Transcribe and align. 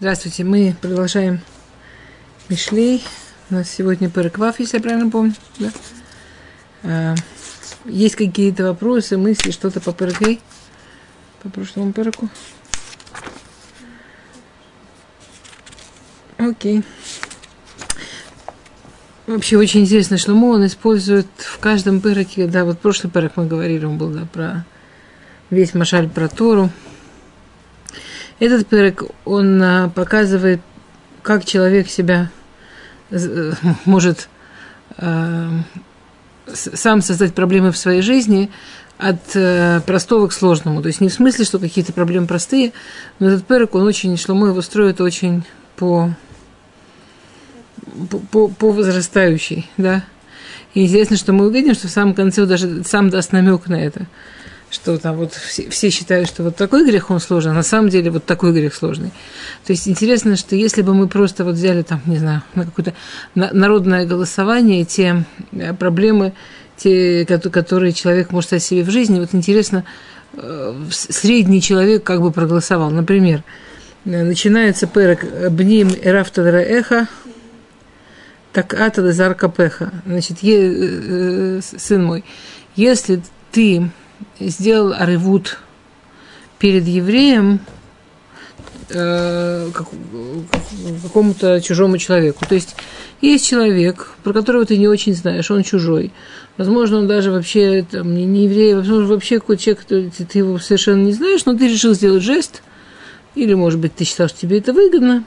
Здравствуйте, 0.00 0.42
мы 0.42 0.74
продолжаем 0.80 1.40
Мишлей. 2.48 3.04
У 3.48 3.54
нас 3.54 3.70
сегодня 3.70 4.10
Переквав, 4.10 4.58
если 4.58 4.78
я 4.78 4.82
правильно 4.82 5.08
помню. 5.08 5.34
Да? 5.60 5.70
А, 6.82 7.14
есть 7.84 8.16
какие-то 8.16 8.64
вопросы, 8.64 9.16
мысли, 9.16 9.52
что-то 9.52 9.80
по 9.80 9.92
Перекей? 9.92 10.40
По 11.44 11.48
прошлому 11.48 11.92
Переку? 11.92 12.28
Окей. 16.38 16.82
Вообще 19.28 19.56
очень 19.56 19.82
интересно, 19.82 20.18
что 20.18 20.34
он 20.34 20.66
использует 20.66 21.28
в 21.38 21.58
каждом 21.60 22.00
переке, 22.00 22.48
да, 22.48 22.64
вот 22.64 22.80
прошлый 22.80 23.12
перек 23.12 23.36
мы 23.36 23.46
говорили, 23.46 23.84
он 23.84 23.96
был, 23.96 24.08
да, 24.08 24.26
про 24.30 24.66
весь 25.50 25.72
Машаль 25.72 26.08
про 26.08 26.28
Тору. 26.28 26.70
Этот 28.38 28.66
перек, 28.66 29.04
он 29.24 29.62
а, 29.62 29.88
показывает, 29.88 30.60
как 31.22 31.44
человек 31.44 31.88
себя 31.88 32.30
может 33.84 34.28
а, 34.98 35.50
сам 36.46 37.00
создать 37.00 37.34
проблемы 37.34 37.72
в 37.72 37.76
своей 37.76 38.02
жизни 38.02 38.50
от 38.98 39.34
э, 39.34 39.80
простого 39.86 40.28
к 40.28 40.32
сложному. 40.32 40.80
То 40.80 40.88
есть 40.88 41.00
не 41.00 41.08
в 41.08 41.12
смысле, 41.12 41.44
что 41.44 41.58
какие-то 41.58 41.92
проблемы 41.92 42.26
простые, 42.26 42.72
но 43.18 43.28
этот 43.28 43.46
перек, 43.46 43.74
он 43.74 43.86
очень, 43.86 44.16
шломо 44.16 44.48
его 44.48 44.62
строит 44.62 45.00
очень 45.00 45.42
по 45.76 46.10
по, 48.30 48.48
по 48.48 48.72
возрастающей, 48.72 49.70
да. 49.76 50.04
И 50.74 50.84
интересно, 50.84 51.16
что 51.16 51.32
мы 51.32 51.46
увидим, 51.46 51.74
что 51.74 51.88
в 51.88 51.92
самом 51.92 52.14
конце 52.14 52.42
он 52.42 52.48
даже 52.48 52.84
сам 52.84 53.10
даст 53.10 53.32
намек 53.32 53.68
на 53.68 53.76
это, 53.76 54.06
что 54.74 54.98
там 54.98 55.16
вот 55.16 55.32
все, 55.32 55.70
все 55.70 55.90
считают, 55.90 56.28
что 56.28 56.42
вот 56.42 56.56
такой 56.56 56.84
грех 56.84 57.10
он 57.10 57.20
сложный, 57.20 57.52
а 57.52 57.54
на 57.54 57.62
самом 57.62 57.88
деле 57.88 58.10
вот 58.10 58.24
такой 58.24 58.52
грех 58.52 58.74
сложный. 58.74 59.12
То 59.64 59.72
есть 59.72 59.88
интересно, 59.88 60.36
что 60.36 60.56
если 60.56 60.82
бы 60.82 60.94
мы 60.94 61.06
просто 61.06 61.44
вот 61.44 61.54
взяли 61.54 61.82
там, 61.82 62.02
не 62.06 62.18
знаю, 62.18 62.42
на 62.54 62.64
какое-то 62.64 62.92
народное 63.34 64.04
голосование, 64.04 64.84
те 64.84 65.24
э, 65.52 65.72
проблемы, 65.74 66.34
те, 66.76 67.24
которые 67.24 67.92
человек 67.92 68.32
может 68.32 68.52
о 68.52 68.58
себе 68.58 68.82
в 68.82 68.90
жизни, 68.90 69.20
вот 69.20 69.30
интересно, 69.32 69.84
э, 70.32 70.74
средний 70.90 71.62
человек 71.62 72.02
как 72.02 72.20
бы 72.20 72.32
проголосовал. 72.32 72.90
Например, 72.90 73.44
э, 74.04 74.24
начинается 74.24 74.88
перек 74.88 75.24
«Бним 75.50 75.90
эрафтадра 76.02 76.58
эха», 76.58 77.06
так 78.52 78.74
ата 78.74 79.12
зарка 79.12 79.48
пеха. 79.48 79.92
Значит, 80.04 80.38
е, 80.42 80.56
э, 80.56 81.60
сын 81.62 82.04
мой, 82.04 82.24
если 82.76 83.22
ты 83.52 83.90
сделал 84.40 84.92
аревут 84.92 85.58
перед 86.58 86.86
евреем, 86.86 87.60
э, 88.90 89.70
как, 89.72 89.88
какому-то 91.02 91.60
чужому 91.60 91.98
человеку. 91.98 92.44
То 92.46 92.54
есть 92.54 92.76
есть 93.20 93.46
человек, 93.46 94.10
про 94.22 94.32
которого 94.32 94.64
ты 94.64 94.76
не 94.76 94.88
очень 94.88 95.14
знаешь, 95.14 95.50
он 95.50 95.62
чужой. 95.62 96.12
Возможно, 96.56 96.98
он 96.98 97.08
даже 97.08 97.30
вообще 97.30 97.84
там, 97.90 98.14
не, 98.14 98.44
еврей, 98.44 98.74
возможно, 98.74 99.06
вообще 99.08 99.40
какой-то 99.40 99.62
человек, 99.62 99.84
ты, 99.84 100.10
ты 100.10 100.38
его 100.38 100.58
совершенно 100.58 101.02
не 101.02 101.12
знаешь, 101.12 101.44
но 101.44 101.56
ты 101.56 101.68
решил 101.68 101.94
сделать 101.94 102.22
жест, 102.22 102.62
или, 103.34 103.54
может 103.54 103.80
быть, 103.80 103.94
ты 103.94 104.04
считал, 104.04 104.28
что 104.28 104.40
тебе 104.40 104.58
это 104.58 104.72
выгодно, 104.72 105.24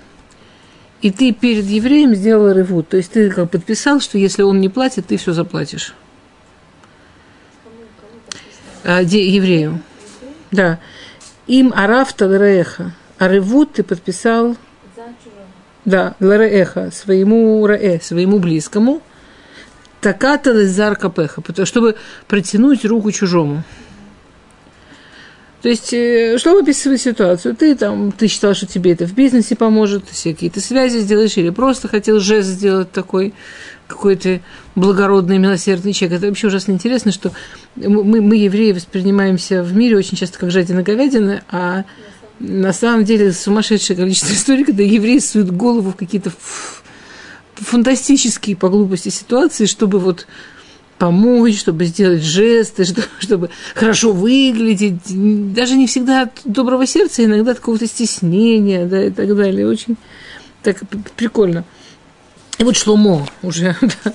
и 1.02 1.12
ты 1.12 1.34
перед 1.34 1.66
евреем 1.66 2.16
сделал 2.16 2.52
ревут. 2.52 2.90
То 2.90 2.98
есть 2.98 3.12
ты 3.12 3.30
как 3.30 3.52
подписал, 3.52 4.00
что 4.00 4.18
если 4.18 4.44
он 4.44 4.62
не 4.62 4.70
платит, 4.70 5.08
ты 5.08 5.18
все 5.18 5.34
заплатишь. 5.34 5.94
А, 8.84 9.02
еврею. 9.02 9.82
Да. 10.52 10.80
Им 11.48 11.74
арафта 11.76 12.28
лареха. 12.28 12.94
А 13.18 13.28
ревут 13.28 13.74
ты 13.74 13.84
подписал 13.84 14.56
да, 15.88 16.16
лареха, 16.20 16.92
своему 16.92 17.66
раэ, 17.66 18.02
своему 18.02 18.40
близкому. 18.40 19.02
Таката 20.02 20.52
лезар 20.52 20.98
капеха, 20.98 21.42
чтобы 21.64 21.96
протянуть 22.28 22.84
руку 22.84 23.12
чужому. 23.12 23.64
То 25.68 25.72
есть, 25.72 25.92
э, 25.92 26.38
что 26.38 26.58
описывает 26.58 27.02
ситуацию? 27.02 27.54
Ты 27.54 27.76
там, 27.76 28.14
ты 28.14 28.30
считал, 28.30 28.54
что 28.54 28.66
тебе 28.66 28.94
это 28.94 29.06
в 29.06 29.14
бизнесе 29.14 29.54
поможет, 29.54 30.06
все 30.10 30.32
какие-то 30.32 30.62
связи 30.62 31.00
сделаешь, 31.00 31.36
или 31.36 31.50
просто 31.50 31.90
хотел 31.90 32.22
жест 32.22 32.48
сделать 32.48 32.94
такой, 32.94 33.34
какой-то 33.86 34.40
благородный, 34.76 35.40
милосердный 35.40 35.92
человек. 35.92 36.20
Это 36.20 36.28
вообще 36.28 36.48
ужасно 36.48 36.72
интересно, 36.72 37.12
что 37.12 37.34
мы, 37.76 38.22
мы, 38.22 38.38
евреи, 38.38 38.72
воспринимаемся 38.72 39.62
в 39.62 39.76
мире 39.76 39.98
очень 39.98 40.16
часто 40.16 40.40
как 40.40 40.52
жадина 40.52 40.84
говядины, 40.84 41.44
а 41.52 41.84
на 42.40 42.72
самом 42.72 43.04
деле 43.04 43.34
сумасшедшее 43.34 43.98
количество 43.98 44.32
историй, 44.32 44.64
когда 44.64 44.84
евреи 44.84 45.20
суют 45.20 45.52
голову 45.52 45.92
в 45.92 45.98
какие-то 45.98 46.32
фантастические 47.56 48.56
по 48.56 48.70
глупости 48.70 49.10
ситуации, 49.10 49.66
чтобы 49.66 50.00
вот 50.00 50.28
помочь, 50.98 51.60
чтобы 51.60 51.86
сделать 51.86 52.24
жесты, 52.24 52.86
чтобы 53.20 53.50
хорошо 53.76 54.12
выглядеть. 54.12 55.02
Даже 55.54 55.76
не 55.76 55.88
всегда 55.88 56.24
от 56.24 56.42
доброго 56.46 56.86
сердца, 56.86 57.24
иногда 57.24 57.52
от 57.52 57.60
какого-то 57.60 57.88
стеснения, 57.88 58.86
да, 58.86 59.06
и 59.06 59.12
так 59.12 59.36
далее. 59.36 59.68
Очень 59.68 59.98
так 60.64 60.82
прикольно. 61.16 61.64
И 62.58 62.64
вот 62.64 62.76
Шломо 62.76 63.28
уже 63.44 63.76
да, 64.04 64.14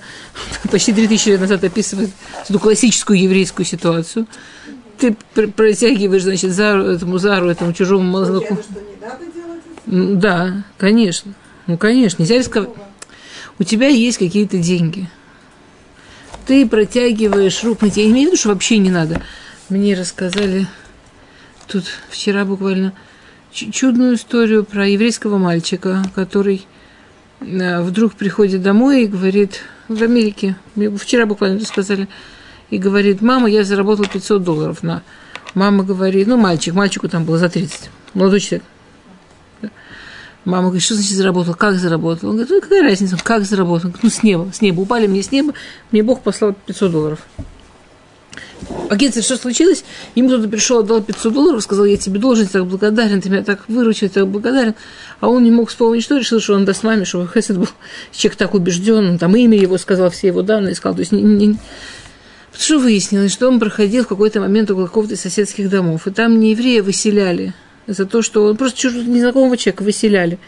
почти 0.70 0.92
3000 0.92 1.28
лет 1.28 1.40
назад 1.40 1.62
описывает 1.62 2.10
эту 2.48 2.58
классическую 2.58 3.20
еврейскую 3.20 3.64
ситуацию. 3.64 4.26
Ты 4.98 5.16
протягиваешь, 5.56 6.22
значит, 6.22 6.52
зару, 6.52 6.84
этому 6.84 7.18
зару, 7.18 7.48
этому 7.48 7.72
чужому 7.72 8.04
молоку. 8.04 8.58
Да, 9.86 10.64
конечно. 10.78 11.34
Ну, 11.66 11.76
конечно. 11.76 12.22
Нельзя 12.22 12.38
рисковать. 12.38 12.70
У 13.58 13.64
тебя 13.64 13.88
есть 13.88 14.18
какие-то 14.18 14.58
деньги– 14.58 15.08
ты 16.46 16.66
протягиваешь 16.66 17.62
руку. 17.64 17.86
Я 17.86 18.06
имею 18.06 18.28
в 18.28 18.32
виду, 18.32 18.36
что 18.36 18.48
вообще 18.50 18.78
не 18.78 18.90
надо. 18.90 19.22
Мне 19.68 19.94
рассказали 19.94 20.66
тут 21.66 21.84
вчера 22.10 22.44
буквально 22.44 22.92
чудную 23.52 24.16
историю 24.16 24.64
про 24.64 24.86
еврейского 24.88 25.38
мальчика, 25.38 26.02
который 26.14 26.66
э, 27.40 27.82
вдруг 27.82 28.14
приходит 28.14 28.62
домой 28.62 29.04
и 29.04 29.06
говорит, 29.06 29.60
в 29.88 30.02
Америке, 30.02 30.56
вчера 30.98 31.26
буквально 31.26 31.60
рассказали, 31.60 32.08
и 32.70 32.78
говорит, 32.78 33.20
мама, 33.20 33.48
я 33.48 33.64
заработал 33.64 34.06
500 34.06 34.42
долларов 34.42 34.82
на... 34.82 35.02
Мама 35.54 35.84
говорит, 35.84 36.26
ну, 36.28 36.38
мальчик, 36.38 36.72
мальчику 36.72 37.10
там 37.10 37.26
было 37.26 37.36
за 37.36 37.50
30, 37.50 37.90
молодой 38.14 38.40
человек. 38.40 38.64
Мама 40.44 40.64
говорит, 40.64 40.82
что 40.82 40.94
значит 40.94 41.12
заработал? 41.12 41.54
Как 41.54 41.76
заработал? 41.76 42.30
Он 42.30 42.36
говорит, 42.36 42.50
ну 42.50 42.60
какая 42.60 42.82
разница, 42.82 43.16
как 43.22 43.44
заработал? 43.44 43.90
говорит, 43.90 44.02
ну 44.02 44.10
с 44.10 44.22
неба, 44.22 44.50
с 44.52 44.60
неба. 44.60 44.80
Упали 44.80 45.06
мне 45.06 45.22
с 45.22 45.30
неба, 45.30 45.54
мне 45.92 46.02
Бог 46.02 46.22
послал 46.22 46.54
500 46.66 46.90
долларов. 46.90 47.20
Агент, 48.90 49.22
что 49.22 49.36
случилось? 49.36 49.84
Ему 50.14 50.28
кто-то 50.28 50.48
пришел, 50.48 50.80
отдал 50.80 51.00
500 51.02 51.32
долларов, 51.32 51.62
сказал, 51.62 51.84
я 51.84 51.96
тебе 51.96 52.18
должен, 52.18 52.46
так 52.46 52.66
благодарен, 52.66 53.20
ты 53.20 53.28
меня 53.28 53.42
так 53.42 53.68
выручил, 53.68 54.08
так 54.08 54.26
благодарен. 54.28 54.74
А 55.20 55.28
он 55.28 55.44
не 55.44 55.50
мог 55.50 55.68
вспомнить, 55.68 56.02
что 56.02 56.16
решил, 56.16 56.40
что 56.40 56.54
он 56.54 56.64
даст 56.64 56.82
маме, 56.82 57.04
что 57.04 57.26
Хесед 57.26 57.58
был 57.58 57.68
человек 58.12 58.38
так 58.38 58.54
убежден, 58.54 59.10
он 59.10 59.18
там 59.18 59.36
имя 59.36 59.58
его 59.58 59.78
сказал, 59.78 60.10
все 60.10 60.28
его 60.28 60.42
данные 60.42 60.74
сказал. 60.74 60.94
То 60.94 61.00
есть 61.00 61.12
не, 61.12 61.22
не... 61.22 61.56
Что 62.52 62.78
выяснилось, 62.78 63.32
что 63.32 63.48
он 63.48 63.58
проходил 63.60 64.04
в 64.04 64.08
какой-то 64.08 64.40
момент 64.40 64.70
около 64.70 64.86
какого-то 64.86 65.16
соседских 65.16 65.70
домов, 65.70 66.06
и 66.06 66.10
там 66.10 66.38
не 66.40 66.50
еврея 66.50 66.82
выселяли– 66.82 67.54
за 67.86 68.06
то, 68.06 68.22
что 68.22 68.44
он 68.44 68.56
просто 68.56 68.78
чужого 68.78 69.02
незнакомого 69.02 69.56
человека 69.56 69.82
выселяли, 69.82 70.38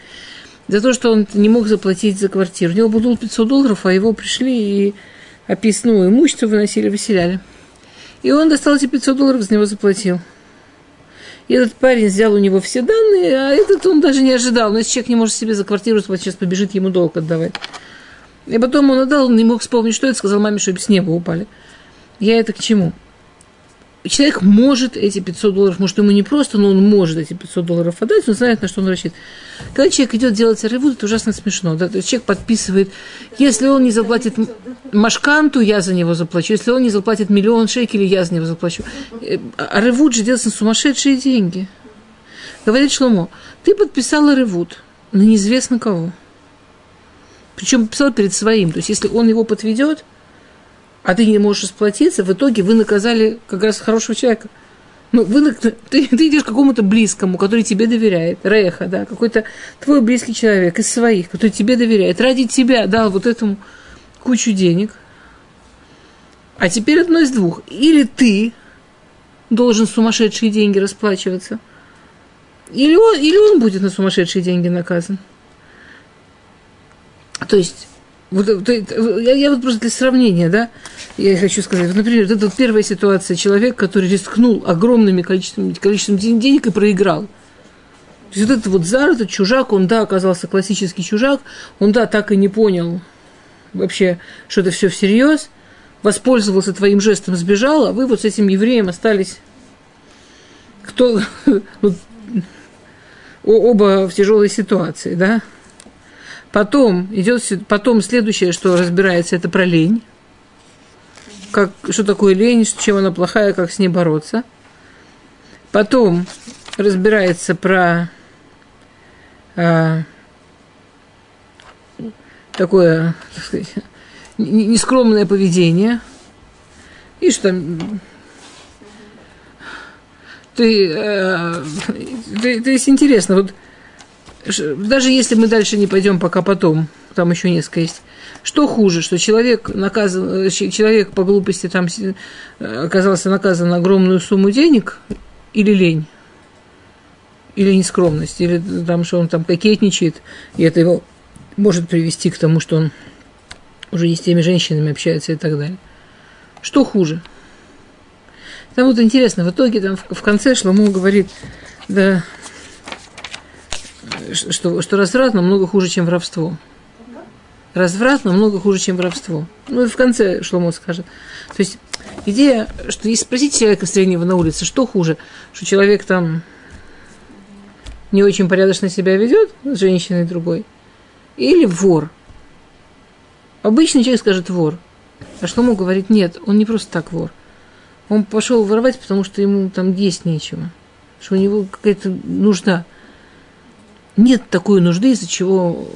за 0.67 0.81
то, 0.81 0.93
что 0.93 1.11
он 1.11 1.27
не 1.33 1.49
мог 1.49 1.67
заплатить 1.67 2.19
за 2.19 2.29
квартиру. 2.29 2.73
У 2.73 2.75
него 2.75 2.89
было 2.89 3.17
500 3.17 3.47
долларов, 3.47 3.85
а 3.85 3.93
его 3.93 4.13
пришли 4.13 4.87
и 4.87 4.93
описную 5.47 6.09
имущество 6.09 6.47
выносили, 6.47 6.89
выселяли. 6.89 7.39
И 8.23 8.31
он 8.31 8.49
достал 8.49 8.75
эти 8.75 8.87
500 8.87 9.17
долларов, 9.17 9.41
за 9.43 9.53
него 9.53 9.65
заплатил. 9.65 10.19
И 11.47 11.53
этот 11.53 11.73
парень 11.73 12.07
взял 12.07 12.33
у 12.33 12.39
него 12.39 12.59
все 12.59 12.81
данные, 12.81 13.35
а 13.37 13.51
этот 13.51 13.85
он 13.85 14.01
даже 14.01 14.23
не 14.23 14.33
ожидал. 14.33 14.71
Но 14.71 14.79
если 14.79 14.93
человек 14.93 15.09
не 15.09 15.15
может 15.15 15.35
себе 15.35 15.53
за 15.53 15.63
квартиру 15.63 15.99
заплатить, 15.99 16.25
сейчас 16.25 16.35
побежит 16.35 16.73
ему 16.73 16.89
долг 16.89 17.17
отдавать. 17.17 17.53
И 18.47 18.57
потом 18.57 18.89
он 18.89 18.99
отдал, 18.99 19.27
он 19.27 19.35
не 19.35 19.43
мог 19.43 19.61
вспомнить, 19.61 19.93
что 19.93 20.07
это, 20.07 20.17
сказал 20.17 20.39
маме, 20.39 20.57
чтобы 20.57 20.79
с 20.79 20.89
неба 20.89 21.11
упали. 21.11 21.45
Я 22.19 22.39
это 22.39 22.53
к 22.53 22.59
чему? 22.59 22.93
Человек 24.07 24.41
может 24.41 24.97
эти 24.97 25.19
500 25.19 25.53
долларов, 25.53 25.79
может, 25.79 25.97
ему 25.97 26.11
не 26.11 26.23
просто, 26.23 26.57
но 26.57 26.69
он 26.69 26.87
может 26.87 27.17
эти 27.17 27.33
500 27.33 27.65
долларов 27.65 27.95
отдать, 28.01 28.27
он 28.27 28.33
знает, 28.33 28.61
на 28.61 28.67
что 28.67 28.81
он 28.81 28.87
рассчитывает. 28.87 29.21
Когда 29.73 29.89
человек 29.89 30.15
идет 30.15 30.33
делать 30.33 30.63
ревуд, 30.63 30.93
это 30.93 31.05
ужасно 31.05 31.33
смешно. 31.33 31.75
Да? 31.75 31.87
То 31.87 31.97
есть 31.97 32.09
человек 32.09 32.25
подписывает, 32.25 32.89
если 33.37 33.67
он 33.67 33.83
не 33.83 33.91
заплатит 33.91 34.35
машканту, 34.91 35.59
я 35.59 35.81
за 35.81 35.93
него 35.93 36.13
заплачу. 36.13 36.53
Если 36.53 36.71
он 36.71 36.83
не 36.83 36.89
заплатит 36.89 37.29
миллион 37.29 37.67
шекелей, 37.67 38.07
я 38.07 38.23
за 38.23 38.33
него 38.33 38.45
заплачу. 38.45 38.83
Э, 39.21 39.37
а 39.57 39.81
ревуд 39.81 40.13
же 40.13 40.23
делается 40.23 40.49
на 40.49 40.53
сумасшедшие 40.53 41.17
деньги. 41.17 41.67
Говорит 42.65 42.91
Шломо, 42.91 43.29
ты 43.63 43.75
подписала 43.75 44.35
ревуд 44.35 44.83
на 45.11 45.21
неизвестно 45.21 45.79
кого. 45.79 46.11
Причем 47.55 47.83
подписал 47.83 48.11
перед 48.11 48.33
своим. 48.33 48.71
То 48.71 48.79
есть, 48.79 48.89
если 48.89 49.07
он 49.07 49.27
его 49.29 49.43
подведет, 49.43 50.03
а 51.05 51.13
ты 51.13 51.25
не 51.27 51.37
можешь 51.37 51.63
расплатиться, 51.63 52.23
в 52.23 52.33
итоге 52.33 52.63
вы 52.63 52.73
наказали 52.73 53.39
как 53.47 53.63
раз 53.63 53.79
хорошего 53.79 54.15
человека. 54.15 54.49
Ну, 55.11 55.23
вы, 55.23 55.53
ты, 55.53 55.71
ты 55.71 56.27
идешь 56.27 56.43
к 56.43 56.47
какому-то 56.47 56.81
близкому, 56.81 57.37
который 57.37 57.61
тебе 57.61 57.85
доверяет, 57.85 58.39
Реха, 58.43 58.87
да, 58.87 59.05
какой-то 59.05 59.43
твой 59.79 60.01
близкий 60.01 60.33
человек 60.33 60.79
из 60.79 60.91
своих, 60.91 61.29
который 61.29 61.51
тебе 61.51 61.77
доверяет, 61.77 62.19
ради 62.19 62.47
тебя 62.47 62.87
дал 62.87 63.11
вот 63.11 63.27
этому 63.27 63.57
кучу 64.23 64.51
денег. 64.51 64.95
А 66.57 66.69
теперь 66.69 67.01
одно 67.01 67.19
из 67.19 67.29
двух. 67.29 67.61
Или 67.67 68.03
ты 68.03 68.51
должен 69.51 69.85
сумасшедшие 69.85 70.51
деньги 70.51 70.79
расплачиваться, 70.79 71.59
или 72.73 72.95
он, 72.95 73.19
или 73.19 73.37
он 73.37 73.59
будет 73.59 73.83
на 73.83 73.91
сумасшедшие 73.91 74.41
деньги 74.41 74.69
наказан. 74.69 75.19
То 77.47 77.57
есть, 77.57 77.87
вот, 78.31 78.47
я, 78.67 79.33
я 79.33 79.51
вот 79.51 79.61
просто 79.61 79.81
для 79.81 79.89
сравнения, 79.89 80.49
да, 80.49 80.69
я 81.17 81.37
хочу 81.37 81.61
сказать, 81.61 81.87
вот, 81.87 81.95
например, 81.95 82.25
это 82.25 82.45
вот 82.45 82.53
первая 82.55 82.83
ситуация, 82.83 83.35
человек, 83.35 83.75
который 83.75 84.09
рискнул 84.09 84.63
огромными 84.65 85.21
количеством, 85.21 85.73
количеством 85.75 86.17
денег 86.17 86.67
и 86.67 86.71
проиграл. 86.71 87.23
То 87.23 88.39
есть 88.39 88.49
вот 88.49 88.59
этот 88.59 88.67
вот 88.67 88.85
Зар, 88.85 89.11
этот 89.11 89.29
чужак, 89.29 89.71
он, 89.71 89.87
да, 89.87 90.01
оказался 90.01 90.47
классический 90.47 91.03
чужак, 91.03 91.39
он, 91.79 91.93
да, 91.93 92.05
так 92.05 92.31
и 92.31 92.35
не 92.35 92.49
понял 92.49 92.99
вообще, 93.73 94.19
что 94.49 94.61
это 94.61 94.71
все 94.71 94.89
всерьез, 94.89 95.49
воспользовался 96.03 96.73
твоим 96.73 96.99
жестом, 96.99 97.35
сбежал, 97.35 97.87
а 97.87 97.91
вы 97.93 98.07
вот 98.07 98.21
с 98.21 98.25
этим 98.25 98.47
евреем 98.49 98.89
остались, 98.89 99.37
кто, 100.83 101.21
оба 103.43 104.07
в 104.07 104.13
тяжелой 104.13 104.49
ситуации, 104.49 105.15
да. 105.15 105.41
Потом 106.51 107.09
идет, 107.13 107.41
потом 107.67 108.01
следующее, 108.01 108.51
что 108.51 108.77
разбирается, 108.77 109.35
это 109.35 109.49
про 109.49 109.65
лень. 109.65 110.01
Как, 111.55 111.71
что 111.89 112.03
такое 112.03 112.35
лень, 112.35 112.65
чем 112.65 112.97
она 112.97 113.13
плохая, 113.13 113.53
как 113.53 113.71
с 113.71 113.79
ней 113.79 113.87
бороться. 113.87 114.43
Потом 115.71 116.27
разбирается 116.75 117.55
про 117.55 118.11
а, 119.55 120.01
такое, 122.51 123.15
так 123.33 123.43
сказать, 123.45 123.73
нескромное 124.37 125.25
поведение. 125.25 126.01
И 127.21 127.31
что 127.31 127.43
там 127.43 128.01
ты, 130.57 130.91
э, 130.91 131.63
ты, 132.41 132.61
то 132.61 132.69
есть 132.69 132.89
интересно, 132.89 133.35
вот 133.35 133.53
даже 134.75 135.09
если 135.09 135.35
мы 135.35 135.47
дальше 135.47 135.77
не 135.77 135.87
пойдем, 135.87 136.19
пока 136.19 136.41
потом, 136.41 136.89
там 137.13 137.31
еще 137.31 137.49
несколько 137.49 137.79
есть, 137.79 138.01
что 138.45 138.67
хуже, 138.67 139.01
что 139.01 139.17
человек 139.17 139.73
наказан, 139.73 140.51
человек 140.51 141.09
по 141.09 141.23
глупости 141.23 141.67
там 141.67 141.87
оказался 142.59 143.31
наказан 143.31 143.69
на 143.69 143.77
огромную 143.77 144.19
сумму 144.19 144.51
денег 144.51 144.99
или 145.53 145.71
лень? 145.73 146.05
Или 147.55 147.73
нескромность, 147.73 148.39
или 148.39 148.61
там, 148.85 149.03
что 149.03 149.17
он 149.19 149.29
там 149.29 149.45
кокетничает, 149.45 150.21
и 150.57 150.63
это 150.63 150.79
его 150.79 151.01
может 151.57 151.89
привести 151.89 152.29
к 152.29 152.37
тому, 152.37 152.59
что 152.59 152.75
он 152.75 152.91
уже 153.91 154.07
не 154.07 154.15
с 154.15 154.19
теми 154.19 154.41
женщинами 154.41 154.91
общается 154.91 155.31
и 155.31 155.37
так 155.37 155.57
далее. 155.57 155.77
Что 156.61 156.85
хуже? 156.85 157.21
Там 158.75 158.85
вот 158.85 158.99
интересно, 158.99 159.43
в 159.43 159.49
итоге 159.49 159.81
там 159.81 159.95
в, 159.97 160.21
конце 160.21 160.53
Шломо 160.53 160.91
говорит, 160.91 161.31
да, 161.87 162.23
что, 164.33 164.83
что 164.83 164.97
разврат 164.97 165.33
намного 165.33 165.65
хуже, 165.65 165.89
чем 165.89 166.05
воровство. 166.05 166.55
Разврат 167.75 168.25
намного 168.25 168.59
хуже, 168.59 168.79
чем 168.79 168.95
воровство. 168.97 169.45
Ну, 169.67 169.85
и 169.85 169.87
в 169.87 169.95
конце 169.95 170.41
Шломо 170.41 170.71
скажет. 170.71 171.05
То 171.49 171.59
есть 171.59 171.77
идея, 172.25 172.67
что 172.89 173.07
если 173.07 173.25
спросить 173.25 173.55
человека 173.55 173.85
среднего 173.85 174.23
на 174.23 174.35
улице, 174.35 174.65
что 174.65 174.87
хуже, 174.87 175.17
что 175.53 175.65
человек 175.65 176.03
там 176.03 176.41
не 178.11 178.23
очень 178.23 178.49
порядочно 178.49 178.89
себя 178.89 179.15
ведет 179.15 179.51
с 179.63 179.77
женщиной 179.77 180.25
другой, 180.25 180.65
или 181.37 181.65
вор. 181.65 182.09
Обычный 183.61 184.03
человек 184.03 184.21
скажет 184.21 184.49
вор. 184.49 184.79
А 185.41 185.45
Шломо 185.45 185.75
говорит, 185.75 186.09
нет, 186.09 186.37
он 186.47 186.57
не 186.57 186.65
просто 186.65 186.91
так 186.91 187.11
вор– 187.11 187.29
он 188.09 188.23
пошел 188.23 188.63
воровать, 188.63 188.99
потому 188.99 189.23
что 189.23 189.41
ему 189.41 189.69
там 189.69 189.93
есть 189.93 190.25
нечего. 190.25 190.69
Что 191.19 191.35
у 191.35 191.37
него 191.37 191.65
какая-то 191.69 192.09
нужда. 192.09 192.85
Нет 194.15 194.43
такой 194.49 194.79
нужды, 194.79 195.11
из-за 195.11 195.27
чего 195.27 195.87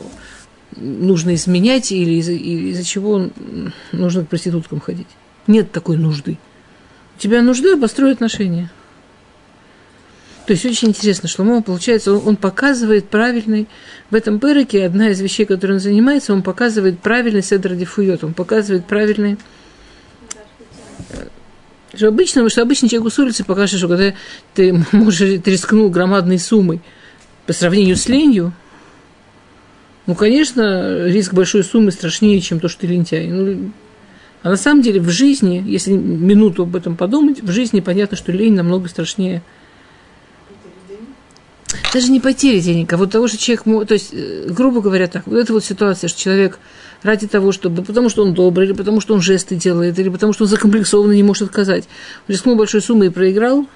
нужно 0.80 1.36
изменять 1.36 1.92
или 1.92 2.14
из-за, 2.20 2.34
из 2.34 2.86
чего 2.86 3.30
нужно 3.92 4.26
к 4.26 4.30
проституткам 4.30 4.80
ходить. 4.80 5.08
Нет 5.48 5.72
такой 5.72 5.98
нужды. 5.98 6.38
У 7.18 7.20
тебя 7.20 7.42
нужда 7.42 7.78
построить 7.78 8.16
отношения. 8.16 8.72
То 10.46 10.54
есть 10.54 10.66
очень 10.66 10.90
интересно, 10.90 11.30
что 11.30 11.44
Шломо, 11.44 11.62
получается, 11.62 12.12
он, 12.12 12.30
он 12.30 12.36
показывает 12.36 13.08
правильный, 13.10 13.68
в 14.10 14.16
этом 14.16 14.40
переке 14.40 14.86
одна 14.86 15.10
из 15.10 15.22
вещей, 15.22 15.46
которой 15.46 15.74
он 15.74 15.80
занимается, 15.80 16.34
он 16.34 16.42
показывает 16.42 17.00
правильный 17.00 17.44
седр 17.44 17.76
дифует, 17.76 18.24
он 18.24 18.34
показывает 18.34 18.86
правильный 18.86 19.38
что 21.96 22.08
обычно, 22.08 22.48
что 22.50 22.62
обычный 22.62 22.88
человек 22.88 23.14
с 23.14 23.20
улицы 23.20 23.44
покажет, 23.44 23.78
что 23.78 23.88
когда 23.88 24.14
ты, 24.54 24.86
можешь, 24.92 25.42
ты 25.42 25.52
рискнул 25.52 25.90
громадной 25.90 26.40
суммой 26.40 26.82
по 27.46 27.54
сравнению 27.54 27.98
с 27.98 28.08
ленью, 28.08 28.54
ну, 30.10 30.16
конечно, 30.16 31.06
риск 31.06 31.36
большой 31.36 31.64
суммы 31.64 31.92
страшнее, 31.92 32.42
чем 32.42 32.60
то, 32.60 32.68
что 32.68 32.82
ты 32.82 32.88
лентяй. 32.88 33.28
Ну, 33.28 33.72
а 34.42 34.50
на 34.50 34.56
самом 34.56 34.82
деле 34.82 35.00
в 35.00 35.10
жизни, 35.10 35.64
если 35.64 35.92
минуту 35.92 36.64
об 36.64 36.76
этом 36.76 36.96
подумать, 36.96 37.44
в 37.44 37.52
жизни 37.52 37.80
понятно, 37.80 38.18
что 38.18 38.32
лень 38.32 38.56
намного 38.56 38.90
страшнее. 38.90 39.44
Даже 41.94 42.12
не 42.12 42.20
потери 42.20 42.60
денег, 42.60 42.92
а 42.92 42.98
вот 42.98 43.12
того, 43.12 43.28
что 43.28 43.38
человек, 43.38 43.88
то 43.88 43.94
есть, 43.94 44.10
э, 44.12 44.48
грубо 44.50 44.82
говоря, 44.82 45.06
так, 45.06 45.28
вот 45.28 45.36
эта 45.36 45.54
вот 45.54 45.64
ситуация, 45.64 46.08
что 46.08 46.20
человек 46.20 46.58
ради 47.04 47.28
того, 47.28 47.52
чтобы, 47.52 47.84
потому 47.84 48.10
что 48.10 48.24
он 48.24 48.34
добрый, 48.34 48.66
или 48.66 48.74
потому 48.74 49.02
что 49.02 49.14
он 49.14 49.22
жесты 49.22 49.58
делает, 49.58 50.00
или 50.00 50.10
потому 50.10 50.34
что 50.34 50.46
он 50.46 50.50
закомплексованный, 50.50 51.18
не 51.18 51.24
может 51.24 51.44
отказать. 51.44 51.88
Рискнул 52.28 52.56
большой 52.56 52.82
суммой 52.82 53.08
и 53.08 53.12
проиграл. 53.12 53.68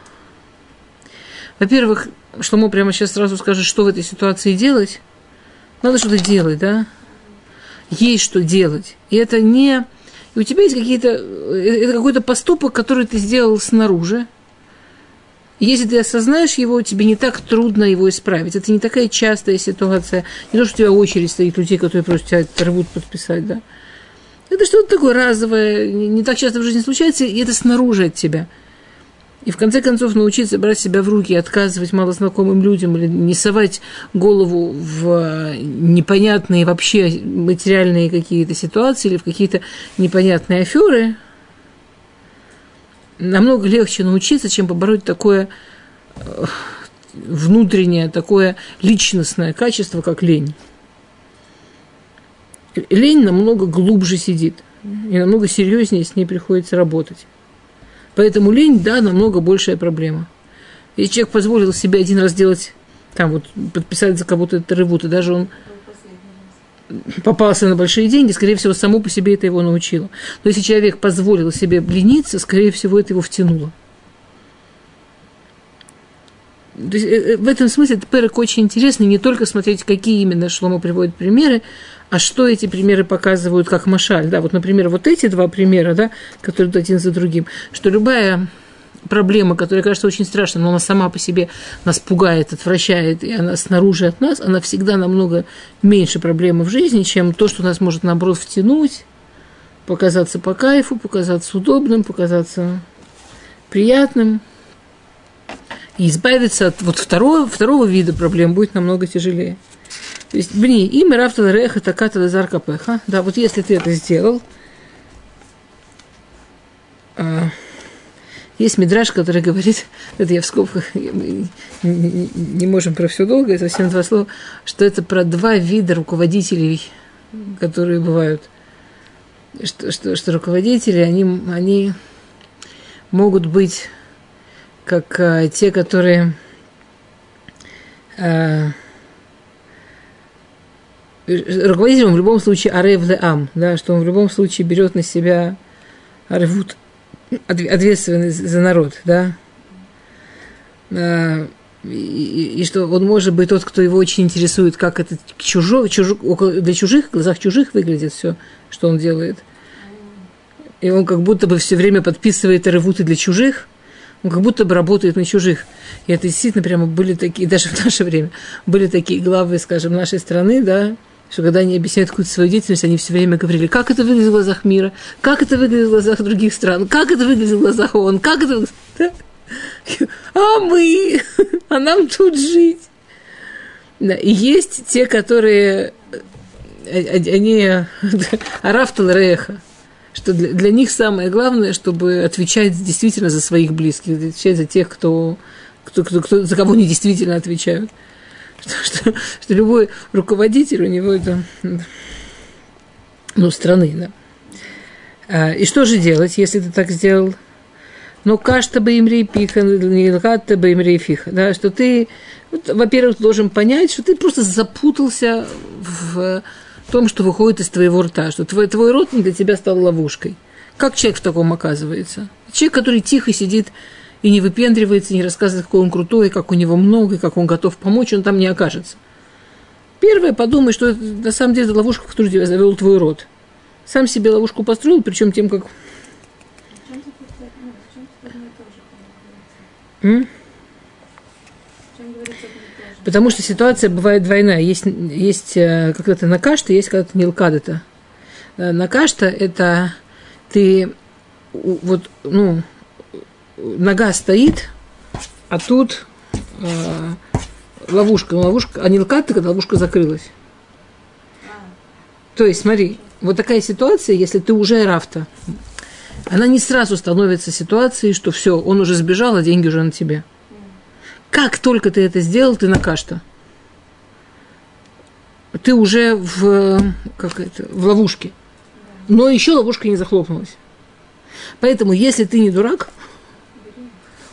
Во-первых, 1.60 2.08
Шломо 2.42 2.70
прямо 2.70 2.92
сейчас 2.92 3.12
сразу 3.12 3.38
скажет, 3.38 3.66
что 3.66 3.84
в 3.84 3.88
этой 3.88 4.02
ситуации 4.02 4.56
делать. 4.56 5.00
Надо 5.84 6.00
что-то 6.00 6.18
делать, 6.18 6.58
да? 6.58 6.88
Есть 7.92 8.24
что 8.24 8.42
делать. 8.42 8.96
И 9.12 9.18
это 9.18 9.40
не... 9.42 9.86
И 10.34 10.40
у 10.40 10.44
тебя 10.44 10.64
есть 10.64 10.76
какие-то... 10.76 11.10
Э, 11.10 11.84
это 11.84 11.94
какой-то 11.94 12.22
поступок, 12.22 12.74
который 12.74 13.06
ты 13.06 13.20
сделал 13.20 13.60
снаружи, 13.60 14.26
если 15.60 15.88
ты 15.88 16.00
осознаешь 16.00 16.56
его, 16.56 16.82
тебе 16.82 17.06
не 17.06 17.16
так 17.16 17.40
трудно 17.40 17.84
его 17.84 18.10
исправить. 18.10 18.56
Это 18.56 18.72
не 18.72 18.80
такая 18.80 19.08
частая 19.08 19.58
ситуация. 19.58 20.26
Не 20.52 20.60
то, 20.60 20.66
что 20.66 20.76
у 20.76 20.78
тебя 20.78 20.92
очередь 20.92 21.32
стоит 21.32 21.58
людей, 21.58 21.78
которые 21.78 22.04
просто 22.04 22.44
тебя 22.44 22.66
рвут 22.66 22.88
подписать, 22.90 23.46
да. 23.46 23.62
Это 24.50 24.66
что-то 24.66 24.96
такое 24.96 25.14
разовое, 25.14 25.92
не 25.92 26.24
так 26.24 26.38
часто 26.38 26.60
в 26.60 26.64
жизни 26.64 26.82
случается, 26.82 27.24
и 27.24 27.40
это 27.40 27.54
снаружи 27.54 28.06
от 28.06 28.14
тебя. 28.14 28.48
И 29.46 29.52
в 29.52 29.58
конце 29.58 29.82
концов 29.82 30.16
научиться 30.16 30.58
брать 30.58 30.80
себя 30.80 31.02
в 31.02 31.10
руки, 31.10 31.36
отказывать 31.36 31.92
малознакомым 31.92 32.62
людям 32.62 32.96
или 32.98 33.08
не 33.08 33.34
совать 33.34 33.82
голову 34.14 34.72
в 34.72 35.54
непонятные 35.58 36.66
вообще 36.66 37.22
материальные 37.24 38.10
какие-то 38.10 38.54
ситуации 38.54 39.10
или 39.10 39.18
в 39.18 39.24
какие-то 39.24 39.62
непонятные 39.98 40.62
аферы– 40.62 41.16
намного 43.24 43.68
легче 43.68 44.04
научиться, 44.04 44.50
чем 44.50 44.68
побороть 44.68 45.04
такое 45.04 45.50
э, 46.16 46.46
внутреннее, 47.14 48.10
такое 48.10 48.56
личностное 48.82 49.54
качество, 49.54 50.02
как 50.02 50.22
лень. 50.22 50.54
Лень 52.90 53.24
намного 53.24 53.66
глубже 53.66 54.18
сидит, 54.18 54.64
и 54.84 55.18
намного 55.18 55.48
серьезнее 55.48 56.04
с 56.04 56.16
ней 56.16 56.26
приходится 56.26 56.76
работать. 56.76 57.26
Поэтому 58.16 58.52
лень, 58.52 58.80
да, 58.80 59.02
намного 59.02 59.40
большая 59.40 59.78
проблема. 59.78 60.28
Если 60.98 61.14
человек 61.14 61.32
позволил 61.32 61.74
себе 61.74 62.00
один 62.00 62.20
раз 62.20 62.32
сделать, 62.32 62.74
там 63.16 63.32
вот, 63.32 63.44
подписать 63.74 64.18
за 64.18 64.26
кого-то 64.26 64.58
это 64.58 64.76
рывут, 64.76 65.04
и 65.04 65.08
даже 65.08 65.34
он 65.34 65.48
попался 67.24 67.68
на 67.68 67.76
большие 67.76 68.08
деньги, 68.08 68.32
скорее 68.32 68.56
всего, 68.56 68.74
само 68.74 69.00
по 69.00 69.10
себе 69.10 69.34
это 69.34 69.46
его 69.48 69.62
научило. 69.62 70.10
Но 70.44 70.50
если 70.50 70.62
человек 70.62 71.00
позволил 71.00 71.52
себе 71.52 71.80
лениться, 71.80 72.38
скорее 72.40 72.72
всего, 72.72 73.00
это 73.00 73.14
его 73.14 73.22
втянуло. 73.22 73.72
То 76.76 76.98
есть, 76.98 77.06
э, 77.06 77.34
э, 77.34 77.38
в 77.38 77.48
этом 77.48 77.70
смысле 77.70 77.98
этот 77.98 78.10
перек 78.10 78.38
очень 78.38 78.64
интересный, 78.64 79.06
не 79.06 79.18
только 79.18 79.46
смотреть, 79.46 79.84
какие 79.84 80.22
именно 80.22 80.50
Шломо 80.50 80.80
приводит 80.80 81.16
примеры, 81.16 81.62
а 82.10 82.20
что 82.20 82.48
эти 82.48 82.66
примеры 82.66 83.04
показывают 83.04 83.68
как 83.68 83.86
машаль. 83.86 84.28
Да, 84.28 84.42
вот, 84.42 84.54
например, 84.54 84.90
вот 84.90 85.08
эти 85.08 85.28
два 85.28 85.48
примера, 85.48 85.94
да, 85.94 86.12
которые 86.42 86.72
один 86.76 87.00
за 87.00 87.12
другим, 87.12 87.46
что 87.72 87.90
любая 87.90 88.48
проблема, 89.10 89.56
которая 89.56 89.84
кажется 89.84 90.08
очень 90.08 90.26
страшной, 90.26 90.64
но 90.64 90.70
она 90.70 90.80
сама 90.80 91.10
по 91.10 91.20
себе 91.20 91.50
нас 91.86 92.00
пугает, 92.00 92.54
отвращает, 92.54 93.24
и 93.24 93.34
она 93.34 93.56
снаружи 93.56 94.08
от 94.08 94.22
нас, 94.22 94.40
она 94.40 94.62
всегда 94.62 94.98
намного 94.98 95.46
меньше 95.82 96.20
проблемы 96.20 96.64
в 96.64 96.70
жизни, 96.70 97.04
чем 97.04 97.34
то, 97.34 97.48
что 97.48 97.64
нас 97.64 97.82
может, 97.82 98.04
наоборот, 98.04 98.38
втянуть, 98.38 99.06
показаться 99.86 100.40
по 100.40 100.54
кайфу, 100.54 100.98
показаться 100.98 101.58
удобным, 101.58 102.04
показаться 102.04 102.80
приятным. 103.70 104.40
И 105.98 106.10
избавиться 106.10 106.68
от 106.68 106.82
вот 106.82 106.98
второго, 106.98 107.48
второго 107.48 107.86
вида 107.86 108.14
проблем 108.14 108.54
будет 108.54 108.74
намного 108.74 109.06
тяжелее. 109.06 109.58
То 110.32 110.38
есть, 110.38 110.56
блин, 110.56 110.90
имя 110.90 111.18
Рафтала 111.18 111.52
Реха 111.52 111.80
Таката 111.80 112.20
Лазар 112.20 112.48
Капеха. 112.48 113.00
Да, 113.06 113.22
вот 113.22 113.38
если 113.38 113.62
ты 113.62 113.76
это 113.76 113.92
сделал, 113.92 114.42
а, 117.16 117.50
есть 118.58 118.78
мидраж, 118.80 119.12
который 119.12 119.42
говорит, 119.42 119.86
это 120.18 120.34
я 120.34 120.42
в 120.42 120.46
скобках, 120.46 120.96
не, 120.96 121.48
не 121.84 122.68
можем 122.68 122.96
про 122.96 123.08
все 123.08 123.26
долго, 123.26 123.54
это 123.54 123.70
совсем 123.70 123.90
два 123.90 124.02
слова, 124.02 124.28
что 124.66 124.86
это 124.86 125.04
про 125.04 125.24
два 125.24 125.58
вида 125.58 125.96
руководителей, 125.96 126.82
которые 127.60 128.00
бывают. 128.00 128.42
Что, 129.64 129.92
что, 129.92 130.16
что 130.16 130.32
руководители, 130.32 130.98
они, 130.98 131.24
они 131.52 131.94
могут 133.12 133.46
быть 133.46 133.90
как 134.86 135.20
а, 135.20 135.48
те, 135.48 135.72
которые 135.72 136.34
а, 138.18 138.72
руководитель 141.28 142.06
в 142.06 142.18
любом 142.18 142.40
случае 142.40 142.74
арев 142.74 143.06
де 143.08 143.18
ам, 143.22 143.50
да, 143.56 143.78
что 143.78 143.94
он 143.94 144.02
в 144.02 144.06
любом 144.06 144.30
случае 144.30 144.68
берет 144.68 144.96
на 144.96 145.04
себя 145.04 145.56
аревут, 146.28 146.76
ответственность 147.48 148.48
за 148.48 148.60
народ, 148.60 149.02
да, 149.06 149.36
а, 150.92 151.48
и, 151.84 152.54
и 152.58 152.66
что 152.66 152.86
он 152.86 153.06
может 153.06 153.34
быть 153.34 153.50
тот, 153.50 153.64
кто 153.64 153.82
его 153.82 153.98
очень 153.98 154.24
интересует, 154.24 154.78
как 154.78 155.00
это 155.00 155.18
чужо, 155.38 155.88
чужо, 155.88 156.16
для 156.16 156.74
чужих, 156.74 157.08
в 157.08 157.12
глазах 157.12 157.40
чужих 157.40 157.74
выглядит 157.74 158.14
все, 158.14 158.36
что 158.70 158.88
он 158.88 158.98
делает. 158.98 159.38
И 160.80 160.90
он 160.90 161.06
как 161.06 161.22
будто 161.22 161.48
бы 161.48 161.58
все 161.58 161.76
время 161.76 162.02
подписывает 162.02 162.68
ревуты 162.68 163.04
для 163.04 163.16
чужих, 163.16 163.68
как 164.30 164.42
будто 164.42 164.66
бы 164.66 164.74
работает 164.74 165.16
на 165.16 165.26
чужих. 165.26 165.66
И 166.08 166.14
это 166.14 166.28
действительно 166.28 166.64
прямо 166.64 166.86
были 166.86 167.14
такие, 167.14 167.48
даже 167.48 167.70
в 167.70 167.86
наше 167.86 168.04
время, 168.04 168.32
были 168.66 168.88
такие 168.88 169.22
главы, 169.22 169.60
скажем, 169.60 169.94
нашей 169.94 170.20
страны, 170.20 170.62
да, 170.62 170.96
что 171.30 171.42
когда 171.42 171.62
они 171.62 171.76
объясняют 171.76 172.10
какую-то 172.12 172.32
свою 172.32 172.50
деятельность, 172.50 172.84
они 172.84 172.98
все 172.98 173.14
время 173.14 173.38
говорили, 173.38 173.68
как 173.68 173.92
это 173.92 174.04
выглядит 174.04 174.30
в 174.30 174.32
глазах 174.32 174.66
мира, 174.66 174.94
как 175.22 175.42
это 175.42 175.58
выглядит 175.58 175.88
в 175.88 175.92
глазах 175.92 176.22
других 176.22 176.54
стран, 176.54 176.88
как 176.88 177.12
это 177.12 177.26
выглядит 177.26 177.56
в 177.56 177.60
глазах 177.60 177.96
ООН, 177.96 178.20
как 178.20 178.44
это 178.44 178.60
выглядит... 178.60 179.14
А 180.34 180.60
мы, 180.60 181.22
а 181.70 181.80
нам 181.80 182.08
тут 182.08 182.40
жить. 182.40 182.80
Да, 184.00 184.16
и 184.16 184.32
есть 184.32 184.88
те, 184.88 185.06
которые, 185.06 185.94
э, 186.86 187.18
они, 187.18 187.86
Арафтал 188.62 189.10
Реха, 189.12 189.62
что 190.14 190.34
для, 190.34 190.54
для 190.54 190.72
них 190.72 190.92
самое 190.92 191.30
главное, 191.30 191.74
чтобы 191.74 192.24
отвечать 192.24 192.82
действительно 192.84 193.30
за 193.30 193.42
своих 193.42 193.74
близких, 193.74 194.16
отвечать 194.16 194.58
за 194.58 194.66
тех, 194.66 194.90
кто, 194.90 195.38
кто, 195.84 196.04
кто, 196.04 196.22
кто 196.22 196.46
за 196.46 196.56
кого 196.56 196.74
они 196.74 196.88
действительно 196.88 197.36
отвечают 197.36 197.90
что, 198.62 198.84
что, 198.84 199.14
что 199.42 199.54
любой 199.54 199.90
руководитель 200.12 200.84
у 200.84 200.88
него 200.88 201.14
это, 201.14 201.44
ну, 203.36 203.52
страны, 203.52 203.94
да. 203.96 204.12
А, 205.28 205.52
и 205.52 205.66
что 205.66 205.86
же 205.86 205.98
делать, 205.98 206.38
если 206.38 206.60
ты 206.60 206.72
так 206.72 206.92
сделал? 206.92 207.34
Ну, 208.24 208.38
кашта 208.38 208.80
бы 208.80 208.98
имри 208.98 209.24
пиха, 209.24 209.62
не 209.62 210.18
ката 210.20 210.56
бы 210.56 210.72
имри 210.72 210.98
фиха, 210.98 211.32
да, 211.32 211.54
что 211.54 211.70
ты, 211.72 212.08
во-первых, 212.52 213.18
должен 213.20 213.50
понять, 213.50 213.92
что 213.92 214.04
ты 214.04 214.16
просто 214.16 214.44
запутался 214.44 215.46
в 215.82 216.42
том, 216.92 217.08
что 217.08 217.24
выходит 217.24 217.60
из 217.60 217.70
твоего 217.70 218.02
рта, 218.02 218.32
что 218.32 218.46
твой, 218.46 218.68
твой 218.68 218.92
рот 218.92 219.10
для 219.12 219.32
тебя 219.32 219.56
стал 219.56 219.80
ловушкой. 219.80 220.36
Как 220.78 220.96
человек 220.96 221.20
в 221.20 221.22
таком 221.22 221.54
оказывается? 221.54 222.30
Человек, 222.52 222.74
который 222.74 223.00
тихо 223.00 223.32
сидит 223.34 223.68
и 224.22 224.30
не 224.30 224.42
выпендривается, 224.42 225.14
не 225.14 225.24
рассказывает, 225.24 225.66
какой 225.66 225.82
он 225.82 225.92
крутой, 225.92 226.30
как 226.30 226.52
у 226.52 226.56
него 226.56 226.76
много, 226.76 227.18
как 227.18 227.38
он 227.38 227.46
готов 227.46 227.78
помочь, 227.78 228.14
он 228.14 228.24
там 228.24 228.38
не 228.38 228.48
окажется. 228.48 228.98
Первое, 230.00 230.34
подумай, 230.34 230.74
что 230.74 230.90
это 230.90 231.02
на 231.02 231.32
самом 231.32 231.54
деле 231.54 231.68
это 231.68 231.78
ловушка, 231.78 232.08
которую 232.08 232.32
тебя 232.32 232.46
завел 232.46 232.76
твой 232.76 232.98
род. 232.98 233.28
Сам 233.86 234.08
себе 234.08 234.32
ловушку 234.32 234.64
построил, 234.64 235.02
причем 235.02 235.32
тем, 235.32 235.50
как... 235.50 235.66
М? 240.02 240.28
Потому 243.06 243.30
что 243.30 243.42
ситуация 243.42 243.90
бывает 243.90 244.24
двойная. 244.24 244.60
Есть, 244.60 244.86
есть 244.86 245.58
э, 245.58 245.94
когда-то 245.96 246.26
накашта, 246.26 246.74
есть 246.74 246.90
когда-то 246.90 247.18
нилкадата. 247.18 247.82
Э, 248.58 248.72
накашта– 248.72 249.26
это 249.28 249.94
ты 250.50 250.94
вот, 251.54 252.10
ну, 252.24 252.62
нога 253.58 254.14
стоит, 254.14 254.70
а 255.50 255.60
тут 255.60 256.06
э, 256.60 257.14
ловушка, 257.90 258.36
ловушка, 258.36 258.82
а 258.82 258.90
не 258.90 259.04
когда 259.04 259.50
ловушка 259.50 259.76
закрылась. 259.76 260.30
То 262.36 262.46
есть, 262.46 262.62
смотри, 262.62 263.00
вот 263.22 263.38
такая 263.38 263.62
ситуация, 263.62 264.16
если 264.16 264.40
ты 264.40 264.54
уже 264.54 264.86
рафта, 264.86 265.28
она 266.30 266.48
не 266.48 266.60
сразу 266.60 266.98
становится 266.98 267.52
ситуацией, 267.52 268.14
что 268.14 268.32
все, 268.32 268.60
он 268.60 268.80
уже 268.80 268.96
сбежал, 268.96 269.36
а 269.36 269.44
деньги 269.44 269.68
уже 269.68 269.84
на 269.84 269.92
тебе. 269.92 270.24
Как 271.34 271.58
только 271.58 271.90
ты 271.90 272.02
это 272.02 272.22
сделал, 272.22 272.56
ты 272.56 272.68
на 272.68 272.78
кашта. 272.78 273.20
Ты 275.64 275.74
уже 275.74 276.16
в, 276.16 276.94
как 277.18 277.40
это, 277.40 277.68
в 277.72 277.88
ловушке. 277.88 278.32
Но 279.08 279.28
еще 279.30 279.54
ловушка 279.54 279.88
не 279.88 279.96
захлопнулась. 279.96 280.56
Поэтому, 281.60 281.92
если 281.92 282.26
ты 282.26 282.40
не 282.40 282.52
дурак, 282.52 282.90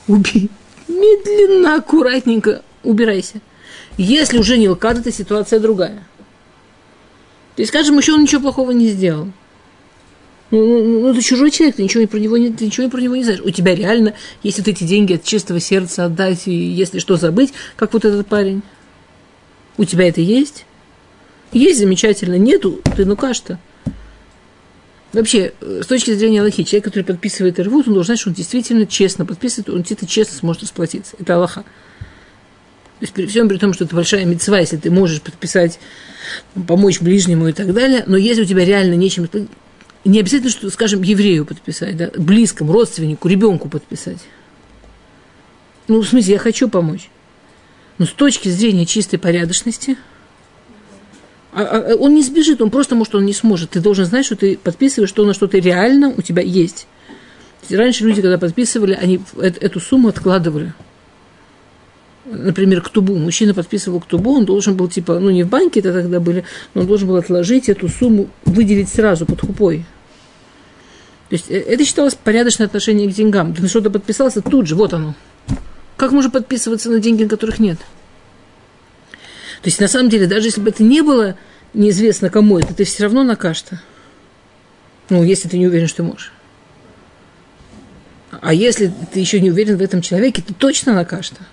убей. 0.09 0.51
Медленно, 0.89 1.77
аккуратненько 1.77 2.63
убирайся. 2.83 3.41
Если 3.97 4.37
уже 4.37 4.59
не 4.59 4.69
лкад, 4.69 4.99
это 4.99 5.11
ситуация 5.11 5.59
другая. 5.59 6.07
То 7.57 7.63
есть, 7.63 7.71
скажем, 7.71 7.97
еще 7.97 8.13
он 8.13 8.23
ничего 8.23 8.43
плохого 8.43 8.73
не 8.73 8.89
сделал. 8.89 9.33
Ну, 10.51 10.67
ну, 10.67 10.85
ну, 10.85 11.01
ну 11.01 11.15
ты 11.15 11.23
чужой 11.23 11.51
человек, 11.51 11.77
ты 11.77 11.85
ничего, 11.85 12.07
про 12.07 12.19
него 12.19 12.37
не, 12.37 12.51
ты 12.51 12.67
ничего 12.67 12.89
про 12.89 13.01
него 13.01 13.15
не 13.15 13.23
знаешь. 13.23 13.41
У 13.41 13.51
тебя 13.51 13.75
реально, 13.75 14.15
если 14.43 14.63
ты 14.63 14.73
эти 14.73 14.85
деньги 14.85 15.15
от 15.15 15.25
чистого 15.25 15.61
сердца 15.61 16.05
отдать, 16.05 16.49
и 16.49 16.53
если 16.53 16.99
что 16.99 17.17
забыть, 17.17 17.53
как 17.77 17.93
вот 17.93 18.05
этот 18.05 18.27
парень. 18.27 18.63
У 19.77 19.85
тебя 19.85 20.09
это 20.09 20.21
есть? 20.21 20.67
Есть 21.53 21.79
замечательно, 21.79 22.37
нету, 22.37 22.81
ты 22.97 23.05
ну 23.05 23.17
что 23.33 23.59
Вообще, 25.13 25.53
э, 25.61 25.81
с 25.83 25.87
точки 25.87 26.13
зрения 26.13 26.41
Аллахи, 26.41 26.63
человек, 26.63 26.85
который 26.85 27.03
подписывает 27.03 27.59
Ирвут, 27.59 27.89
он 27.89 27.95
должен 27.95 28.07
знать, 28.07 28.21
что 28.21 28.31
он 28.31 28.35
действительно 28.35 28.87
честно 28.87 29.27
подписывает, 29.27 29.69
он 29.69 29.79
действительно 29.79 30.09
честно 30.09 30.37
сможет 30.37 30.63
расплатиться. 30.63 31.17
Это 31.19 31.35
Аллаха. 31.35 31.63
То 31.63 33.05
есть 33.05 33.15
при 33.15 33.27
всем 33.27 33.49
при 33.49 33.57
том, 33.57 33.73
что 33.73 33.85
это 33.85 33.97
большая 33.97 34.25
мецва, 34.25 34.61
если 34.61 34.77
ты 34.77 34.91
можешь 34.91 35.23
подписать, 35.23 35.81
помочь 36.69 37.01
ближнему 37.01 37.49
и 37.49 37.53
так 37.53 37.73
далее, 37.73 38.05
но 38.07 38.17
если 38.17 38.43
у 38.43 38.45
тебя 38.45 38.65
реально 38.65 38.95
нечем 38.95 39.27
не 40.05 40.21
обязательно, 40.21 40.51
что, 40.51 40.71
скажем, 40.71 41.03
еврею 41.03 41.45
подписать, 41.45 41.97
да, 41.97 42.11
близкому, 42.17 42.73
родственнику, 42.73 43.29
ребенку 43.29 43.69
подписать. 43.69 44.21
Ну, 45.89 46.01
в 46.01 46.09
смысле, 46.09 46.35
я 46.35 46.39
хочу 46.39 46.69
помочь. 46.69 47.11
Но 47.99 48.07
с 48.07 48.11
точки 48.11 48.49
зрения 48.49 48.87
чистой 48.87 49.19
порядочности– 49.19 49.97
а, 51.53 51.63
а, 51.63 51.95
он 51.97 52.15
не 52.15 52.23
сбежит, 52.23 52.63
он 52.63 52.71
просто, 52.71 52.95
может, 52.95 53.15
он 53.15 53.25
не 53.25 53.33
сможет. 53.33 53.71
Ты 53.71 53.81
должен 53.81 54.05
знать, 54.05 54.25
что 54.25 54.37
ты 54.37 54.57
подписываешь 54.57 55.11
что 55.11 55.25
на 55.25 55.35
что-то 55.35 55.59
реально 55.59 56.15
у 56.17 56.23
тебя 56.23 56.43
есть. 56.43 56.87
Раньше 57.69 58.05
люди, 58.05 58.23
когда 58.23 58.39
подписывали, 58.39 58.95
они 58.95 59.21
эту 59.37 59.81
сумму 59.81 60.09
откладывали. 60.09 60.73
Например, 62.33 62.81
к 62.81 62.89
тубу. 62.89 63.17
Мужчина 63.17 63.55
подписывал 63.55 64.01
к 64.01 64.07
тубу, 64.07 64.37
он 64.37 64.45
должен 64.45 64.77
был, 64.77 64.89
типа, 64.89 65.19
ну, 65.19 65.31
не 65.31 65.43
в 65.43 65.49
банке 65.49 65.81
это 65.81 65.93
тогда 65.93 66.21
были, 66.21 66.45
но 66.75 66.83
он 66.83 66.87
должен 66.87 67.09
был 67.09 67.17
отложить 67.17 67.69
эту 67.69 67.89
сумму, 67.89 68.29
выделить 68.45 68.89
сразу 68.89 69.27
под 69.27 69.41
хупой. 69.41 69.85
То 71.29 71.35
есть 71.35 71.51
э, 71.51 71.59
это 71.59 71.85
считалось 71.85 72.15
порядочное 72.15 72.67
отношение 72.67 73.09
к 73.09 73.15
деньгам. 73.15 73.55
Ты 73.55 73.63
на 73.63 73.69
что-то 73.69 73.91
подписался, 73.91 74.43
тут 74.43 74.67
же, 74.67 74.77
вот 74.77 74.93
оно. 74.93 75.15
Как 75.97 76.13
можно 76.13 76.31
подписываться 76.31 76.89
на 76.91 77.01
деньги, 77.01 77.25
которых 77.25 77.59
нет? 77.59 77.79
То 79.63 79.67
есть, 79.67 79.81
на 79.81 79.89
самом 79.89 80.09
деле, 80.09 80.27
даже 80.27 80.49
если 80.49 80.61
бы 80.61 80.71
это 80.71 80.83
не 80.83 81.03
было 81.03 81.37
неизвестно 81.75 82.31
кому 82.31 82.59
это, 82.59 82.75
ты 82.75 82.85
все 82.85 83.05
равно 83.05 83.23
на 83.25 83.37
кашта. 83.37 83.83
Ну, 85.09 85.25
если 85.25 85.49
ты 85.49 85.59
не 85.59 85.67
уверен, 85.67 85.89
что 85.89 86.03
можешь. 86.03 86.33
А 88.41 88.55
если 88.55 88.93
ты 89.13 89.19
еще 89.19 89.41
не 89.41 89.51
уверен 89.51 89.77
в 89.77 89.83
этом 89.83 90.01
человеке, 90.01 90.43
ты 90.47 90.55
точно 90.55 90.95
на 90.95 91.05
кашта. 91.05 91.45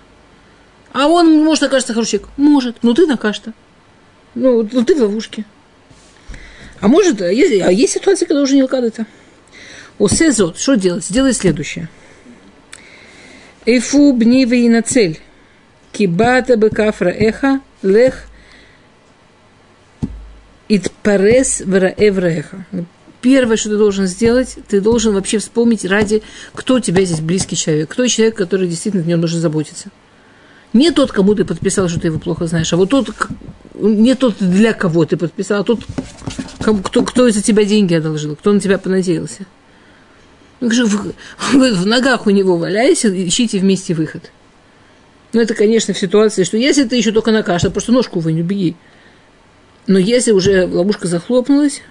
А 0.92 1.06
он 1.08 1.44
может 1.44 1.62
окажется 1.64 1.94
хороший 1.94 2.12
человек? 2.12 2.30
Может. 2.36 2.76
Ну, 2.82 2.94
ты 2.94 3.06
на 3.06 3.16
кашта. 3.16 3.52
Ну, 4.34 4.68
ну 4.70 4.84
ты 4.84 4.94
в 4.94 5.00
ловушке. 5.00 5.44
А 6.80 6.88
может, 6.88 7.20
а 7.22 7.32
есть, 7.32 7.60
а 7.60 7.72
есть 7.72 7.94
ситуация, 7.94 8.26
когда 8.26 8.42
уже 8.42 8.54
не 8.54 8.62
лкадата. 8.62 9.06
У 9.98 10.08
Сезот, 10.08 10.58
что 10.58 10.76
делать? 10.76 11.04
Сделай 11.04 11.32
следующее. 11.32 11.88
Эйфу 13.66 14.12
бнивы 14.12 14.68
на 14.68 14.82
цель. 14.82 15.20
Кибата 15.92 16.56
бекафра 16.56 17.08
эха 17.08 17.60
лех 17.82 18.28
итпарес 20.68 21.62
враэвреха. 21.64 22.64
первое, 23.20 23.56
что 23.56 23.70
ты 23.70 23.78
должен 23.78 24.06
сделать, 24.06 24.56
ты 24.68 24.80
должен 24.80 25.14
вообще 25.14 25.38
вспомнить 25.38 25.84
ради, 25.84 26.22
кто 26.54 26.74
у 26.74 26.80
тебя 26.80 27.04
здесь 27.04 27.20
близкий 27.20 27.56
человек, 27.56 27.90
кто 27.90 28.06
человек, 28.06 28.36
который 28.36 28.68
действительно 28.68 29.02
в 29.02 29.06
нем 29.06 29.20
нужно 29.20 29.40
заботиться. 29.40 29.90
Не 30.72 30.90
тот, 30.90 31.12
кому 31.12 31.34
ты 31.34 31.44
подписал, 31.44 31.88
что 31.88 32.00
ты 32.00 32.08
его 32.08 32.18
плохо 32.18 32.46
знаешь, 32.46 32.72
а 32.72 32.76
вот 32.76 32.90
тот, 32.90 33.10
не 33.74 34.14
тот, 34.14 34.36
для 34.38 34.72
кого 34.72 35.04
ты 35.06 35.16
подписал, 35.16 35.62
а 35.62 35.64
тот, 35.64 35.80
кто, 36.84 37.02
кто 37.02 37.26
из-за 37.28 37.42
тебя 37.42 37.64
деньги 37.64 37.94
одолжил, 37.94 38.36
кто 38.36 38.52
на 38.52 38.60
тебя 38.60 38.78
понадеялся. 38.78 39.46
В, 40.60 40.68
в, 40.68 41.12
в 41.54 41.86
ногах 41.86 42.26
у 42.26 42.30
него 42.30 42.56
валяйся, 42.56 43.08
ищите 43.08 43.58
вместе 43.58 43.94
выход. 43.94 44.30
Ну, 45.32 45.40
это, 45.40 45.54
конечно, 45.54 45.94
в 45.94 45.98
ситуации, 45.98 46.44
что 46.44 46.56
если 46.56 46.84
ты 46.84 46.96
еще 46.96 47.12
только 47.12 47.32
на 47.32 47.42
кашу, 47.42 47.70
просто 47.70 47.92
ножку 47.92 48.18
вынь, 48.20 48.40
беги. 48.42 48.76
Но 49.86 49.98
если 49.98 50.32
уже 50.32 50.66
ловушка 50.66 51.06
захлопнулась, 51.06 51.82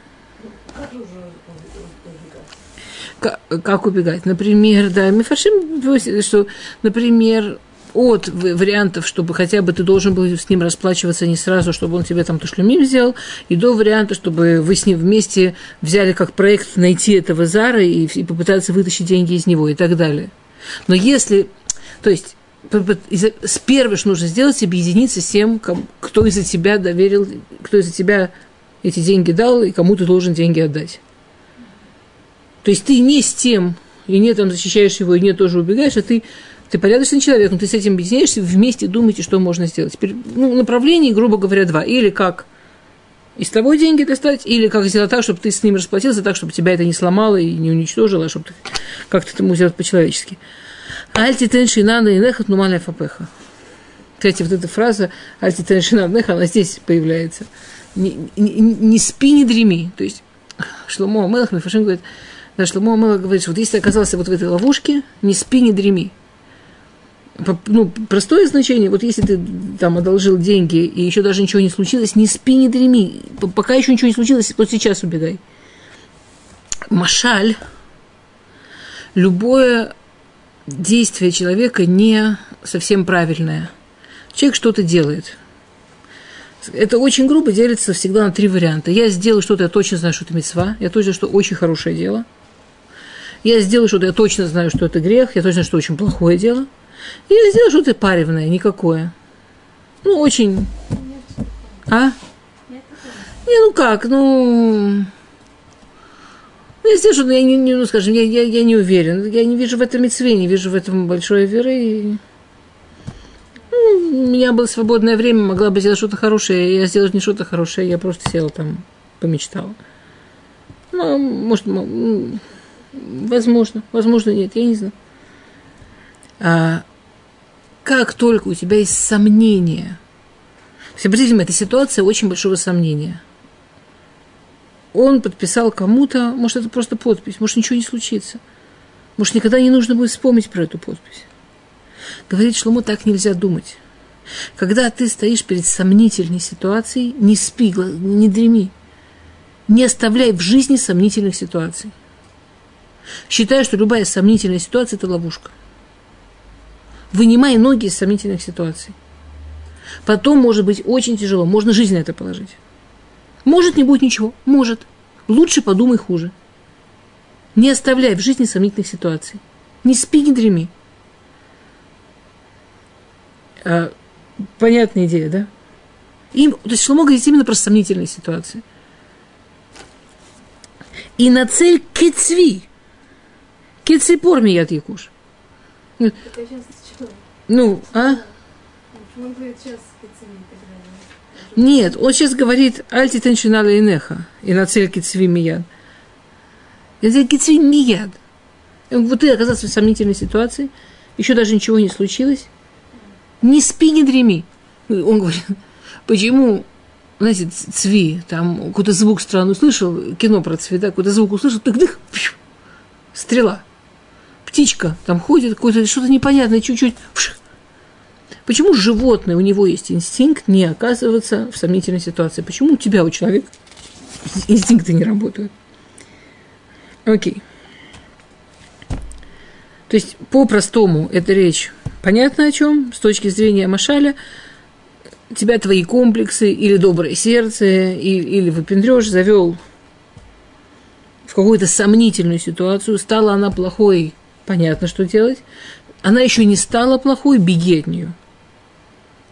как, 3.19 3.85
убегать? 3.85 4.25
Например, 4.25 4.91
да, 4.91 5.09
Мифашим, 5.09 6.21
что, 6.21 6.45
например, 6.83 7.59
от 7.97 8.27
вариантов, 8.27 9.07
чтобы 9.07 9.33
хотя 9.33 9.63
бы 9.63 9.73
ты 9.73 9.81
должен 9.81 10.13
был 10.13 10.25
с 10.25 10.49
ним 10.49 10.61
расплачиваться 10.61 11.25
не 11.25 11.35
сразу, 11.35 11.73
чтобы 11.73 11.97
он 11.97 12.03
тебе 12.03 12.23
там 12.23 12.37
тушлюмим 12.37 12.85
сделал, 12.85 13.15
и 13.49 13.55
до 13.55 13.73
варианта, 13.73 14.13
чтобы 14.13 14.61
вы 14.61 14.75
с 14.75 14.85
ним 14.85 14.99
вместе 14.99 15.55
взяли 15.81 16.13
как 16.13 16.33
проект 16.33 16.77
найти 16.77 17.13
этого 17.13 17.47
Зара 17.47 17.81
и, 17.81 18.05
и 18.05 18.23
попытаться 18.23 18.71
вытащить 18.71 19.07
деньги 19.07 19.33
из 19.33 19.47
него 19.47 19.67
и 19.67 19.73
так 19.73 19.97
далее. 19.97 20.29
Но 20.87 20.93
если, 20.93 21.47
то 22.03 22.11
есть, 22.11 22.35
с 22.71 23.59
первым, 23.65 23.97
что 23.97 24.09
нужно 24.09 24.27
сделать, 24.27 24.61
объединиться 24.61 25.19
с 25.19 25.25
тем, 25.25 25.59
кто 25.99 26.25
из-за 26.27 26.43
тебя 26.43 26.77
доверил, 26.77 27.27
кто 27.63 27.77
из-за 27.77 27.91
тебя 27.91 28.29
эти 28.83 28.99
деньги 28.99 29.31
дал 29.31 29.63
и 29.63 29.71
кому 29.71 29.95
ты 29.95 30.05
должен 30.05 30.35
деньги 30.35 30.59
отдать. 30.59 30.99
То 32.63 32.69
есть 32.69 32.85
ты 32.85 32.99
не 32.99 33.23
с 33.23 33.33
тем, 33.33 33.75
и 34.05 34.19
не 34.19 34.33
там 34.33 34.51
защищаешь 34.51 34.99
его, 34.99 35.15
и 35.15 35.19
не 35.19 35.33
тоже 35.33 35.59
убегаешь, 35.59 35.97
а 35.97 36.01
ты 36.01 36.23
ты 36.69 36.79
порядочный 36.79 37.21
человек, 37.21 37.51
но 37.51 37.57
ты 37.57 37.67
с 37.67 37.73
этим 37.73 37.93
объединяешься, 37.93 38.41
вместе 38.41 38.87
думаете, 38.87 39.23
что 39.23 39.39
можно 39.39 39.67
сделать. 39.67 39.93
Теперь, 39.93 40.15
ну, 40.35 40.53
направлений, 40.53 41.13
грубо 41.13 41.37
говоря, 41.37 41.65
два. 41.65 41.83
Или 41.83 42.09
как 42.09 42.45
из 43.37 43.49
того 43.49 43.75
деньги 43.75 44.03
достать, 44.03 44.41
или 44.45 44.67
как 44.67 44.85
сделать 44.85 45.09
так, 45.09 45.23
чтобы 45.23 45.39
ты 45.39 45.51
с 45.51 45.63
ним 45.63 45.75
расплатился, 45.75 46.21
так, 46.21 46.35
чтобы 46.35 46.51
тебя 46.51 46.73
это 46.73 46.83
не 46.83 46.93
сломало 46.93 47.37
и 47.37 47.53
не 47.53 47.71
уничтожило, 47.71 48.25
а 48.25 48.29
чтобы 48.29 48.45
ты 48.45 48.53
как-то 49.09 49.31
это 49.31 49.55
сделать 49.55 49.75
по-человечески. 49.75 50.37
Альти 51.13 51.47
теншинана 51.47 52.09
и 52.09 52.19
нехат 52.19 52.49
нумаля 52.49 52.79
фапеха. 52.79 53.27
Кстати, 54.17 54.41
вот 54.41 54.51
эта 54.51 54.67
фраза 54.67 55.11
«Альти 55.39 55.63
теншинана 55.63 56.13
неха», 56.17 56.33
она 56.33 56.47
здесь 56.47 56.79
появляется. 56.85 57.45
Не, 57.95 58.17
не, 58.35 58.51
не 58.59 58.99
спи, 58.99 59.31
не 59.31 59.45
дреми. 59.45 59.91
То 59.95 60.03
есть 60.03 60.23
Шломо 60.87 61.25
Амелах, 61.25 61.51
Мефашин 61.51 61.83
говорит, 61.83 62.01
да, 62.57 62.65
Шломо 62.65 62.95
Амелах 62.95 63.21
говорит, 63.21 63.43
что 63.43 63.51
вот 63.51 63.59
если 63.59 63.73
ты 63.73 63.77
оказался 63.77 64.17
вот 64.17 64.27
в 64.27 64.31
этой 64.31 64.47
ловушке, 64.47 65.03
не 65.21 65.33
спи, 65.33 65.61
не 65.61 65.71
дреми 65.71 66.11
ну, 67.67 67.91
простое 68.09 68.47
значение, 68.47 68.89
вот 68.89 69.03
если 69.03 69.21
ты 69.21 69.39
там 69.79 69.97
одолжил 69.97 70.37
деньги, 70.37 70.85
и 70.85 71.03
еще 71.03 71.21
даже 71.21 71.41
ничего 71.41 71.59
не 71.59 71.69
случилось, 71.69 72.15
не 72.15 72.25
спи, 72.25 72.55
не 72.55 72.69
дреми. 72.69 73.21
Пока 73.55 73.75
еще 73.75 73.91
ничего 73.91 74.07
не 74.07 74.13
случилось, 74.13 74.53
вот 74.57 74.69
сейчас 74.69 75.03
убегай. 75.03 75.39
Машаль, 76.89 77.55
любое 79.13 79.93
действие 80.65 81.31
человека 81.31 81.85
не 81.85 82.37
совсем 82.63 83.05
правильное. 83.05 83.69
Человек 84.33 84.55
что-то 84.55 84.81
делает. 84.81 85.37
Это 86.73 86.97
очень 86.97 87.27
грубо 87.27 87.51
делится 87.51 87.93
всегда 87.93 88.25
на 88.25 88.31
три 88.31 88.47
варианта. 88.47 88.91
Я 88.91 89.09
сделаю 89.09 89.41
что-то, 89.41 89.63
я 89.63 89.69
точно 89.69 89.97
знаю, 89.97 90.13
что 90.13 90.25
это 90.25 90.33
мецва, 90.35 90.75
я 90.79 90.89
точно, 90.89 91.13
что 91.13 91.27
очень 91.27 91.55
хорошее 91.55 91.95
дело. 91.95 92.25
Я 93.43 93.59
сделаю 93.61 93.87
что-то, 93.87 94.07
я 94.07 94.11
точно 94.11 94.47
знаю, 94.47 94.69
что 94.69 94.85
это 94.85 94.99
грех, 94.99 95.35
я 95.35 95.41
точно, 95.41 95.53
знаю, 95.53 95.65
что 95.65 95.77
очень 95.77 95.97
плохое 95.97 96.37
дело– 96.37 96.65
и 97.29 97.51
сделал 97.51 97.69
что-то 97.69 97.93
паревное, 97.93 98.47
никакое. 98.47 99.13
Ну, 100.03 100.19
очень... 100.19 100.65
А? 101.89 102.11
Не, 102.69 103.65
ну 103.65 103.71
как, 103.73 104.05
ну... 104.05 105.05
Ну, 106.83 106.93
я 106.93 107.13
что 107.13 107.29
я 107.29 107.41
не, 107.43 107.57
не, 107.57 107.75
ну, 107.75 107.85
скажем, 107.85 108.13
я, 108.13 108.23
я, 108.23 108.43
я 108.43 108.63
не 108.63 108.77
уверен. 108.77 109.29
Я 109.29 109.43
не 109.43 109.57
вижу 109.57 109.77
в 109.77 109.81
этом 109.81 110.03
мецве, 110.03 110.35
не 110.35 110.47
вижу 110.47 110.69
в 110.69 110.75
этом 110.75 111.07
большой 111.07 111.45
веры. 111.45 111.73
И... 111.73 112.17
Ну, 113.71 114.23
у 114.23 114.27
меня 114.27 114.53
было 114.53 114.67
свободное 114.67 115.17
время, 115.17 115.43
могла 115.43 115.69
бы 115.69 115.81
сделать 115.81 115.97
что-то 115.97 116.15
хорошее. 116.15 116.77
Я 116.77 116.85
сделала 116.85 117.09
не 117.11 117.19
что-то 117.19 117.43
хорошее, 117.43 117.89
я 117.89 117.97
просто 117.97 118.29
села 118.29 118.49
там, 118.49 118.77
помечтала. 119.19 119.73
Ну, 120.93 121.17
может, 121.17 121.65
возможно, 122.93 123.83
возможно, 123.91 124.29
нет, 124.31 124.51
я 124.55 124.63
не 124.63 124.75
знаю. 124.75 124.93
А, 126.39 126.83
как 127.87 128.13
только 128.13 128.49
у 128.49 128.53
тебя 128.53 128.79
есть 128.79 128.97
сомнение, 128.97 129.97
все 130.97 131.07
обратите 131.07 131.29
внимание, 131.29 131.45
эта 131.45 131.53
ситуация 131.53 132.03
очень 132.03 132.27
большого 132.27 132.55
сомнения. 132.55 133.21
Он 134.91 135.21
подписал 135.21 135.71
кому-то, 135.71 136.31
может, 136.31 136.57
это 136.57 136.69
просто 136.69 136.97
подпись, 136.97 137.39
может, 137.39 137.55
ничего 137.55 137.77
не 137.77 137.83
случится. 137.83 138.39
Может, 139.15 139.35
никогда 139.35 139.61
не 139.61 139.69
нужно 139.69 139.95
будет 139.95 140.09
вспомнить 140.09 140.49
про 140.49 140.63
эту 140.63 140.77
подпись. 140.77 141.23
Говорит 142.29 142.57
Шломо, 142.57 142.81
так 142.81 143.05
нельзя 143.05 143.33
думать. 143.33 143.77
Когда 144.57 144.89
ты 144.89 145.07
стоишь 145.07 145.45
перед 145.45 145.65
сомнительной 145.65 146.41
ситуацией, 146.41 147.15
не 147.17 147.37
спи, 147.37 147.71
не 147.71 148.27
дреми. 148.27 148.69
Не 149.69 149.85
оставляй 149.85 150.33
в 150.33 150.41
жизни 150.41 150.75
сомнительных 150.75 151.37
ситуаций. 151.37 151.91
Считай, 153.29 153.63
что 153.63 153.77
любая 153.77 154.03
сомнительная 154.03 154.59
ситуация– 154.59 154.97
это 154.97 155.07
ловушка 155.07 155.51
вынимай 157.13 157.57
ноги 157.57 157.85
из 157.85 157.97
сомнительных 157.97 158.41
ситуаций. 158.41 158.93
Потом 160.05 160.37
может 160.37 160.65
быть 160.65 160.81
очень 160.85 161.17
тяжело, 161.17 161.45
можно 161.45 161.73
жизнь 161.73 161.93
на 161.93 161.99
это 161.99 162.13
положить. 162.13 162.55
Может, 163.45 163.77
не 163.77 163.83
будет 163.83 164.01
ничего, 164.01 164.33
может. 164.45 164.85
Лучше 165.27 165.61
подумай 165.61 165.97
хуже. 165.97 166.31
Не 167.55 167.69
оставляй 167.69 168.15
в 168.15 168.19
жизни 168.19 168.45
сомнительных 168.45 168.87
ситуаций. 168.87 169.39
Не 169.83 169.93
спи, 169.93 170.21
не 170.21 170.33
дреми. 170.33 170.67
А, 173.63 173.91
понятная 174.59 175.07
идея, 175.07 175.29
да? 175.29 175.47
Им, 176.33 176.51
то 176.51 176.69
есть 176.69 176.83
Шломо 176.83 177.03
говорит 177.03 177.25
именно 177.25 177.45
про 177.45 177.55
сомнительные 177.55 178.07
ситуации. 178.07 178.61
И 181.17 181.29
на 181.29 181.47
цель 181.47 181.81
кецви. 181.93 182.63
Кеципор 183.83 184.41
мият 184.41 184.71
якуш. 184.71 185.09
Ну, 187.47 187.81
а? 187.93 188.17
Нет, 191.55 191.97
он 191.97 192.13
сейчас 192.13 192.35
говорит 192.35 192.85
«Альти 192.91 193.19
теншинала 193.19 193.79
инеха» 193.79 194.27
и 194.43 194.53
на 194.53 194.65
цель 194.65 194.89
кицви 194.89 195.27
мияд. 195.27 195.61
Цель 197.01 197.27
кицви 197.27 197.57
мияд. 197.57 198.09
Вот 198.89 199.21
ты 199.21 199.31
оказался 199.31 199.67
в 199.67 199.69
сомнительной 199.69 200.13
ситуации, 200.13 200.69
еще 201.17 201.33
даже 201.33 201.55
ничего 201.55 201.79
не 201.79 201.89
случилось. 201.89 202.47
Не 203.41 203.61
спи, 203.61 203.91
не 203.91 204.03
дреми. 204.03 204.45
Он 204.89 205.19
говорит, 205.19 205.45
почему, 206.05 206.65
знаете, 207.19 207.49
цви, 207.49 208.21
там 208.27 208.67
какой-то 208.67 208.91
звук 208.91 209.21
странный 209.21 209.53
услышал, 209.53 210.15
кино 210.15 210.41
про 210.41 210.57
цвета, 210.57 210.87
какой-то 210.87 211.11
звук 211.11 211.31
услышал, 211.31 211.59
тык-дых, 211.59 211.99
стрела 213.13 213.63
птичка 214.47 214.95
там 215.05 215.19
ходит, 215.19 215.55
какое-то 215.55 215.85
что-то 215.85 216.07
непонятное, 216.07 216.61
чуть-чуть. 216.61 216.95
Почему 218.45 218.73
животное, 218.73 219.35
у 219.35 219.41
него 219.41 219.67
есть 219.67 219.91
инстинкт 219.91 220.47
не 220.47 220.65
оказываться 220.65 221.51
в 221.51 221.57
сомнительной 221.57 221.99
ситуации? 221.99 222.41
Почему 222.41 222.73
у 222.73 222.77
тебя, 222.77 223.03
у 223.03 223.09
человека 223.09 223.47
инстинкты 224.47 224.93
не 224.93 225.03
работают? 225.03 225.51
Окей. 227.05 227.41
То 229.89 229.95
есть, 229.95 230.17
по-простому, 230.31 231.09
эта 231.11 231.33
речь 231.33 231.71
понятна 232.01 232.47
о 232.47 232.51
чем, 232.51 232.91
с 232.93 232.99
точки 232.99 233.27
зрения 233.29 233.67
Машаля, 233.67 234.15
тебя 235.35 235.59
твои 235.59 235.83
комплексы 235.83 236.51
или 236.51 236.77
доброе 236.77 237.15
сердце, 237.15 237.65
или, 237.65 238.29
или 238.29 238.49
выпендрешь 238.49 239.09
завел 239.09 239.57
в 241.25 241.35
какую-то 241.35 241.67
сомнительную 241.67 242.39
ситуацию, 242.39 242.97
стала 242.97 243.33
она 243.33 243.51
плохой 243.51 244.13
понятно, 244.47 244.87
что 244.87 245.05
делать. 245.05 245.37
Она 246.01 246.21
еще 246.21 246.45
не 246.45 246.55
стала 246.55 246.97
плохой, 246.97 247.37
беги 247.37 247.81
от 247.81 247.87
нее. 247.87 248.11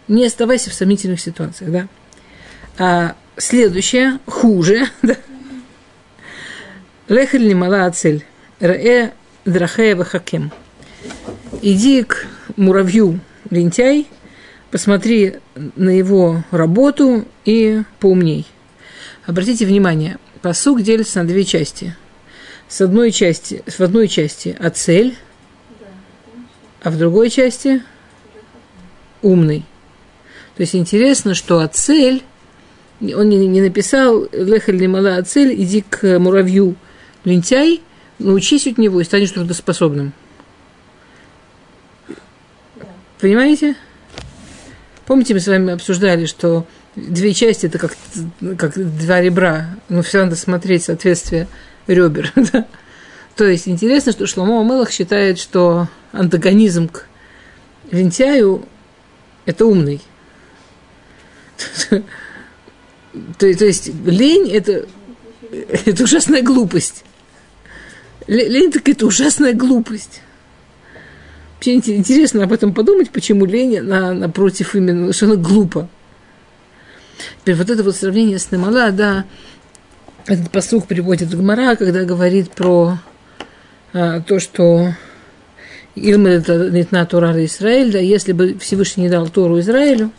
Не 0.06 0.26
оставайся 0.26 0.70
в 0.70 0.74
сомнительных 0.74 1.20
ситуациях, 1.20 1.72
да. 1.72 1.88
А 2.78 3.16
следующее, 3.36 4.20
хуже, 4.26 4.86
да. 5.02 5.16
Лехель 7.08 7.52
мала 7.54 7.90
цель. 7.90 8.24
Раэ 8.60 9.12
драхеева 9.44 10.04
хакем. 10.04 10.52
Иди 11.62 12.02
к 12.02 12.26
муравью 12.56 13.20
лентяй, 13.50 14.06
посмотри 14.70 15.36
на 15.54 15.90
его 15.90 16.44
работу 16.50 17.24
и 17.44 17.82
поумней. 18.00 18.46
Обратите 19.24 19.66
внимание, 19.66 20.18
посук 20.42 20.82
делится 20.82 21.20
на 21.20 21.28
две 21.28 21.44
части. 21.44 21.96
С 22.68 22.80
одной 22.80 23.12
части, 23.12 23.62
в 23.66 23.80
одной 23.80 24.08
части 24.08 24.56
Ацель, 24.58 25.16
а 26.82 26.90
в 26.90 26.98
другой 26.98 27.30
части 27.30 27.82
умный. 29.22 29.64
То 30.56 30.62
есть 30.62 30.74
интересно, 30.74 31.34
что 31.34 31.60
Ацель, 31.60 32.22
он 33.00 33.28
не, 33.28 33.46
не 33.46 33.60
написал 33.60 34.26
Лехаль 34.32 34.76
Лимала 34.76 35.16
Ацель, 35.16 35.54
иди 35.54 35.82
к 35.82 36.18
муравью 36.18 36.76
лентяй, 37.24 37.82
научись 38.18 38.66
от 38.66 38.78
него 38.78 39.00
и 39.00 39.04
станешь 39.04 39.30
трудоспособным. 39.30 40.12
Понимаете? 43.20 43.76
Помните, 45.06 45.34
мы 45.34 45.40
с 45.40 45.46
вами 45.46 45.72
обсуждали, 45.72 46.26
что 46.26 46.66
две 46.96 47.32
части 47.32 47.66
это 47.66 47.78
как, 47.78 47.96
как 48.58 48.74
два 48.98 49.20
ребра. 49.20 49.76
Ну, 49.88 50.02
все 50.02 50.24
надо 50.24 50.36
смотреть 50.36 50.84
соответствие 50.84 51.46
ребер. 51.86 52.32
Да? 52.52 52.66
То 53.36 53.44
есть 53.44 53.68
интересно, 53.68 54.12
что 54.12 54.26
Шломо 54.26 54.64
Мелах 54.64 54.90
считает, 54.90 55.38
что 55.38 55.88
антагонизм 56.12 56.88
к 56.88 57.04
лентяю– 57.90 58.64
это 59.44 59.66
умный. 59.66 60.00
То, 63.38 63.54
то 63.54 63.64
есть 63.64 63.90
лень– 64.04 64.50
это, 64.52 64.86
это 65.50 66.04
ужасная 66.04 66.42
глупость. 66.42 67.04
Лень– 68.26 68.70
так 68.72 68.88
это 68.88 69.06
ужасная 69.06 69.54
глупость. 69.54 70.20
Вообще 71.54 71.76
интересно 71.76 72.44
об 72.44 72.52
этом 72.52 72.74
подумать, 72.74 73.10
почему 73.10 73.46
лень 73.46 73.80
на, 73.80 74.12
напротив 74.12 74.74
именно, 74.74 75.12
что 75.14 75.26
она 75.26 75.36
глупо. 75.36 75.88
Теперь 77.40 77.54
вот 77.54 77.70
это 77.70 77.82
вот 77.82 77.96
сравнение 77.96 78.38
с 78.38 78.50
Немала, 78.50 78.90
да, 78.90 79.24
этот 80.26 80.50
посух 80.50 80.86
приводит 80.86 81.30
Гмара, 81.30 81.76
когда 81.76 82.04
говорит 82.04 82.50
про 82.50 82.98
а, 83.92 84.20
то, 84.20 84.40
что 84.40 84.92
Илма 85.94 86.30
это 86.30 86.70
Нитна 86.70 87.06
Тора 87.06 87.44
Израиль, 87.44 87.92
да, 87.92 87.98
если 87.98 88.32
бы 88.32 88.58
Всевышний 88.58 89.04
не 89.04 89.08
дал 89.08 89.28
Тору 89.28 89.60
Израилю, 89.60 90.10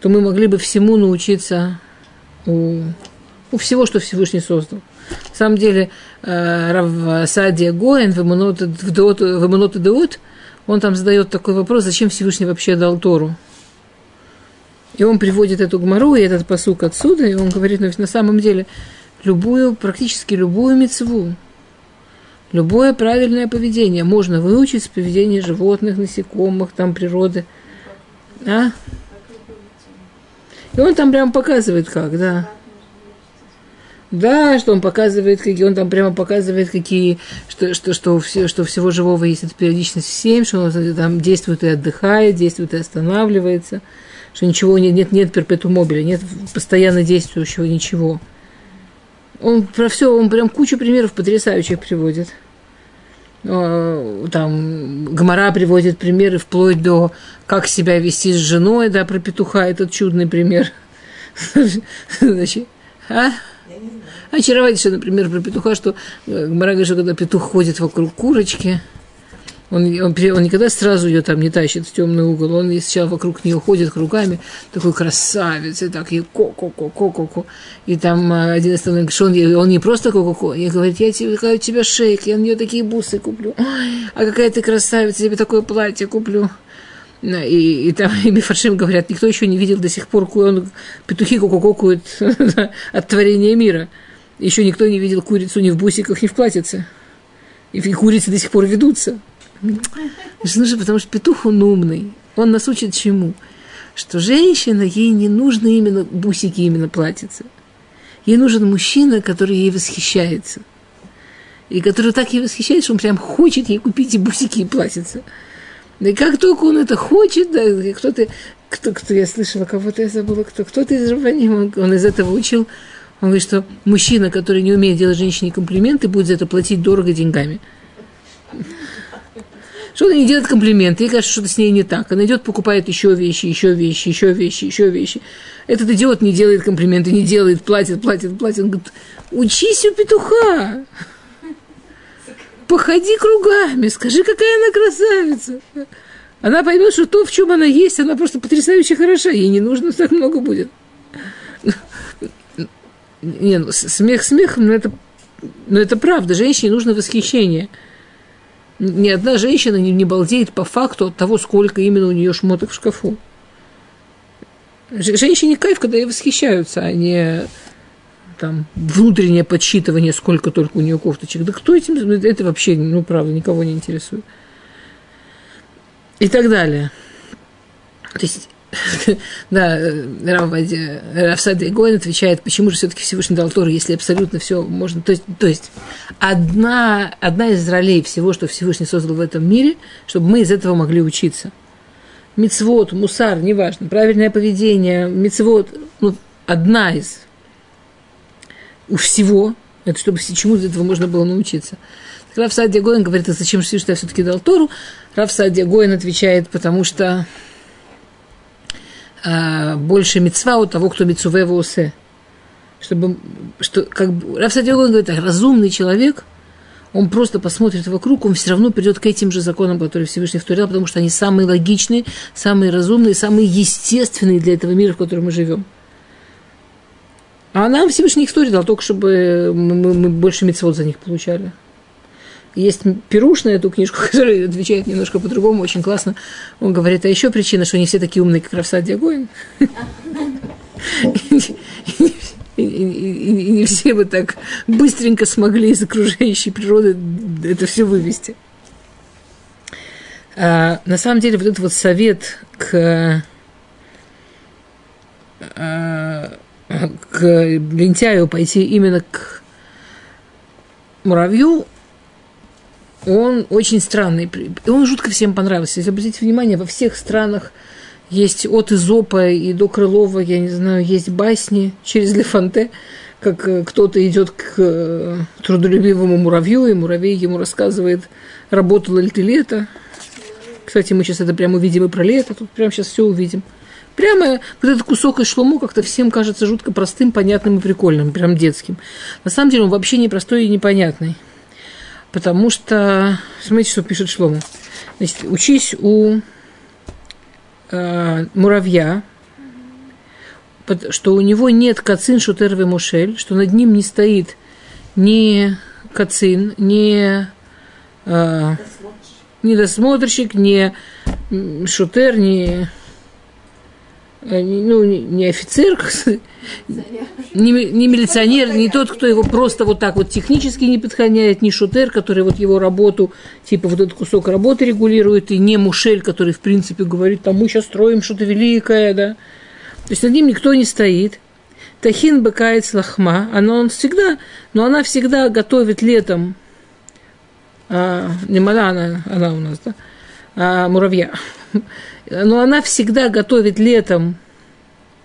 то 0.00 0.08
мы 0.08 0.20
могли 0.20 0.46
бы 0.46 0.58
всему 0.58 0.96
научиться 0.96 1.80
у, 2.46 2.82
у 3.50 3.58
всего, 3.58 3.86
что 3.86 4.00
Всевышний 4.00 4.40
создал. 4.40 4.80
На 5.30 5.34
самом 5.34 5.58
деле, 5.58 5.90
э, 6.22 6.72
Рав 6.72 7.28
Садия 7.28 7.72
Гоэн 7.72 8.12
в 8.12 8.20
Эмунот 8.20 9.82
Деут, 9.82 10.20
он 10.66 10.80
там 10.80 10.94
задает 10.94 11.30
такой 11.30 11.54
вопрос, 11.54 11.84
зачем 11.84 12.08
Всевышний 12.08 12.46
вообще 12.46 12.76
дал 12.76 12.98
Тору? 12.98 13.34
И 14.96 15.02
он 15.02 15.18
приводит 15.18 15.60
эту 15.60 15.78
гмару 15.78 16.14
и 16.14 16.22
этот 16.22 16.46
посук 16.46 16.82
отсюда, 16.84 17.26
и 17.26 17.34
он 17.34 17.48
говорит, 17.48 17.80
ну, 17.80 17.90
на 17.98 18.06
самом 18.06 18.38
деле, 18.38 18.66
любую, 19.24 19.74
практически 19.74 20.34
любую 20.34 20.76
мецву, 20.76 21.34
любое 22.52 22.94
правильное 22.94 23.48
поведение 23.48 24.04
можно 24.04 24.40
выучить 24.40 24.84
с 24.84 24.88
поведения 24.88 25.40
животных, 25.40 25.98
насекомых, 25.98 26.72
там, 26.72 26.94
природы. 26.94 27.44
А? 28.46 28.70
И 30.76 30.80
он 30.80 30.94
там 30.94 31.10
прямо 31.10 31.32
показывает, 31.32 31.88
как, 31.88 32.16
да. 32.16 32.48
Да, 34.12 34.60
что 34.60 34.70
он 34.70 34.80
показывает, 34.80 35.40
какие 35.40 35.64
он 35.64 35.74
там 35.74 35.90
прямо 35.90 36.14
показывает, 36.14 36.70
какие, 36.70 37.18
что, 37.48 37.74
что, 37.74 37.92
что, 37.92 38.20
все, 38.20 38.46
что 38.46 38.62
всего 38.62 38.92
живого 38.92 39.24
есть 39.24 39.42
эта 39.42 39.54
периодичность 39.56 40.06
7, 40.06 40.44
что 40.44 40.60
он 40.60 40.94
там 40.94 41.20
действует 41.20 41.64
и 41.64 41.68
отдыхает, 41.68 42.36
действует 42.36 42.74
и 42.74 42.76
останавливается– 42.76 43.80
что 44.34 44.46
ничего 44.46 44.78
нет, 44.78 44.92
нет, 44.92 45.12
нет 45.12 45.32
перпету 45.32 45.70
мобиля, 45.70 46.02
нет 46.02 46.20
постоянно 46.52 47.04
действующего 47.04 47.64
ничего. 47.64 48.20
Он 49.40 49.66
про 49.66 49.88
все, 49.88 50.14
он 50.14 50.28
прям 50.28 50.48
кучу 50.48 50.76
примеров 50.76 51.12
потрясающих 51.12 51.78
приводит. 51.80 52.28
Там 53.42 55.04
Гмара 55.14 55.52
приводит 55.52 55.98
примеры 55.98 56.38
вплоть 56.38 56.82
до 56.82 57.12
как 57.46 57.66
себя 57.66 57.98
вести 57.98 58.32
с 58.32 58.36
женой, 58.36 58.88
да, 58.88 59.04
про 59.04 59.18
петуха, 59.18 59.68
этот 59.68 59.90
чудный 59.90 60.26
пример. 60.26 60.72
Значит, 62.20 62.66
а? 63.08 63.30
Очаровательно, 64.30 64.96
например, 64.96 65.30
про 65.30 65.40
петуха, 65.40 65.74
что 65.74 65.94
Гмара 66.26 66.70
говорит, 66.70 66.86
что 66.86 66.96
когда 66.96 67.14
петух 67.14 67.42
ходит 67.42 67.78
вокруг 67.80 68.14
курочки– 68.14 68.80
он, 69.70 69.84
он, 70.00 70.14
он 70.14 70.42
никогда 70.42 70.68
сразу 70.68 71.08
ее 71.08 71.22
там 71.22 71.40
не 71.40 71.50
тащит 71.50 71.86
в 71.86 71.92
темный 71.92 72.22
угол. 72.22 72.54
Он 72.54 72.68
сначала 72.80 73.08
вокруг 73.08 73.44
нее 73.44 73.58
ходит 73.58 73.92
кругами, 73.92 74.38
такой 74.72 74.92
красавец, 74.92 75.82
и 75.82 75.88
так, 75.88 76.12
и 76.12 76.20
ко-ко-ко-ко-ко-ко. 76.20 77.44
И 77.86 77.96
там 77.96 78.32
а, 78.32 78.52
один 78.52 78.74
из 78.74 78.82
говорит, 78.82 79.12
что 79.12 79.26
он, 79.26 79.56
он 79.56 79.68
не 79.68 79.78
просто 79.78 80.12
ко-ко-ко, 80.12 80.52
и 80.52 80.68
говорит, 80.68 81.00
я 81.00 81.12
тебе, 81.12 81.38
я 81.40 81.58
тебе 81.58 81.82
шейк, 81.82 82.26
я 82.26 82.36
на 82.36 82.42
нее 82.42 82.56
такие 82.56 82.84
бусы 82.84 83.18
куплю. 83.18 83.54
Ой, 83.56 84.08
а 84.14 84.24
какая 84.26 84.50
ты 84.50 84.60
красавица, 84.60 85.22
я 85.22 85.28
тебе 85.28 85.36
такое 85.36 85.62
платье 85.62 86.06
куплю. 86.06 86.50
И, 87.22 87.88
и 87.88 87.92
там 87.92 88.12
и 88.24 88.30
Мифаршим 88.30 88.76
говорят, 88.76 89.08
никто 89.08 89.26
еще 89.26 89.46
не 89.46 89.56
видел 89.56 89.78
до 89.78 89.88
сих 89.88 90.08
пор, 90.08 90.28
он 90.34 90.70
петухи 91.06 91.38
кукукукают 91.38 92.02
от 92.92 93.08
творения 93.08 93.56
мира. 93.56 93.88
Еще 94.38 94.64
никто 94.64 94.86
не 94.86 94.98
видел 94.98 95.22
курицу 95.22 95.60
ни 95.60 95.70
в 95.70 95.76
бусиках, 95.76 96.20
ни 96.22 96.26
в 96.26 96.34
платьице. 96.34 96.86
И 97.72 97.92
курицы 97.92 98.30
до 98.30 98.38
сих 98.38 98.50
пор 98.50 98.66
ведутся. 98.66 99.18
Нужно, 100.56 100.78
потому 100.78 100.98
что 100.98 101.08
петух, 101.08 101.46
он 101.46 101.62
умный. 101.62 102.12
Он 102.36 102.50
нас 102.50 102.68
учит 102.68 102.94
чему? 102.94 103.34
Что 103.94 104.18
женщина, 104.18 104.82
ей 104.82 105.10
не 105.10 105.28
нужно 105.28 105.68
именно 105.68 106.04
бусики, 106.04 106.62
именно 106.62 106.88
платьица. 106.88 107.44
Ей 108.26 108.36
нужен 108.36 108.68
мужчина, 108.68 109.20
который 109.20 109.56
ей 109.56 109.70
восхищается. 109.70 110.60
И 111.68 111.80
который 111.80 112.12
так 112.12 112.32
ей 112.32 112.42
восхищается, 112.42 112.86
что 112.86 112.92
он 112.94 112.98
прям 112.98 113.16
хочет 113.16 113.68
ей 113.68 113.78
купить 113.78 114.14
и 114.14 114.18
бусики, 114.18 114.60
и 114.60 114.64
платьица. 114.64 115.22
И 116.00 116.12
как 116.12 116.38
только 116.38 116.64
он 116.64 116.78
это 116.78 116.96
хочет, 116.96 117.52
да, 117.52 117.62
кто-то, 117.92 118.26
кто, 118.68 118.92
кто 118.92 119.14
я 119.14 119.26
слышала, 119.26 119.64
кого-то 119.64 120.02
я 120.02 120.08
забыла, 120.08 120.42
кто, 120.42 120.64
кто-то 120.64 120.94
из 120.94 121.10
Рабаним, 121.10 121.54
он, 121.54 121.72
он 121.76 121.94
из 121.94 122.04
этого 122.04 122.32
учил, 122.32 122.66
он 123.20 123.28
говорит, 123.28 123.42
что 123.42 123.64
мужчина, 123.84 124.30
который 124.30 124.62
не 124.62 124.72
умеет 124.72 124.98
делать 124.98 125.16
женщине 125.16 125.52
комплименты, 125.52 126.08
будет 126.08 126.26
за 126.26 126.34
это 126.34 126.46
платить 126.46 126.82
дорого 126.82 127.12
деньгами. 127.12 127.60
Что 129.94 130.06
она 130.06 130.16
не 130.16 130.26
делает 130.26 130.48
комплименты, 130.48 131.04
ей 131.04 131.08
кажется, 131.08 131.32
что-то 131.32 131.48
с 131.48 131.56
ней 131.56 131.70
не 131.70 131.84
так. 131.84 132.10
Она 132.10 132.24
идет, 132.24 132.42
покупает 132.42 132.88
еще 132.88 133.14
вещи, 133.14 133.46
еще 133.46 133.74
вещи, 133.74 134.08
еще 134.08 134.32
вещи, 134.32 134.64
еще 134.64 134.90
вещи. 134.90 135.22
Этот 135.68 135.88
идиот 135.88 136.20
не 136.20 136.32
делает 136.32 136.64
комплименты, 136.64 137.12
не 137.12 137.22
делает, 137.22 137.62
платит, 137.62 138.02
платит, 138.02 138.36
платит. 138.36 138.64
Он 138.64 138.70
говорит, 138.70 138.92
учись 139.30 139.84
у 139.84 139.94
петуха. 139.94 140.84
Походи 142.66 143.16
кругами, 143.18 143.86
скажи, 143.86 144.24
какая 144.24 144.56
она 144.56 144.72
красавица. 144.72 145.60
Она 146.40 146.64
поймет, 146.64 146.92
что 146.92 147.06
то, 147.06 147.24
в 147.24 147.30
чем 147.30 147.52
она 147.52 147.64
есть, 147.64 148.00
она 148.00 148.16
просто 148.16 148.40
потрясающе 148.40 148.96
хороша. 148.96 149.30
Ей 149.30 149.48
не 149.48 149.60
нужно 149.60 149.92
так 149.92 150.10
много 150.10 150.40
будет. 150.40 150.70
Не, 153.22 153.58
ну, 153.58 153.70
смех 153.70 154.24
смехом, 154.24 154.66
но 154.66 154.74
это, 154.74 154.90
но 155.68 155.78
это 155.78 155.96
правда. 155.96 156.34
Женщине 156.34 156.72
нужно 156.72 156.94
восхищение– 156.94 157.68
ни 158.78 159.08
одна 159.08 159.38
женщина 159.38 159.76
не, 159.76 159.90
не 159.92 160.04
балдеет 160.04 160.52
по 160.52 160.64
факту 160.64 161.06
от 161.06 161.16
того, 161.16 161.38
сколько 161.38 161.80
именно 161.80 162.08
у 162.08 162.12
нее 162.12 162.32
шмоток 162.32 162.70
в 162.70 162.74
шкафу. 162.74 163.16
Женщине 164.90 165.56
кайф, 165.56 165.80
когда 165.80 165.96
ей 165.96 166.06
восхищаются, 166.06 166.80
а 166.80 166.92
не 166.92 167.46
там 168.38 168.66
внутреннее 168.74 169.44
подсчитывание, 169.44 170.12
сколько 170.12 170.50
только 170.50 170.76
у 170.76 170.80
нее 170.80 170.98
кофточек. 170.98 171.42
Да 171.42 171.52
кто 171.52 171.74
этим... 171.74 172.10
Это 172.10 172.44
вообще, 172.44 172.76
ну, 172.76 173.02
правда, 173.02 173.32
никого 173.32 173.64
не 173.64 173.72
интересует. 173.72 174.24
И 176.18 176.28
так 176.28 176.48
далее. 176.48 176.90
То 178.12 178.20
есть 178.20 178.48
да, 179.50 179.78
Равсади 181.14 181.66
Гоин 181.66 181.96
отвечает, 181.96 182.42
почему 182.42 182.70
же 182.70 182.76
все-таки 182.76 183.02
Всевышний 183.02 183.36
дал 183.36 183.50
Тору, 183.50 183.68
если 183.68 183.94
абсолютно 183.94 184.38
все 184.38 184.62
можно. 184.62 185.02
То 185.02 185.12
есть, 185.12 185.24
то 185.38 185.46
есть 185.46 185.70
одна, 186.18 187.14
одна 187.20 187.48
из 187.48 187.68
ролей 187.68 188.02
всего, 188.02 188.32
что 188.32 188.46
Всевышний 188.46 188.86
создал 188.86 189.16
в 189.16 189.20
этом 189.20 189.48
мире, 189.48 189.76
чтобы 190.06 190.28
мы 190.28 190.40
из 190.40 190.50
этого 190.50 190.74
могли 190.74 191.02
учиться. 191.02 191.50
Мицвод, 192.36 192.92
мусар, 192.92 193.38
неважно, 193.38 193.88
правильное 193.88 194.30
поведение, 194.30 195.08
мицвод, 195.08 195.68
ну, 196.00 196.16
одна 196.46 196.92
из 196.92 197.20
у 198.88 198.96
всего, 198.96 199.54
это 199.84 199.98
чтобы 199.98 200.18
чему 200.18 200.56
из 200.56 200.64
этого 200.64 200.82
можно 200.82 201.06
было 201.06 201.24
научиться. 201.24 201.76
Раф 202.36 202.52
Садия 202.52 202.82
Гоин 202.82 203.02
говорит, 203.04 203.28
а 203.28 203.32
зачем 203.32 203.62
Всевышний 203.62 203.94
все-таки 203.94 204.22
дал 204.22 204.40
Тору? 204.40 204.68
Раф 205.14 205.30
Садия 205.30 205.64
Гоин 205.64 205.92
отвечает, 205.92 206.48
потому 206.48 206.82
что 206.82 207.26
а, 209.24 209.76
больше 209.76 210.20
мецва 210.20 210.58
у 210.58 210.66
того, 210.66 210.90
кто 210.90 211.04
мецуве 211.04 211.44
усе. 211.46 211.92
Чтобы, 212.80 213.16
что, 213.60 213.82
как 213.84 214.12
бы, 214.12 214.38
Рафсадиогон 214.38 214.88
говорит, 214.88 215.06
так, 215.06 215.24
разумный 215.24 215.70
человек, 215.70 216.24
он 216.92 217.08
просто 217.08 217.40
посмотрит 217.40 217.86
вокруг, 217.86 218.26
он 218.26 218.34
все 218.34 218.50
равно 218.50 218.70
придет 218.70 218.98
к 219.00 219.06
этим 219.06 219.32
же 219.32 219.40
законам, 219.40 219.78
которые 219.78 220.06
Всевышний 220.06 220.38
вторил, 220.38 220.66
потому 220.66 220.86
что 220.86 220.98
они 220.98 221.08
самые 221.08 221.46
логичные, 221.46 222.04
самые 222.34 222.70
разумные, 222.70 223.14
самые 223.14 223.46
естественные 223.46 224.40
для 224.40 224.54
этого 224.54 224.72
мира, 224.72 224.92
в 224.92 224.98
котором 224.98 225.24
мы 225.24 225.30
живем. 225.30 225.64
А 227.54 227.68
нам 227.68 227.88
Всевышний 227.88 228.26
историю 228.26 228.52
дал, 228.52 228.64
только 228.64 228.82
чтобы 228.82 229.52
мы, 229.54 229.74
мы, 229.74 229.94
мы 229.94 230.08
больше 230.10 230.44
мецвод 230.44 230.76
за 230.76 230.84
них 230.84 230.98
получали. 230.98 231.52
Есть 232.54 232.82
Пируш 233.08 233.44
на 233.44 233.50
эту 233.50 233.70
книжку, 233.70 233.98
который 234.10 234.46
отвечает 234.46 234.86
немножко 234.86 235.18
по-другому, 235.18 235.62
очень 235.62 235.82
классно. 235.82 236.14
Он 236.60 236.72
говорит, 236.72 237.04
а 237.04 237.08
еще 237.08 237.30
причина, 237.30 237.64
что 237.64 237.78
не 237.78 237.86
все 237.86 237.98
такие 237.98 238.22
умные, 238.22 238.40
как 238.40 238.52
Равсад 238.52 238.84
Диагоин. 238.84 239.28
И 242.56 242.62
не 242.62 243.64
все 243.66 243.94
бы 243.94 244.04
так 244.04 244.36
быстренько 244.68 245.26
смогли 245.26 245.70
из 245.70 245.82
окружающей 245.82 246.52
природы 246.52 246.96
это 247.42 247.66
все 247.66 247.82
вывести. 247.82 248.36
А, 250.36 250.80
на 250.84 250.96
самом 250.96 251.20
деле, 251.20 251.38
вот 251.38 251.46
этот 251.46 251.58
вот 251.60 251.72
совет 251.72 252.38
к, 252.56 253.24
а, 255.56 256.38
к 257.10 257.22
лентяю 257.22 258.28
пойти 258.28 258.62
именно 258.62 259.00
к 259.00 259.42
муравью, 261.04 261.66
он 263.06 263.46
очень 263.50 263.80
странный. 263.80 264.30
И 264.64 264.70
он 264.70 264.86
жутко 264.86 265.10
всем 265.10 265.34
понравился. 265.34 265.80
Если 265.80 265.90
обратите 265.90 266.18
внимание, 266.20 266.56
во 266.56 266.66
всех 266.66 266.96
странах 266.96 267.52
есть 268.10 268.46
от 268.46 268.72
Изопа 268.72 269.30
и 269.30 269.52
до 269.52 269.68
Крылова, 269.68 270.20
я 270.20 270.38
не 270.38 270.48
знаю, 270.48 270.84
есть 270.84 271.08
басни 271.08 271.72
через 271.82 272.14
Лефанте, 272.14 272.70
как 273.20 273.48
э, 273.48 273.64
кто-то 273.64 274.06
идет 274.06 274.30
к 274.30 274.54
э, 274.58 275.18
трудолюбивому 275.42 276.16
муравью, 276.16 276.66
и 276.66 276.74
муравей 276.74 277.16
ему 277.16 277.38
рассказывает, 277.38 278.02
работало 278.50 278.98
ли 278.98 279.10
ты 279.10 279.22
лето. 279.22 279.66
Кстати, 280.64 280.92
мы 280.92 281.04
сейчас 281.04 281.20
это 281.20 281.34
прямо 281.34 281.56
увидим 281.56 281.84
и 281.84 281.88
про 281.88 282.02
лето, 282.02 282.34
тут 282.34 282.50
прямо 282.50 282.70
сейчас 282.70 282.88
все 282.88 283.04
увидим. 283.04 283.42
Прямо 283.96 284.40
вот 284.60 284.68
этот 284.68 284.82
кусок 284.82 285.20
из 285.20 285.28
шлому 285.28 285.58
как-то 285.58 285.82
всем 285.82 286.10
кажется 286.10 286.46
жутко 286.46 286.72
простым, 286.72 287.12
понятным 287.12 287.58
и 287.58 287.60
прикольным, 287.60 288.12
прям 288.12 288.36
детским. 288.36 288.76
На 289.22 289.30
самом 289.30 289.50
деле 289.50 289.64
он 289.64 289.70
вообще 289.70 289.98
непростой 289.98 290.44
и 290.44 290.48
непонятный. 290.48 291.16
Потому 292.14 292.48
что, 292.48 293.18
смотрите, 293.42 293.72
что 293.72 293.82
пишет 293.82 294.08
Шлому. 294.08 294.38
Значит, 294.98 295.24
учись 295.24 295.74
у 295.76 296.20
э, 297.72 298.26
муравья, 298.34 299.02
что 300.90 301.14
у 301.14 301.20
него 301.20 301.50
нет 301.50 301.80
кацин 301.80 302.20
шутервы 302.20 302.66
мушель, 302.66 303.18
что 303.18 303.34
над 303.34 303.52
ним 303.52 303.72
не 303.72 303.82
стоит 303.82 304.36
ни 304.94 305.56
кацин, 305.92 306.54
ни, 306.56 307.26
э, 308.04 308.56
ни 309.42 309.56
досмотрщик, 309.56 310.34
ни 310.34 310.72
шутер, 311.66 312.16
ни 312.16 312.68
ну, 314.24 314.84
не 314.84 315.26
офицер, 315.26 315.78
не, 317.34 317.52
не 317.52 317.88
милиционер, 317.88 318.54
не 318.54 318.68
тот, 318.68 318.90
кто 318.90 319.06
его 319.06 319.22
просто 319.22 319.64
вот 319.64 319.80
так 319.80 319.96
вот 319.96 320.08
технически 320.08 320.64
не 320.64 320.78
подгоняет, 320.78 321.42
не 321.42 321.50
шутер, 321.50 321.90
который 321.90 322.24
вот 322.24 322.38
его 322.38 322.58
работу, 322.58 323.12
типа 323.44 323.68
вот 323.68 323.80
этот 323.80 323.94
кусок 323.94 324.28
работы 324.28 324.64
регулирует, 324.64 325.30
и 325.30 325.38
не 325.38 325.56
мушель, 325.56 326.00
который, 326.00 326.32
в 326.32 326.40
принципе, 326.40 326.84
говорит, 326.84 327.22
там 327.22 327.36
мы 327.36 327.48
сейчас 327.48 327.64
строим 327.64 328.02
что-то 328.02 328.24
великое, 328.24 328.94
да. 328.94 329.16
То 329.84 329.90
есть 329.90 330.02
над 330.02 330.12
ним 330.12 330.26
никто 330.28 330.54
не 330.54 330.64
стоит. 330.64 331.20
Тахин 331.82 332.22
быкает 332.22 332.72
лохма, 332.72 333.28
она 333.34 333.54
он 333.54 333.68
всегда, 333.68 334.16
но 334.54 334.64
она 334.64 334.82
всегда 334.82 335.28
готовит 335.28 335.82
летом, 335.82 336.34
а, 337.68 338.10
не 338.26 338.40
мала 338.40 338.68
она, 338.68 339.02
она 339.04 339.34
у 339.34 339.40
нас, 339.40 339.60
да, 339.62 339.74
а, 340.34 340.68
муравья 340.68 341.10
но 342.10 342.40
она 342.40 342.62
всегда 342.62 343.08
готовит 343.08 343.58
летом 343.58 344.16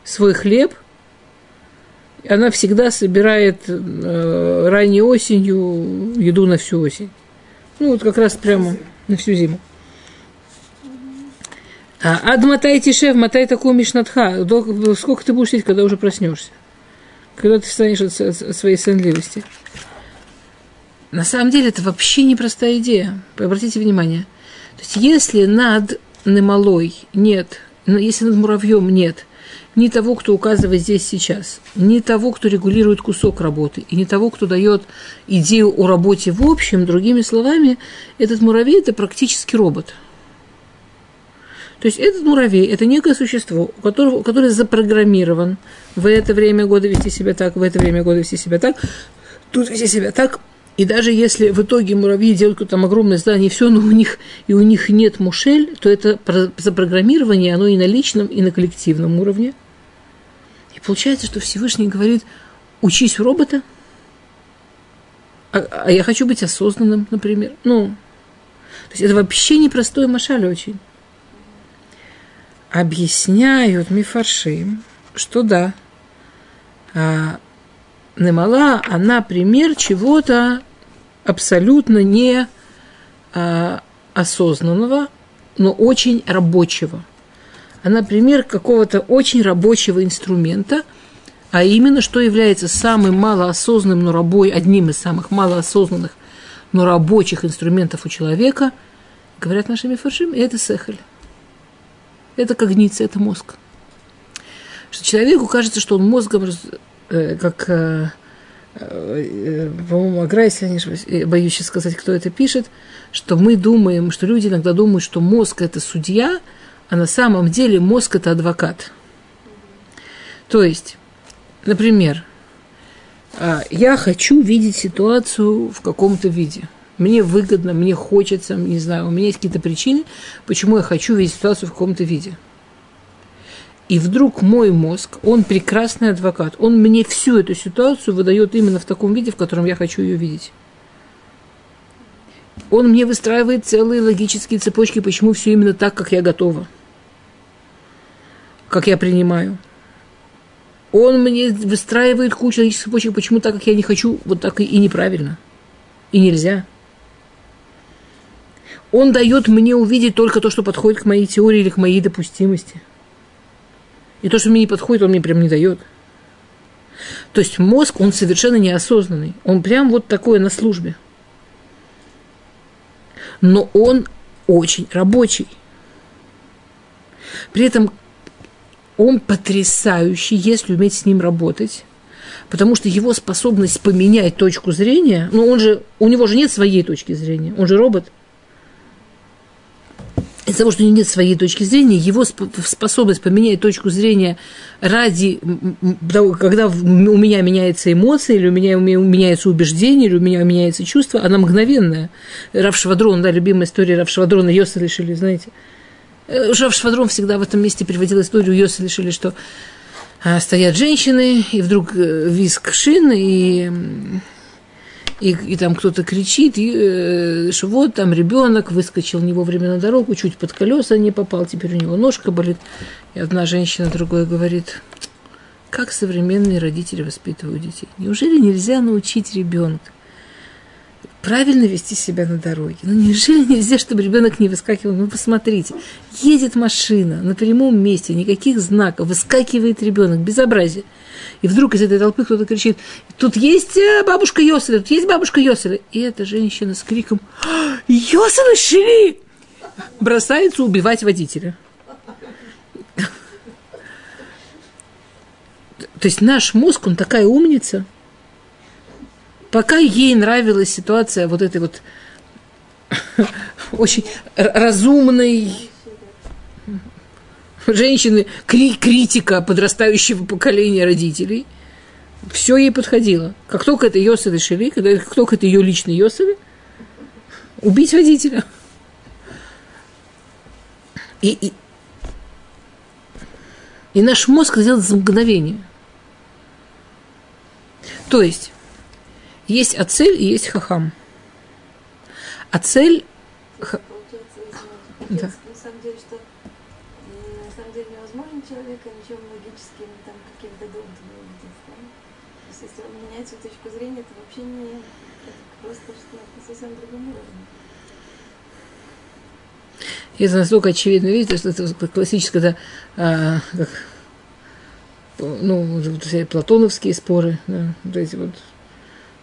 свой 0.03 0.33
хлеб, 0.33 0.73
она 2.27 2.51
всегда 2.51 2.91
собирает 2.91 3.62
э, 3.67 4.67
ранней 4.69 5.01
осенью 5.01 6.13
еду 6.17 6.45
на 6.45 6.57
всю 6.57 6.81
осень. 6.81 7.09
Ну, 7.79 7.91
вот 7.91 8.03
как 8.03 8.17
раз 8.17 8.35
прямо 8.35 8.75
на 9.07 9.15
всю 9.15 9.33
зиму. 9.33 9.59
А 12.01 12.33
адматай 12.33 12.79
тишев, 12.79 13.15
матай 13.15 13.45
такую 13.45 13.73
мишнатха. 13.73 14.45
Сколько 14.95 15.25
ты 15.25 15.33
будешь 15.33 15.49
сидеть, 15.49 15.65
когда 15.65 15.83
уже 15.83 15.97
проснешься? 15.97 16.49
Когда 17.35 17.59
ты 17.59 17.67
встанешь 17.67 18.01
от 18.01 18.55
своей 18.55 18.77
сонливости? 18.77 19.43
На 21.12 21.23
самом 21.23 21.49
деле 21.49 21.69
это 21.69 21.81
вообще 21.81 22.23
непростая 22.23 22.77
идея. 22.77 23.19
Обратите 23.38 23.79
внимание. 23.79 24.25
То 24.77 24.83
есть 24.83 24.95
если 24.97 25.45
над 25.45 25.99
немалой. 26.25 26.93
Нет, 27.13 27.60
если 27.86 28.25
над 28.25 28.36
муравьем 28.36 28.89
нет. 28.89 29.25
Ни 29.75 29.88
того, 29.88 30.15
кто 30.15 30.34
указывает 30.34 30.82
здесь 30.82 31.08
сейчас, 31.08 31.62
ни 31.75 31.99
того, 31.99 32.32
кто 32.32 32.47
регулирует 32.47 33.01
кусок 33.01 33.39
работы, 33.39 33.86
и 33.88 33.95
ни 33.95 34.03
того, 34.03 34.29
кто 34.29 34.45
дает 34.45 34.84
идею 35.27 35.73
о 35.79 35.88
работе 35.88 36.32
в 36.32 36.43
общем, 36.43 36.86
другими 36.86 37.21
словами, 37.21 37.77
этот 38.17 38.41
муравей– 38.41 38.79
это 38.82 38.93
практически 38.93 39.55
робот. 39.55 39.93
То 41.79 41.86
есть 41.86 41.97
этот 41.97 42.23
муравей– 42.23 42.65
это 42.67 42.86
некое 42.86 43.13
существо, 43.13 43.71
у 43.77 43.82
которого, 43.82 44.21
которое 44.21 44.49
запрограммирован 44.49 45.58
в 45.95 46.08
это 46.08 46.34
время 46.34 46.65
года 46.65 46.88
вести 46.88 47.10
себя 47.10 47.34
так, 47.34 47.55
в 47.55 47.62
это 47.62 47.79
время 47.79 48.03
года 48.03 48.19
вести 48.19 48.36
себя 48.36 48.60
так, 48.60 48.75
тут 49.51 49.69
вести 49.69 49.88
себя 49.88 50.12
так, 50.12 50.41
и 50.80 50.86
даже 50.86 51.12
если 51.12 51.50
в 51.50 51.62
итоге 51.62 51.94
муравьи 51.94 52.34
делают 52.34 52.58
какое-то 52.58 52.72
там 52.72 52.86
огромное 52.86 53.18
здание, 53.18 53.48
и 53.48 53.50
все, 53.50 53.68
но 53.68 53.82
у 53.82 53.92
них, 53.92 54.18
и 54.48 54.54
у 54.54 54.62
них 54.62 54.88
нет 54.88 55.20
мушель, 55.20 55.76
то 55.78 55.89
это 55.89 56.18
запрограммирование, 56.56 57.54
оно 57.54 57.68
и 57.68 57.76
на 57.76 57.86
личном, 57.86 58.28
и 58.28 58.42
на 58.42 58.50
коллективном 58.50 59.20
уровне. 59.20 59.54
И 60.74 60.80
получается, 60.80 61.26
что 61.26 61.42
Всевышний 61.42 61.89
говорит, 61.89 62.24
учись 62.80 63.20
у 63.20 63.26
робота, 63.26 63.62
а, 65.52 65.68
а 65.84 65.92
я 65.92 66.02
хочу 66.02 66.26
быть 66.26 66.44
осознанным, 66.44 67.08
например. 67.12 67.52
Ну, 67.65 67.88
то 68.88 68.92
есть 68.92 69.02
это 69.02 69.15
вообще 69.15 69.58
непростой 69.58 70.08
машаль 70.08 70.46
очень. 70.46 70.80
Объясняют 72.72 73.89
мифаршим, 73.89 74.82
что 75.13 75.44
да, 75.44 75.74
а, 76.94 77.38
Немала, 78.15 78.82
она 78.88 79.22
пример 79.22 79.76
чего-то 79.76 80.62
абсолютно 81.23 82.03
не 82.03 82.47
а, 83.34 83.82
осознанного, 84.13 85.08
но 85.58 85.71
очень 85.71 86.23
рабочего. 86.25 87.03
Она 87.84 88.03
пример 88.03 88.43
какого-то 88.43 88.99
очень 89.01 89.41
рабочего 89.41 90.03
инструмента, 90.03 90.84
а 91.51 91.63
именно, 91.63 92.01
что 92.01 92.19
является 92.19 92.67
самым 92.67 93.15
малоосознанным, 93.15 94.03
но 94.03 94.12
рабой, 94.12 94.49
одним 94.49 94.89
из 94.89 94.97
самых 94.97 95.32
малоосознанных, 95.32 96.12
но 96.71 96.86
рабочих 96.86 97.45
инструментов 97.45 98.05
у 98.05 98.10
человека, 98.10 98.71
говорят 99.39 99.69
нашими 99.69 99.95
фаршим, 99.95 100.34
это 100.34 100.58
сехаль. 100.58 100.97
Это 102.36 102.55
когниция, 102.55 103.05
это 103.05 103.19
мозг. 103.19 103.55
Что 104.91 105.03
человеку 105.03 105.47
кажется, 105.47 105.79
что 105.79 105.95
он 105.95 106.08
мозгом, 106.08 106.45
э, 107.10 107.36
как 107.36 107.69
Э, 107.69 108.10
по-моему, 108.77 110.21
Агра, 110.21 110.43
если 110.43 110.65
я 110.65 110.71
не 110.71 110.77
ошибаюсь, 110.77 111.05
боюсь 111.25 111.53
сейчас 111.53 111.67
сказать, 111.67 111.95
кто 111.95 112.12
это 112.12 112.29
пишет, 112.29 112.67
что 113.12 113.36
мы 113.36 113.55
думаем, 113.55 114.12
что 114.12 114.25
люди 114.25 114.47
иногда 114.47 114.73
думают, 114.73 115.03
что 115.03 115.21
мозг– 115.21 115.62
это 115.63 115.79
судья, 115.79 116.39
а 116.88 116.95
на 116.95 117.08
самом 117.08 117.49
деле 117.49 117.79
мозг– 117.79 118.15
это 118.17 118.32
адвокат. 118.32 118.91
То 120.47 120.63
есть, 120.63 120.97
например, 121.65 122.23
а, 123.38 123.63
я 123.69 123.97
хочу 123.97 124.41
видеть 124.41 124.75
ситуацию 124.75 125.69
в 125.69 125.82
каком-то 125.82 126.27
виде. 126.27 126.69
Мне 126.97 127.23
выгодно, 127.23 127.73
мне 127.73 127.95
хочется, 127.95 128.55
не 128.55 128.79
знаю, 128.79 129.08
у 129.08 129.12
меня 129.12 129.27
есть 129.27 129.38
какие-то 129.38 129.60
причины, 129.60 130.03
почему 130.45 130.77
я 130.77 130.84
хочу 130.84 131.15
видеть 131.15 131.34
ситуацию 131.34 131.69
в 131.69 131.73
каком-то 131.73 132.03
виде– 132.03 132.38
и 133.89 133.97
вдруг 133.97 134.43
мой 134.43 134.71
мозг, 134.71 135.17
он 135.23 135.43
прекрасный 135.43 136.12
адвокат, 136.12 136.54
он 136.60 136.78
мне 136.78 137.04
всю 137.04 137.39
эту 137.39 137.56
ситуацию 137.56 138.13
выдает 138.13 138.54
именно 138.54 138.80
в 138.80 138.86
таком 138.86 139.15
виде, 139.15 139.32
в 139.32 139.36
котором 139.36 139.65
я 139.65 139.75
хочу 139.75 140.04
ее 140.04 140.15
видеть. 140.15 140.52
Он 142.69 142.89
мне 142.89 143.08
выстраивает 143.08 143.65
целые 143.65 144.02
логические 144.04 144.60
цепочки, 144.60 144.99
почему 144.99 145.34
все 145.34 145.54
именно 145.54 145.73
так, 145.73 145.95
как 145.95 146.12
я 146.12 146.21
готова, 146.21 146.67
как 148.67 148.86
я 148.86 148.95
принимаю. 148.95 149.58
Он 150.91 151.23
мне 151.23 151.49
выстраивает 151.49 152.36
кучу 152.36 152.62
логических 152.62 152.86
цепочек, 152.86 153.15
почему 153.15 153.39
так, 153.39 153.56
как 153.56 153.65
я 153.65 153.73
не 153.73 153.82
хочу, 153.82 154.19
вот 154.23 154.39
так 154.39 154.60
и 154.60 154.78
неправильно. 154.78 155.39
И 156.12 156.19
нельзя. 156.19 156.65
Он 158.91 159.12
дает 159.12 159.47
мне 159.47 159.75
увидеть 159.75 160.13
только 160.13 160.41
то, 160.41 160.52
что 160.52 160.62
подходит 160.62 161.02
к 161.02 161.06
моей 161.06 161.25
теории 161.25 161.62
или 161.62 161.69
к 161.69 161.78
моей 161.78 162.02
допустимости– 162.02 162.84
и 164.21 164.29
то, 164.29 164.39
что 164.39 164.49
мне 164.49 164.62
не 164.62 164.67
подходит, 164.67 165.03
он 165.03 165.10
мне 165.10 165.21
прям 165.21 165.41
не 165.41 165.49
дает. 165.49 165.79
То 167.34 167.41
есть 167.41 167.60
мозг, 167.60 168.01
он 168.01 168.12
совершенно 168.12 168.58
неосознанный. 168.58 169.34
Он 169.43 169.63
прям 169.63 169.89
вот 169.89 170.08
такой 170.08 170.39
на 170.39 170.49
службе. 170.49 170.95
Но 173.41 173.69
он 173.73 174.08
очень 174.47 174.88
рабочий. 174.91 175.47
При 177.53 177.65
этом 177.65 177.91
он 178.97 179.19
потрясающий, 179.19 180.36
если 180.36 180.73
уметь 180.73 180.93
с 180.93 181.05
ним 181.05 181.21
работать, 181.21 181.86
Потому 182.49 182.75
что 182.75 182.89
его 182.89 183.13
способность 183.13 183.79
поменять 183.82 184.36
точку 184.36 184.71
зрения, 184.71 185.29
ну 185.32 185.47
он 185.47 185.60
же, 185.60 185.84
у 185.99 186.08
него 186.08 186.25
же 186.25 186.36
нет 186.36 186.51
своей 186.51 186.84
точки 186.84 187.13
зрения, 187.13 187.53
он 187.58 187.67
же 187.67 187.77
робот. 187.77 188.12
Из-за 190.49 190.59
того, 190.59 190.71
что 190.71 190.81
у 190.81 190.85
него 190.88 190.97
нет 190.97 191.07
своей 191.07 191.35
точки 191.35 191.63
зрения, 191.63 191.97
его 191.97 192.23
способность 192.23 193.21
поменять 193.21 193.59
точку 193.59 193.89
зрения 193.89 194.38
ради 194.81 195.39
того, 196.12 196.31
когда 196.31 196.67
у 196.67 196.71
меня 196.71 197.41
меняется 197.41 197.93
эмоция, 197.93 198.38
или 198.38 198.47
у 198.47 198.51
меня 198.51 198.75
меняется 198.75 199.49
убеждение, 199.49 200.09
или 200.09 200.15
у 200.15 200.19
меня 200.19 200.43
меняется 200.43 200.83
чувство, 200.85 201.21
она 201.21 201.38
мгновенная. 201.38 202.09
Рав 202.53 202.75
Швадрон, 202.75 203.21
да, 203.21 203.29
любимая 203.29 203.65
история 203.65 203.95
Рав 203.95 204.09
Швадрона, 204.09 204.49
ее 204.49 204.65
слышали, 204.65 205.13
знаете. 205.13 205.49
Э, 206.27 206.51
Рав 206.59 206.73
Швадрон 206.73 207.09
всегда 207.09 207.38
в 207.38 207.43
этом 207.43 207.62
месте 207.62 207.85
приводил 207.85 208.19
историю, 208.21 208.53
ее 208.53 208.67
слышали, 208.67 209.12
что 209.12 209.35
а, 210.23 210.39
стоят 210.39 210.75
женщины, 210.75 211.45
и 211.51 211.62
вдруг 211.62 211.95
э, 211.95 212.27
виск 212.27 212.73
шин, 212.73 213.12
и 213.13 213.71
и, 215.19 215.32
и 215.32 215.55
там 215.58 215.75
кто-то 215.75 216.03
кричит, 216.03 216.58
и, 216.58 216.71
э, 216.73 217.51
что 217.51 217.67
вот 217.67 217.95
там 217.95 218.13
ребенок 218.13 218.71
выскочил 218.71 219.19
не 219.19 219.34
вовремя 219.34 219.69
на 219.69 219.79
дорогу, 219.79 220.15
чуть 220.15 220.38
под 220.38 220.53
колеса 220.53 220.97
не 220.97 221.12
попал, 221.12 221.45
теперь 221.45 221.73
у 221.75 221.77
него 221.77 221.97
ножка 221.97 222.32
болит. 222.32 222.58
И 223.15 223.19
одна 223.19 223.45
женщина 223.45 223.89
другая 223.89 224.25
говорит, 224.25 224.82
как 225.69 225.91
современные 225.91 226.60
родители 226.60 227.03
воспитывают 227.03 227.62
детей. 227.62 227.89
Неужели 227.97 228.39
нельзя 228.39 228.82
научить 228.82 229.36
ребенка 229.36 229.91
правильно 231.21 231.65
вести 231.65 231.95
себя 231.95 232.25
на 232.25 232.38
дороге? 232.38 232.77
Ну 232.84 232.93
неужели 232.93 233.45
нельзя, 233.45 233.77
чтобы 233.77 234.03
ребенок 234.03 234.39
не 234.39 234.49
выскакивал? 234.49 234.95
Ну 234.95 235.08
посмотрите, 235.08 235.75
едет 236.21 236.55
машина 236.55 237.21
на 237.21 237.36
прямом 237.36 237.77
месте, 237.77 238.13
никаких 238.13 238.60
знаков, 238.60 239.08
выскакивает 239.08 239.82
ребенок, 239.84 240.19
безобразие. 240.19 240.84
И 241.41 241.47
вдруг 241.47 241.75
из 241.75 241.82
этой 241.82 241.99
толпы 241.99 242.25
кто-то 242.25 242.45
кричит, 242.45 242.77
тут 243.17 243.36
есть 243.36 243.77
э, 243.77 244.03
бабушка 244.05 244.41
Йоселя, 244.41 244.79
тут 244.79 244.91
есть 244.91 245.08
бабушка 245.08 245.39
Йоселя. 245.39 245.79
И 245.91 245.99
эта 245.99 246.25
женщина 246.25 246.73
с 246.75 246.84
криком, 246.84 247.19
Йоселя 247.88 248.55
Шили! 248.55 249.19
Бросается 249.99 250.63
убивать 250.63 251.03
водителя. 251.03 251.58
То 255.99 256.08
есть 256.08 256.21
наш 256.21 256.53
мозг, 256.53 256.88
он 256.88 256.95
такая 256.95 257.25
умница. 257.25 257.86
Пока 259.51 259.77
ей 259.77 260.13
нравилась 260.15 260.69
ситуация 260.69 261.27
вот 261.27 261.41
этой 261.41 261.59
вот 261.59 261.81
очень 263.71 264.05
разумной, 264.35 265.69
женщины, 267.65 268.27
кри- 268.45 268.75
критика 268.75 269.41
подрастающего 269.41 270.25
поколения 270.25 270.85
родителей, 270.85 271.45
все 272.31 272.57
ей 272.57 272.71
подходило. 272.71 273.33
Как 273.47 273.63
только 273.63 273.88
это 273.88 273.97
Йосеф 273.97 274.33
и 274.33 274.39
Шеви, 274.39 274.69
когда, 274.69 274.95
как 274.97 275.15
только 275.15 275.35
это 275.35 275.45
ее 275.45 275.63
личный 275.63 275.95
Йосеф, 275.95 276.38
убить 277.62 277.93
водителя. 277.93 278.43
И, 281.21 281.38
и, 281.41 281.53
и 283.93 284.01
наш 284.01 284.27
мозг 284.27 284.57
сделает 284.57 284.85
за 284.85 284.95
мгновение. 284.95 285.62
То 288.09 288.21
есть, 288.21 288.51
есть 289.49 289.77
ацель 289.77 290.21
и 290.21 290.25
есть 290.25 290.47
хахам. 290.47 290.91
Ацель... 292.51 293.05
Х... 293.59 293.79
Да 295.09 295.29
невозможно 298.09 298.41
человека 298.47 298.89
ничем 298.89 299.19
логическим, 299.31 299.88
там, 300.05 300.15
каким-то 300.35 300.65
доводом 300.65 301.07
убедить. 301.19 301.57
Да? 301.67 301.73
То 301.73 302.49
есть, 302.49 302.62
если 302.62 302.81
он 302.81 303.09
меняет 303.09 303.27
свою 303.27 303.43
точку 303.43 303.69
зрения, 303.69 303.99
это 304.01 304.13
вообще 304.17 304.41
не... 304.41 304.65
Это 304.69 305.38
просто 305.62 305.85
что 305.85 306.17
на 306.17 306.47
совсем 306.47 306.75
другом 306.75 307.09
уровне. 307.09 307.45
Это 310.17 310.38
настолько 310.38 310.69
очевидно, 310.69 311.07
видите, 311.07 311.38
что 311.38 311.49
это 311.49 311.88
классическое, 311.88 312.41
да, 312.41 312.55
а, 312.97 313.39
как, 313.55 313.69
ну, 315.17 315.63
вот 315.63 316.03
все 316.03 316.25
платоновские 316.25 316.93
споры, 316.93 317.39
да, 317.47 317.73
вот 317.85 317.95
эти 317.95 318.17
вот 318.17 318.31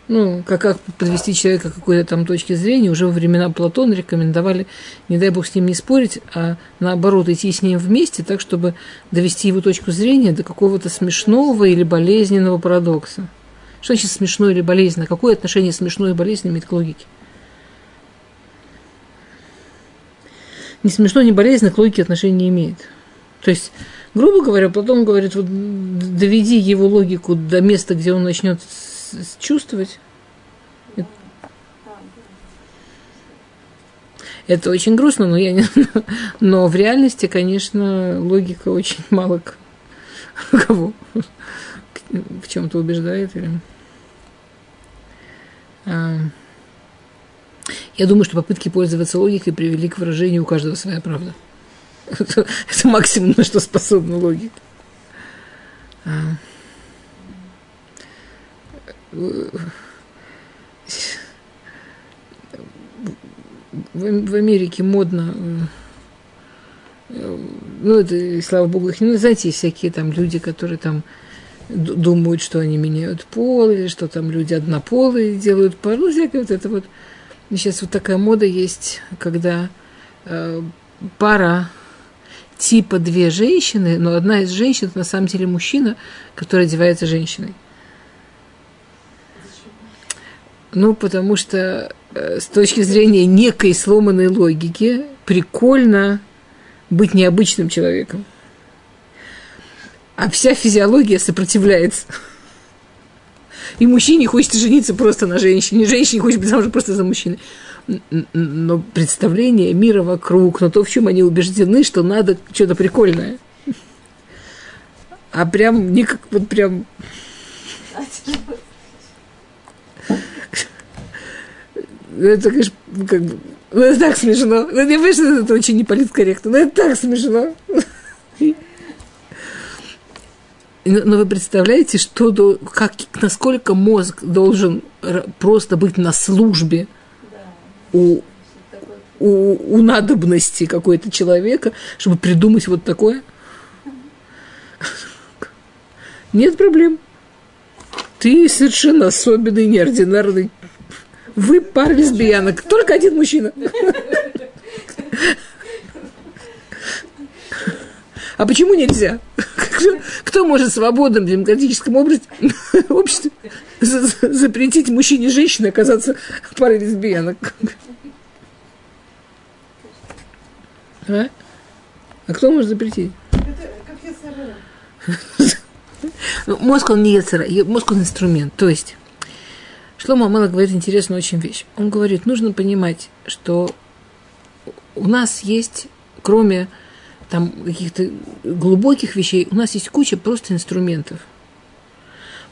ну, 0.08 0.42
как, 0.46 0.60
как 0.60 0.80
подвести 0.98 1.34
человека 1.34 1.70
к 1.70 1.74
какой-то 1.74 2.08
там 2.08 2.26
точке 2.26 2.54
зрения, 2.56 2.90
уже 2.90 3.06
во 3.06 3.12
времена 3.12 3.50
Платона 3.50 3.92
рекомендовали, 3.92 4.66
не 5.08 5.18
дай 5.18 5.30
бог 5.30 5.46
с 5.46 5.54
ним 5.54 5.66
не 5.66 5.74
спорить, 5.74 6.20
а 6.32 6.56
наоборот 6.78 7.28
идти 7.28 7.50
с 7.50 7.62
ним 7.62 7.78
вместе, 7.78 8.22
так, 8.22 8.40
чтобы 8.40 8.74
довести 9.10 9.48
его 9.48 9.60
точку 9.60 9.90
зрения 9.90 10.32
до 10.32 10.44
какого-то 10.44 10.88
смешного 10.88 11.64
или 11.64 11.82
болезненного 11.82 12.58
парадокса. 12.58 13.28
Что 13.80 13.94
значит 13.94 14.10
смешно 14.10 14.50
или 14.50 14.60
болезненно? 14.60 15.06
Какое 15.06 15.34
отношение 15.34 15.72
смешно 15.72 16.08
и 16.08 16.12
болезненно 16.12 16.52
имеет 16.52 16.66
к 16.66 16.72
логике? 16.72 17.04
Ни 20.82 20.88
смешно, 20.88 21.22
ни 21.22 21.32
болезненно 21.32 21.72
к 21.72 21.78
логике 21.78 22.02
отношения 22.02 22.36
не 22.36 22.48
имеет. 22.48 22.78
То 23.42 23.50
есть, 23.50 23.72
грубо 24.14 24.44
говоря, 24.44 24.70
Платон 24.70 25.04
говорит, 25.04 25.34
вот 25.34 25.46
доведи 25.46 26.58
его 26.58 26.86
логику 26.86 27.34
до 27.34 27.60
места, 27.60 27.94
где 27.94 28.12
он 28.12 28.22
начнет 28.22 28.60
чувствовать. 29.38 29.98
Это 34.46 34.70
очень 34.70 34.94
грустно, 34.94 35.26
но 35.26 35.36
я 35.36 35.52
не... 35.52 35.64
Но 36.40 36.68
в 36.68 36.76
реальности, 36.76 37.26
конечно, 37.26 38.20
логика 38.20 38.68
очень 38.68 39.02
мало 39.10 39.42
кого 40.66 40.92
в 42.10 42.48
чем-то 42.48 42.78
убеждает. 42.78 43.34
Или... 43.34 43.50
А... 45.84 46.18
Я 47.96 48.06
думаю, 48.06 48.24
что 48.24 48.36
попытки 48.36 48.68
пользоваться 48.68 49.18
логикой 49.18 49.52
привели 49.52 49.88
к 49.88 49.98
выражению 49.98 50.42
у 50.42 50.46
каждого 50.46 50.76
своя 50.76 51.00
правда. 51.00 51.34
Это, 52.06 52.46
это 52.70 52.88
максимум, 52.88 53.34
на 53.36 53.42
что 53.42 53.58
способна 53.58 54.16
логика. 54.16 54.60
А 56.04 56.36
в, 63.94 64.34
Америке 64.34 64.82
модно, 64.82 65.68
э, 67.08 67.38
ну, 67.82 67.98
это, 67.98 68.42
слава 68.42 68.66
богу, 68.66 68.88
их 68.90 69.00
не 69.00 69.16
знаете, 69.16 69.50
всякие 69.50 69.90
там 69.90 70.12
люди, 70.12 70.38
которые 70.38 70.78
там 70.78 71.02
думают, 71.68 72.42
что 72.42 72.60
они 72.60 72.76
меняют 72.76 73.24
пол, 73.24 73.70
или 73.70 73.88
что 73.88 74.06
там 74.08 74.30
люди 74.30 74.54
однополые 74.54 75.36
делают 75.36 75.76
пол, 75.76 75.96
ну, 75.96 76.10
всякое 76.10 76.42
вот 76.42 76.50
это 76.50 76.68
вот. 76.68 76.84
Сейчас 77.50 77.80
вот 77.82 77.90
такая 77.92 78.18
мода 78.18 78.44
есть, 78.44 79.00
когда 79.18 79.68
э, 80.24 80.62
пара 81.18 81.70
типа 82.58 82.98
две 82.98 83.30
женщины, 83.30 83.98
но 83.98 84.14
одна 84.14 84.40
из 84.40 84.50
женщин 84.50 84.90
на 84.94 85.04
самом 85.04 85.26
деле 85.26 85.46
мужчина, 85.46 85.96
который 86.34 86.66
одевается 86.66 87.06
женщиной. 87.06 87.54
Ну, 90.76 90.94
потому 90.94 91.36
что 91.36 91.90
э, 92.12 92.38
с 92.38 92.44
точки 92.48 92.82
зрения 92.82 93.24
некой 93.24 93.72
сломанной 93.72 94.28
логики 94.28 95.06
прикольно 95.24 96.20
быть 96.90 97.14
необычным 97.14 97.70
человеком. 97.70 98.26
А 100.16 100.28
вся 100.28 100.54
физиология 100.54 101.18
сопротивляется. 101.18 102.04
И 103.78 103.86
мужчине 103.86 104.26
хочется 104.26 104.58
жениться 104.58 104.92
просто 104.92 105.26
на 105.26 105.38
женщине, 105.38 105.86
женщине 105.86 106.20
хочет 106.20 106.40
быть 106.40 106.50
замужем 106.50 106.72
просто 106.72 106.94
за 106.94 107.04
мужчиной. 107.04 107.38
Но 108.34 108.78
представление 108.78 109.72
мира 109.72 110.02
вокруг, 110.02 110.60
но 110.60 110.68
то, 110.68 110.84
в 110.84 110.90
чем 110.90 111.06
они 111.06 111.22
убеждены, 111.22 111.84
что 111.84 112.02
надо 112.02 112.36
что-то 112.52 112.74
прикольное. 112.74 113.38
А 115.32 115.46
прям, 115.46 115.94
не 115.94 116.04
как 116.04 116.20
вот 116.30 116.46
прям... 116.50 116.84
это, 122.18 122.50
конечно, 122.50 122.72
как 123.08 123.22
бы, 123.22 123.38
ну, 123.72 123.80
это 123.82 124.00
так 124.00 124.16
смешно. 124.16 124.68
Ну, 124.70 124.82
не 124.82 124.96
понимаешь, 124.96 125.18
это 125.18 125.54
очень 125.54 125.76
неполиткорректно, 125.76 126.50
но 126.50 126.58
это 126.58 126.82
так 126.82 126.98
смешно. 126.98 127.54
Но 130.84 131.16
вы 131.16 131.26
представляете, 131.26 131.98
что, 131.98 132.58
как, 132.72 132.92
насколько 133.20 133.74
мозг 133.74 134.22
должен 134.22 134.82
просто 135.40 135.76
быть 135.76 135.96
на 135.98 136.12
службе 136.12 136.86
у, 137.92 138.20
у, 139.18 139.74
у 139.74 139.82
надобности 139.82 140.66
какой-то 140.66 141.10
человека, 141.10 141.72
чтобы 141.98 142.16
придумать 142.16 142.68
вот 142.68 142.84
такое? 142.84 143.22
Нет 146.32 146.56
проблем. 146.56 146.98
Ты 148.20 148.48
совершенно 148.48 149.08
особенный, 149.08 149.66
неординарный 149.66 150.50
вы 151.36 151.60
пара 151.60 151.92
лесбиянок, 151.92 152.62
только 152.62 152.94
один 152.94 153.14
мужчина. 153.14 153.52
А 158.38 158.46
почему 158.46 158.74
нельзя? 158.74 159.18
Кто, 160.24 160.46
может 160.46 160.70
в 160.70 160.74
свободном 160.74 161.26
демократическом 161.26 161.96
обществе 161.96 163.30
запретить 163.80 164.88
мужчине 164.88 165.26
и 165.26 165.30
женщине 165.30 165.70
оказаться 165.70 166.16
парой 166.56 166.78
лесбиянок? 166.78 167.54
А? 171.08 171.28
а 172.26 172.34
кто 172.34 172.50
может 172.50 172.68
запретить? 172.68 173.12
Ну, 176.46 176.56
мозг, 176.58 176.90
он 176.90 177.02
не 177.02 177.12
яцера, 177.12 177.46
мозг, 177.64 177.92
он 177.92 178.00
инструмент. 178.00 178.52
То 178.56 178.68
есть, 178.68 178.96
Шлома 180.06 180.26
Амала 180.26 180.46
говорит 180.46 180.70
интересную 180.70 181.18
очень 181.18 181.40
вещь. 181.40 181.64
Он 181.76 181.90
говорит, 181.90 182.26
нужно 182.26 182.52
понимать, 182.52 183.08
что 183.26 183.74
у 184.94 185.08
нас 185.08 185.40
есть, 185.40 185.88
кроме 186.22 186.68
там 187.28 187.50
каких-то 187.50 188.12
глубоких 188.44 189.16
вещей, 189.16 189.48
у 189.50 189.56
нас 189.56 189.74
есть 189.74 189.88
куча 189.88 190.16
просто 190.16 190.54
инструментов. 190.54 191.18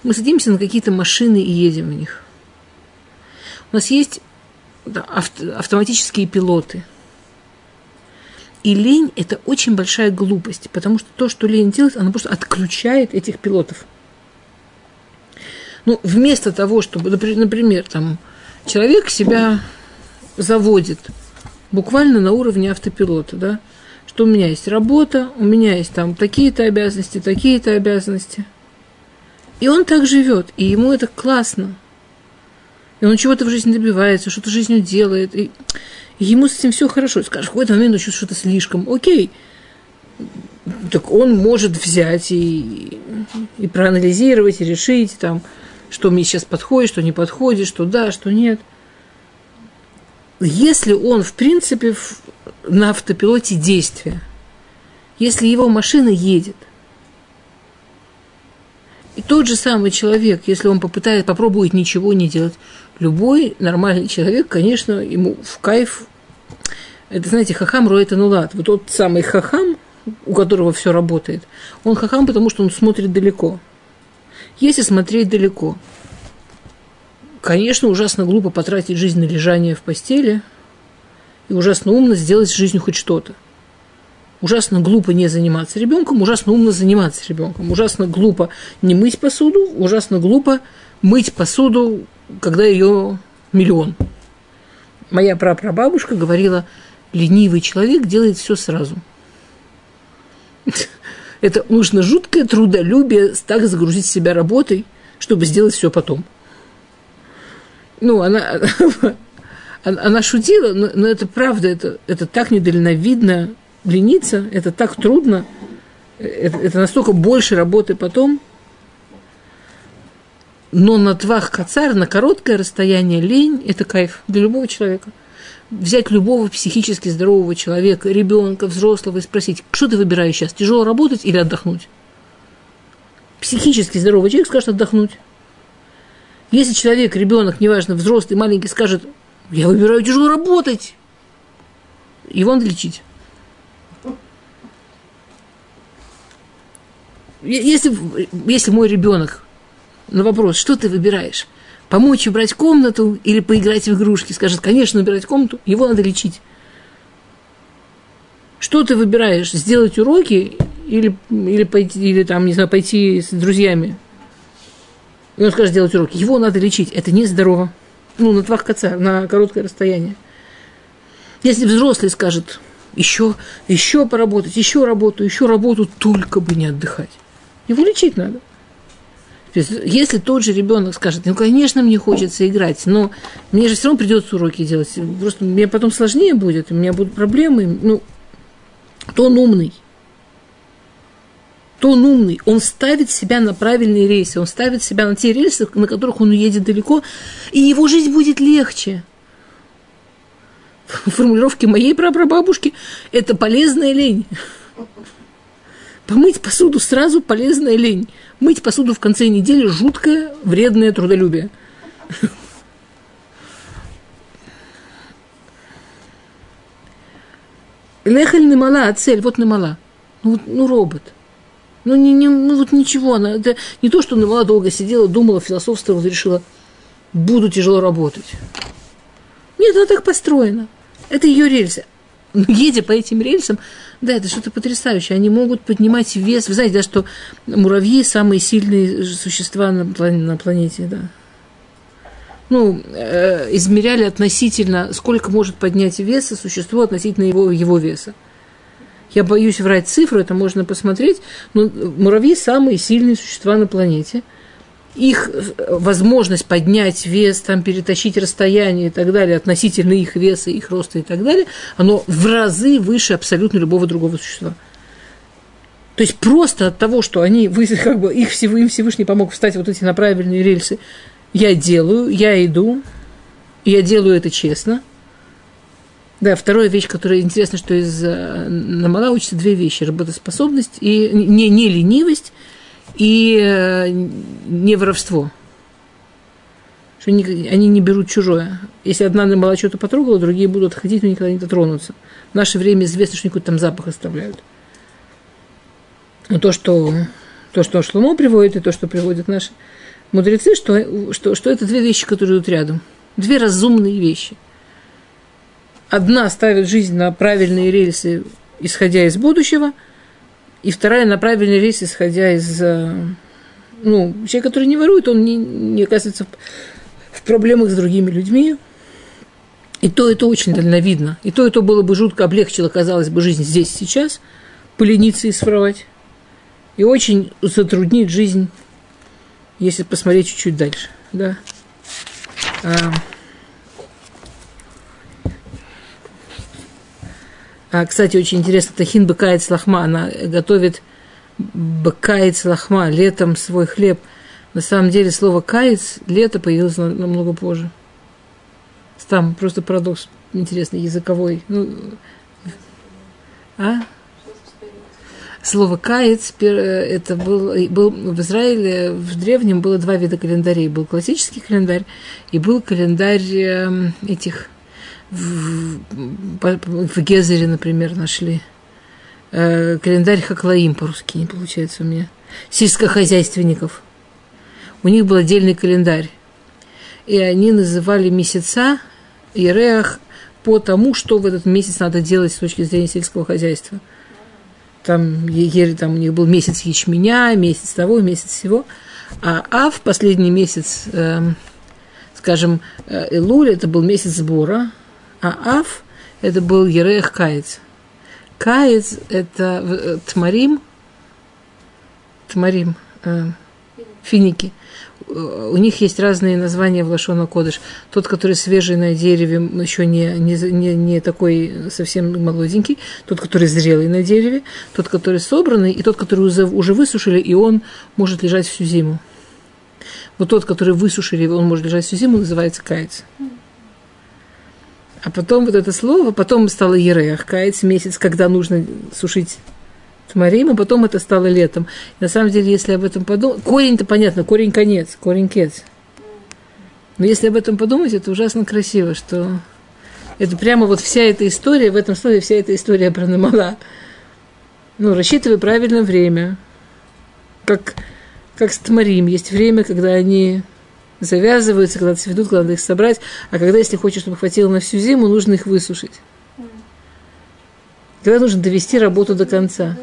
Мы 0.03 0.15
садимся 0.15 0.51
на 0.51 0.59
какие-то 0.59 0.91
машины 0.91 1.41
и 1.41 1.49
едем 1.49 1.91
в 1.91 1.93
них. 1.93 2.25
У 3.71 3.77
нас 3.77 3.89
есть 3.93 4.21
да, 4.85 5.03
авто, 5.03 5.57
автоматические 5.57 6.27
пилоты. 6.27 6.85
И 8.65 8.75
лень– 8.75 9.13
это 9.17 9.41
очень 9.47 9.77
большая 9.77 10.11
глупость, 10.11 10.71
потому 10.71 10.99
что 10.99 11.07
то, 11.15 11.29
что 11.29 11.47
лень 11.47 11.71
делает, 11.71 11.97
она 11.97 12.11
просто 12.11 12.31
отключает 12.31 13.15
этих 13.15 13.39
пилотов. 13.39 13.87
Ну, 15.87 16.01
вместо 16.03 16.53
того, 16.53 16.81
чтобы, 16.83 17.11
например, 17.11 17.85
там, 17.89 18.19
человек 18.67 19.11
себя 19.11 19.61
заводит 20.37 20.99
буквально 21.73 22.21
на 22.21 22.33
уровне 22.33 22.71
автопилота, 22.71 23.37
да, 23.37 23.61
что 24.07 24.25
у 24.25 24.27
меня 24.27 24.49
есть 24.49 24.69
работа, 24.69 25.31
у 25.37 25.45
меня 25.45 25.77
есть 25.77 25.93
там 25.93 26.15
такие-то 26.15 26.65
обязанности, 26.65 27.21
такие-то 27.21 27.73
обязанности. 27.73 28.45
И 29.61 29.69
он 29.69 29.85
так 29.85 30.07
живет, 30.07 30.47
и 30.57 30.65
ему 30.65 30.93
это 30.93 31.07
классно. 31.07 31.75
И 33.01 33.07
он 33.07 33.17
чего-то 33.17 33.45
в 33.45 33.51
жизни 33.51 33.73
добивается, 33.73 34.31
что-то 34.31 34.51
жизнью 34.51 34.81
делает. 34.81 35.35
И, 35.35 35.51
ему 36.19 36.49
с 36.49 36.59
этим 36.59 36.71
все 36.71 36.89
хорошо. 36.89 37.23
Скажешь, 37.23 37.49
в 37.49 37.53
какой-то 37.53 37.75
момент 37.75 37.95
он 37.95 37.99
что-то 37.99 38.35
слишком. 38.35 38.89
Окей. 38.91 39.31
Так 40.91 41.11
он 41.11 41.37
может 41.37 41.73
взять 41.73 42.31
и, 42.31 42.99
и 43.59 43.67
проанализировать, 43.67 44.61
и 44.61 44.65
решить, 44.65 45.17
там, 45.19 45.43
что 45.95 46.11
мне 46.11 46.25
сейчас 46.25 46.45
подходит, 46.45 46.91
что 46.91 47.03
не 47.03 47.13
подходит, 47.13 47.69
что 47.69 47.85
да, 47.85 48.11
что 48.11 48.33
нет. 48.33 48.59
Если 50.41 50.93
он, 50.93 51.23
в 51.23 51.33
принципе, 51.35 51.95
на 52.65 52.91
автопилоте 52.91 53.55
действия, 53.55 54.21
если 55.21 55.47
его 55.47 55.69
машина 55.69 56.09
едет, 56.09 56.57
и 59.15 59.23
тот 59.23 59.47
же 59.47 59.55
самый 59.55 59.93
человек, 59.93 60.43
если 60.47 60.67
он 60.67 60.81
попытает, 60.81 61.27
попробует 61.27 61.73
ничего 61.73 62.13
не 62.13 62.29
делать, 62.29 62.55
любой 62.99 63.55
нормальный 63.61 64.09
человек, 64.09 64.49
конечно, 64.49 64.95
ему 64.95 65.37
в 65.45 65.61
кайф. 65.61 66.09
Это, 67.09 67.29
знаете, 67.29 67.55
хахам 67.55 67.89
роет 67.89 68.11
нулат. 68.11 68.53
Вот 68.55 68.67
тот 68.67 68.83
самый 68.89 69.23
хахам, 69.23 69.77
у 70.27 70.35
которого 70.35 70.73
все 70.73 70.91
работает, 70.91 71.45
он 71.85 71.95
хахам, 71.95 72.27
потому 72.27 72.51
что 72.51 72.65
он 72.65 72.73
смотрит 72.73 73.13
далеко. 73.13 73.61
Если 74.59 74.83
смотреть 74.83 75.29
далеко, 75.29 75.77
конечно, 77.41 77.89
ужасно 77.89 78.25
глупо 78.25 78.51
потратить 78.51 78.97
жизнь 78.97 79.21
на 79.21 79.25
лежание 79.25 79.75
в 79.75 79.81
постели– 79.81 80.43
и 81.49 81.53
ужасно 81.53 81.93
умно 81.93 82.15
сделать 82.15 82.49
с 82.49 82.55
жизнью 82.55 82.83
хоть 82.83 82.95
что-то. 82.95 83.35
Ужасно 84.41 84.81
глупо 84.81 85.11
не 85.13 85.29
заниматься 85.29 85.79
ребенком, 85.79 86.21
ужасно 86.21 86.53
умно 86.53 86.71
заниматься 86.71 87.23
ребенком. 87.29 87.71
Ужасно 87.71 88.07
глупо 88.07 88.51
не 88.83 88.95
мыть 88.95 89.19
посуду, 89.19 89.67
ужасно 89.77 90.19
глупо 90.19 90.61
мыть 91.03 91.33
посуду, 91.33 92.07
когда 92.41 92.65
ее 92.65 93.19
миллион. 93.53 93.95
Моя 95.11 95.37
прапрабабушка 95.37 96.15
говорила, 96.15 96.67
ленивый 97.13 97.61
человек 97.61 98.07
делает 98.07 98.37
все 98.37 98.57
сразу. 98.57 98.97
Это 101.45 101.63
нужно 101.69 102.01
жуткое 102.01 102.47
трудолюбие 102.47 103.35
так 103.47 103.67
загрузить 103.67 104.07
себя 104.07 104.33
работой, 104.33 104.87
чтобы 105.19 105.45
сделать 105.45 105.75
все 105.75 105.91
потом. 105.91 106.25
Ну, 108.01 108.23
она, 108.23 108.61
она 109.85 110.23
шутила, 110.23 110.73
но, 110.73 110.89
но 110.95 111.07
это 111.07 111.27
правда, 111.27 111.69
это, 111.69 111.99
это 112.07 112.25
так 112.25 112.51
недальновидно 112.51 113.51
лениться, 113.85 114.43
это 114.53 114.73
так 114.73 114.97
трудно, 114.97 115.45
это, 116.19 116.57
это 116.57 116.79
настолько 116.79 117.13
больше 117.13 117.57
работы 117.57 117.95
потом. 117.95 118.41
Но 120.73 120.97
на 120.97 121.15
твах 121.15 121.51
кацар, 121.51 121.95
на 121.95 122.07
короткое 122.07 122.57
расстояние 122.57 123.21
лень– 123.21 123.63
это 123.69 123.85
кайф 123.85 124.23
для 124.29 124.41
любого 124.41 124.67
человека. 124.67 125.11
Взять 125.71 126.11
любого 126.11 126.49
психически 126.49 127.09
здорового 127.09 127.55
человека, 127.55 128.11
ребенка, 128.11 128.67
взрослого 128.67 129.19
и 129.19 129.23
спросить, 129.23 129.65
что 129.73 129.89
ты 129.89 129.97
выбираешь 129.97 130.37
сейчас, 130.37 130.53
тяжело 130.53 130.85
работать 130.85 131.25
или 131.25 131.39
отдохнуть? 131.39 131.89
Психически 133.41 133.99
здоровый 133.99 134.31
человек 134.31 134.49
скажет 134.49 134.71
отдохнуть. 134.71 135.13
Если 136.51 136.73
человек, 136.75 137.17
ребенок, 137.17 137.61
неважно, 137.61 137.95
взрослый, 137.95 138.39
маленький, 138.39 138.69
скажет, 138.69 139.05
я 139.51 139.67
выбираю 139.69 140.03
тяжело 140.03 140.29
работать. 140.29 140.95
Его 142.31 142.55
надо 142.55 142.67
лечить. 142.67 143.03
Если, 147.43 147.93
если 148.47 148.71
мой 148.71 148.89
ребенок 148.89 149.45
на 150.09 150.23
вопрос, 150.23 150.57
что 150.57 150.77
ты 150.77 150.89
выбираешь, 150.89 151.47
помочь 151.89 152.27
убрать 152.27 152.55
комнату 152.55 153.19
или 153.25 153.41
поиграть 153.41 153.87
в 153.87 153.95
игрушки, 153.95 154.33
скажет, 154.33 154.61
конечно, 154.61 155.01
убирать 155.01 155.27
комнату, 155.27 155.61
его 155.67 155.87
надо 155.87 156.03
лечить. 156.03 156.41
Что 158.59 158.83
ты 158.83 158.97
выбираешь, 158.97 159.53
сделать 159.53 159.99
уроки 159.99 160.57
или, 160.87 161.17
или, 161.31 161.65
пойти, 161.65 162.01
или 162.01 162.23
там, 162.23 162.47
не 162.47 162.55
знаю, 162.55 162.69
пойти 162.69 163.21
с 163.21 163.29
друзьями? 163.31 163.97
И 165.37 165.45
он 165.45 165.51
скажет, 165.51 165.73
сделать 165.73 165.95
уроки. 165.95 166.17
Его 166.17 166.39
надо 166.39 166.59
лечить. 166.59 166.91
Это 166.93 167.13
нездорово 167.13 167.73
ну, 168.19 168.33
на 168.33 168.43
твах 168.43 168.65
коца, 168.65 168.97
на 168.97 169.27
короткое 169.27 169.65
расстояние. 169.65 170.15
Если 171.43 171.67
взрослый 171.67 172.11
скажет, 172.11 172.61
еще, 172.95 173.35
еще 173.69 174.07
поработать, 174.07 174.57
еще 174.57 174.85
работу, 174.85 175.25
еще 175.25 175.47
работу, 175.47 175.89
только 175.99 176.41
бы 176.41 176.55
не 176.55 176.67
отдыхать. 176.67 177.11
Его 177.69 177.85
лечить 177.85 178.17
надо. 178.17 178.41
Если 179.55 180.19
тот 180.19 180.43
же 180.43 180.53
ребенок 180.53 180.95
скажет, 180.95 181.27
ну, 181.27 181.35
конечно, 181.35 181.83
мне 181.83 181.99
хочется 181.99 182.47
играть, 182.49 182.87
но 182.87 183.11
мне 183.53 183.69
же 183.69 183.77
все 183.77 183.89
равно 183.89 183.99
придется 183.99 184.35
уроки 184.37 184.65
делать. 184.65 184.93
Просто 185.21 185.45
мне 185.45 185.69
потом 185.69 185.93
сложнее 185.93 186.35
будет, 186.35 186.73
у 186.73 186.75
меня 186.75 186.93
будут 186.93 187.15
проблемы. 187.15 187.67
Ну, 187.67 188.03
то 189.15 189.27
он 189.27 189.39
умный 189.39 189.73
то 191.85 191.91
он 191.91 192.03
умный, 192.07 192.41
он 192.47 192.61
ставит 192.61 193.11
себя 193.11 193.41
на 193.41 193.53
правильные 193.53 194.09
рейсы, 194.09 194.41
он 194.41 194.47
ставит 194.47 194.83
себя 194.83 195.07
на 195.07 195.17
те 195.17 195.35
рельсы, 195.35 195.69
на 195.75 195.87
которых 195.87 196.23
он 196.23 196.31
уедет 196.31 196.65
далеко, 196.65 197.03
и 197.53 197.61
его 197.61 197.89
жизнь 197.89 198.11
будет 198.11 198.41
легче. 198.41 199.05
Формулировки 200.87 201.67
моей 201.67 201.95
прапрабабушки– 201.95 202.73
это 203.13 203.37
полезная 203.37 203.93
лень. 203.93 204.25
Помыть 206.07 206.41
посуду 206.41 206.81
сразу– 206.81 207.21
полезная 207.23 207.77
лень. 207.77 208.09
Мыть 208.41 208.63
посуду 208.63 208.95
в 208.95 209.01
конце 209.01 209.29
недели– 209.29 209.67
жуткое, 209.69 210.35
вредное 210.45 210.93
трудолюбие. 210.93 211.51
Лехаль 218.05 218.47
немала, 218.47 218.89
а 218.89 218.93
цель, 218.93 219.23
вот 219.23 219.39
немала. 219.39 219.79
Ну, 220.23 220.39
ну, 220.47 220.67
робот– 220.67 221.03
ну, 221.85 221.97
не, 221.97 222.13
не, 222.13 222.29
ну 222.29 222.57
вот 222.57 222.73
ничего, 222.73 223.15
она, 223.15 223.33
это 223.33 223.57
не 223.83 223.91
то, 223.91 224.01
что 224.01 224.17
она 224.17 224.45
долго 224.45 224.71
сидела, 224.71 225.07
думала, 225.07 225.41
философствовала, 225.41 226.03
решила, 226.03 226.43
буду 227.13 227.51
тяжело 227.51 227.81
работать. 227.81 228.25
Нет, 229.59 229.77
она 229.77 229.87
так 229.87 230.03
построена. 230.03 230.67
Это 231.11 231.27
ее 231.27 231.49
рельсы. 231.49 231.85
Едя 232.33 232.83
по 232.83 232.93
этим 232.93 233.21
рельсам, 233.21 233.59
да, 234.05 234.15
это 234.15 234.29
что-то 234.29 234.51
потрясающее. 234.51 235.17
Они 235.17 235.31
могут 235.31 235.61
поднимать 235.61 236.15
вес. 236.17 236.49
Вы 236.49 236.55
знаете, 236.55 236.75
да, 236.75 236.83
что 236.83 237.05
муравьи 237.47 238.03
самые 238.03 238.41
сильные 238.41 239.05
существа 239.05 239.73
на, 239.73 239.85
на 239.85 240.37
планете, 240.37 240.87
да. 240.87 241.09
Ну, 242.51 242.81
э, 242.93 243.55
измеряли 243.57 244.05
относительно, 244.05 244.93
сколько 244.93 245.31
может 245.31 245.55
поднять 245.57 245.99
веса 245.99 246.37
существо 246.37 246.83
относительно 246.83 247.25
его, 247.25 247.51
его 247.51 247.79
веса. 247.79 248.15
Я 249.15 249.25
боюсь 249.25 249.61
врать 249.61 249.89
цифру, 249.89 250.19
это 250.19 250.35
можно 250.35 250.65
посмотреть. 250.65 251.23
Но 251.55 251.69
муравьи 251.69 252.35
самые 252.35 252.79
сильные 252.79 253.17
существа 253.17 253.57
на 253.57 253.67
планете. 253.67 254.23
Их 254.95 255.31
э, 255.33 255.67
возможность 255.69 256.47
поднять 256.47 257.07
вес, 257.07 257.41
там, 257.41 257.63
перетащить 257.63 258.17
расстояние 258.17 258.89
и 258.89 258.91
так 258.91 259.13
далее, 259.13 259.37
относительно 259.37 259.93
их 259.93 260.17
веса, 260.17 260.51
их 260.51 260.71
роста 260.71 260.99
и 260.99 261.03
так 261.03 261.23
далее, 261.23 261.47
оно 261.77 262.05
в 262.07 262.27
разы 262.27 262.79
выше 262.79 263.15
абсолютно 263.15 263.59
любого 263.59 263.87
другого 263.87 264.17
существа. 264.17 264.55
То 265.97 266.03
есть 266.03 266.17
просто 266.17 266.69
от 266.69 266.79
того, 266.79 267.03
что 267.03 267.23
они, 267.23 267.49
как 267.83 268.01
бы, 268.01 268.15
их 268.15 268.31
Всевышний, 268.31 268.63
им 268.63 268.69
Всевышний 268.69 269.05
помог 269.05 269.33
встать 269.33 269.57
вот 269.57 269.69
эти 269.69 269.85
на 269.85 269.95
правильные 269.95 270.43
рельсы, 270.43 270.79
я 271.33 271.55
делаю, 271.55 272.09
я 272.09 272.45
иду, 272.45 272.83
я 273.65 273.83
делаю 273.83 274.17
это 274.17 274.31
честно. 274.31 274.83
Да, 276.21 276.37
вторая 276.37 276.69
вещь, 276.69 276.87
которая 276.87 277.21
интересна, 277.21 277.59
что 277.59 277.75
из 277.75 278.03
э, 278.03 278.49
Намала 278.49 279.11
учатся 279.11 279.37
две 279.37 279.55
вещи. 279.55 279.85
Работоспособность 279.85 280.79
и 280.81 281.11
не, 281.13 281.49
не 281.49 281.69
ленивость 281.69 282.33
и 282.97 283.39
э, 283.41 283.89
не 283.89 284.77
воровство. 284.77 285.31
Что 287.01 287.11
они, 287.11 287.49
они 287.49 287.69
не 287.69 287.81
берут 287.81 288.09
чужое. 288.09 288.61
Если 288.83 289.05
одна 289.05 289.27
Намала 289.27 289.57
что-то 289.57 289.79
потрогала, 289.79 290.19
другие 290.19 290.49
будут 290.49 290.75
ходить, 290.75 291.03
но 291.03 291.09
никогда 291.09 291.31
не 291.31 291.39
дотронутся. 291.39 291.95
В 292.33 292.35
наше 292.35 292.59
время 292.59 292.85
известно, 292.85 293.17
что 293.17 293.29
какой-то 293.29 293.47
там 293.47 293.59
запах 293.59 293.89
оставляют. 293.89 294.39
Но 296.29 296.39
то, 296.39 296.53
что, 296.53 296.93
то, 297.53 297.63
что 297.63 297.83
Шломо 297.83 298.17
приводит, 298.17 298.57
и 298.57 298.61
то, 298.61 298.73
что 298.73 298.87
приводят 298.89 299.29
наши 299.29 299.51
мудрецы, 300.13 300.55
что, 300.55 301.13
что, 301.13 301.35
что 301.35 301.51
это 301.51 301.67
две 301.67 301.81
вещи, 301.81 302.07
которые 302.07 302.39
идут 302.39 302.49
рядом. 302.49 302.81
Две 303.17 303.37
разумные 303.37 304.01
вещи. 304.01 304.37
Одна 305.91 306.31
ставит 306.31 306.69
жизнь 306.69 306.97
на 306.97 307.13
правильные 307.13 307.71
рельсы, 307.71 308.25
исходя 308.61 309.05
из 309.05 309.17
будущего, 309.17 309.73
и 310.65 310.71
вторая 310.71 311.07
на 311.07 311.19
правильные 311.19 311.61
рельсы, 311.61 311.85
исходя 311.85 312.33
из... 312.33 312.61
Э, 312.61 312.93
ну, 313.83 314.15
человек, 314.27 314.45
который 314.45 314.67
не 314.67 314.77
ворует, 314.77 315.07
он 315.07 315.25
не, 315.25 315.37
не 315.37 315.85
оказывается 315.85 316.27
в 317.13 317.23
проблемах 317.23 317.71
с 317.71 317.75
другими 317.77 318.11
людьми. 318.11 318.57
И 319.81 319.91
то, 319.91 320.09
и 320.09 320.15
то 320.15 320.29
очень 320.29 320.55
дальновидно. 320.55 321.19
И 321.23 321.31
то, 321.31 321.47
и 321.47 321.51
то 321.51 321.61
было 321.61 321.83
бы 321.83 321.95
жутко 321.95 322.25
облегчило, 322.25 322.69
казалось 322.69 323.11
бы, 323.11 323.21
жизнь 323.21 323.45
здесь 323.45 323.71
сейчас, 323.71 324.21
полениться 324.79 325.29
и 325.29 325.33
своровать 325.33 325.87
и 326.77 326.85
очень 326.85 327.33
затруднит 327.41 328.11
жизнь, 328.11 328.49
если 329.59 329.83
посмотреть 329.83 330.29
чуть-чуть 330.29 330.57
дальше. 330.57 330.89
Да. 331.13 331.39
А, 337.75 337.85
кстати, 337.87 338.17
очень 338.17 338.39
интересно, 338.39 338.73
Тахин 338.77 339.05
быкает 339.05 339.51
лохма, 339.51 339.83
она 339.83 340.09
готовит 340.09 340.81
быкает 341.39 342.45
лохма, 342.45 342.89
летом 342.89 343.35
свой 343.35 343.67
хлеб. 343.67 343.99
На 344.53 344.61
самом 344.61 344.91
деле 344.91 345.11
слово 345.11 345.41
каец 345.41 345.99
лето 346.07 346.39
появилось 346.39 346.77
намного 346.77 347.33
позже. 347.33 347.69
Там 349.09 349.35
просто 349.35 349.61
парадокс 349.61 350.09
интересный, 350.33 350.79
языковой. 350.79 351.43
Ну, 351.49 351.69
а? 353.59 353.81
Слово 355.43 355.77
«каец» 355.77 356.33
это 356.41 357.17
был, 357.17 357.55
был 357.71 357.91
в 357.91 358.21
Израиле, 358.21 358.93
в 358.93 359.19
древнем 359.19 359.61
было 359.61 359.79
два 359.79 359.97
вида 359.97 360.17
календарей. 360.17 360.69
Был 360.69 360.87
классический 360.87 361.41
календарь 361.41 361.85
и 362.31 362.39
был 362.39 362.63
календарь 362.63 363.35
эм, 363.35 363.95
этих 364.07 364.49
в, 365.15 366.89
в 366.89 366.97
Гезере, 366.99 367.47
например, 367.47 367.97
нашли. 367.97 368.41
Э, 369.31 369.79
календарь 369.79 370.21
Хаклаим 370.21 370.75
по-русски 370.75 371.19
не 371.19 371.27
получается 371.27 371.83
у 371.83 371.87
меня. 371.87 372.09
Сельскохозяйственников. 372.51 373.83
У 374.83 374.89
них 374.89 375.07
был 375.07 375.17
отдельный 375.17 375.55
календарь. 375.55 376.11
И 377.07 377.19
они 377.19 377.53
называли 377.53 378.09
месяца 378.11 378.79
Иреах 379.35 380.01
по 380.43 380.59
тому, 380.59 380.95
что 380.95 381.19
в 381.19 381.27
этот 381.27 381.47
месяц 381.47 381.79
надо 381.79 382.01
делать 382.01 382.33
с 382.33 382.37
точки 382.37 382.63
зрения 382.63 382.89
сельского 382.89 383.25
хозяйства– 383.25 383.81
там, 384.85 385.27
там 385.79 385.95
у 385.95 385.97
них 385.97 386.13
был 386.13 386.27
месяц 386.27 386.61
ячменя, 386.61 387.35
месяц 387.37 387.73
того, 387.73 388.01
месяц 388.01 388.29
всего. 388.29 388.67
А 389.23 389.43
Ав, 389.51 389.81
последний 389.81 390.31
месяц, 390.31 390.85
э, 390.93 391.23
скажем, 392.15 392.61
Элуль, 392.87 393.51
это 393.51 393.67
был 393.67 393.83
месяц 393.83 394.11
сбора, 394.11 394.71
а 395.25 395.59
Ав, 395.61 395.83
это 396.23 396.41
был 396.41 396.67
Ерех 396.67 397.13
Каец. 397.13 397.61
Каец– 398.39 398.99
это 399.09 399.63
э, 399.65 399.99
Тмарим, 400.07 400.61
Тмарим, 402.29 402.75
э, 403.05 403.31
финики– 404.03 404.53
у 405.07 405.57
них 405.57 405.81
есть 405.81 406.01
разные 406.01 406.37
названия 406.37 406.83
в 406.83 406.89
Лашона 406.89 407.27
Кодыш. 407.27 407.61
Тот, 407.91 408.09
который 408.09 408.37
свежий 408.37 408.77
на 408.77 408.95
дереве, 408.95 409.37
еще 409.37 409.87
не, 409.87 410.15
не, 410.19 410.35
не, 410.51 410.75
не 410.75 411.01
такой 411.01 411.71
совсем 411.71 412.23
молоденький, 412.23 412.79
тот, 413.07 413.21
который 413.21 413.47
зрелый 413.49 413.89
на 413.89 414.03
дереве, 414.03 414.43
тот, 414.73 414.89
который 414.89 415.21
собранный, 415.21 415.73
и 415.73 415.83
тот, 415.83 415.97
который 415.97 416.21
уже, 416.21 416.47
уже 416.47 416.75
высушили, 416.75 417.21
и 417.21 417.35
он 417.35 417.63
может 417.97 418.23
лежать 418.23 418.47
всю 418.47 418.65
зиму. 418.65 418.99
Вот 420.17 420.31
тот, 420.31 420.45
который 420.45 420.75
высушили, 420.75 421.27
он 421.27 421.45
может 421.45 421.67
лежать 421.67 421.85
всю 421.85 421.97
зиму, 421.97 422.19
называется 422.19 422.63
каец. 422.63 423.05
А 425.05 425.11
потом 425.11 425.45
вот 425.45 425.55
это 425.55 425.71
слово, 425.71 426.13
потом 426.13 426.49
стало 426.49 426.75
ерех, 426.75 427.27
каец, 427.27 427.63
месяц, 427.63 427.99
когда 427.99 428.31
нужно 428.31 428.65
сушить 428.93 429.37
Тмарим, 430.11 430.51
и 430.51 430.57
потом 430.57 430.87
это 430.87 430.99
стало 430.99 431.27
летом. 431.27 431.67
На 432.01 432.09
самом 432.09 432.31
деле, 432.31 432.51
если 432.51 432.73
об 432.73 432.85
этом 432.85 433.05
подумать, 433.05 433.43
корень-то 433.43 433.85
понятно, 433.85 434.25
корень 434.25 434.51
конец, 434.51 434.97
корень 434.99 435.29
кец. 435.29 435.63
Но 436.97 437.05
если 437.05 437.29
об 437.29 437.37
этом 437.37 437.59
подумать, 437.59 437.93
это 437.93 438.11
ужасно 438.11 438.47
красиво, 438.47 438.95
что 438.95 439.41
это 440.19 440.39
прямо 440.39 440.65
вот 440.65 440.81
вся 440.81 441.03
эта 441.03 441.29
история, 441.29 441.71
в 441.71 441.77
этом 441.77 441.97
слове 441.97 442.21
вся 442.21 442.37
эта 442.37 442.55
история 442.55 442.91
про 442.91 443.07
Намала. 443.07 443.57
Ну, 444.79 444.95
рассчитывай 444.95 445.37
правильно 445.37 445.83
время. 445.83 446.37
Как, 447.45 447.75
как 448.37 448.53
с 448.53 448.59
Тмарим. 448.59 449.07
Есть 449.07 449.33
время, 449.33 449.65
когда 449.65 449.91
они 449.91 450.43
завязываются, 451.05 451.79
когда 451.79 451.95
цветут, 451.95 452.29
когда 452.29 452.43
надо 452.43 452.55
их 452.55 452.61
собрать, 452.61 453.01
а 453.31 453.39
когда, 453.39 453.59
если 453.59 453.77
хочешь, 453.77 454.03
чтобы 454.03 454.17
хватило 454.17 454.49
на 454.49 454.61
всю 454.61 454.79
зиму, 454.79 455.09
нужно 455.09 455.35
их 455.35 455.47
высушить. 455.47 456.01
Когда 458.03 458.19
нужно 458.19 458.43
довести 458.43 458.79
работу 458.79 459.15
до 459.15 459.25
конца. 459.25 459.77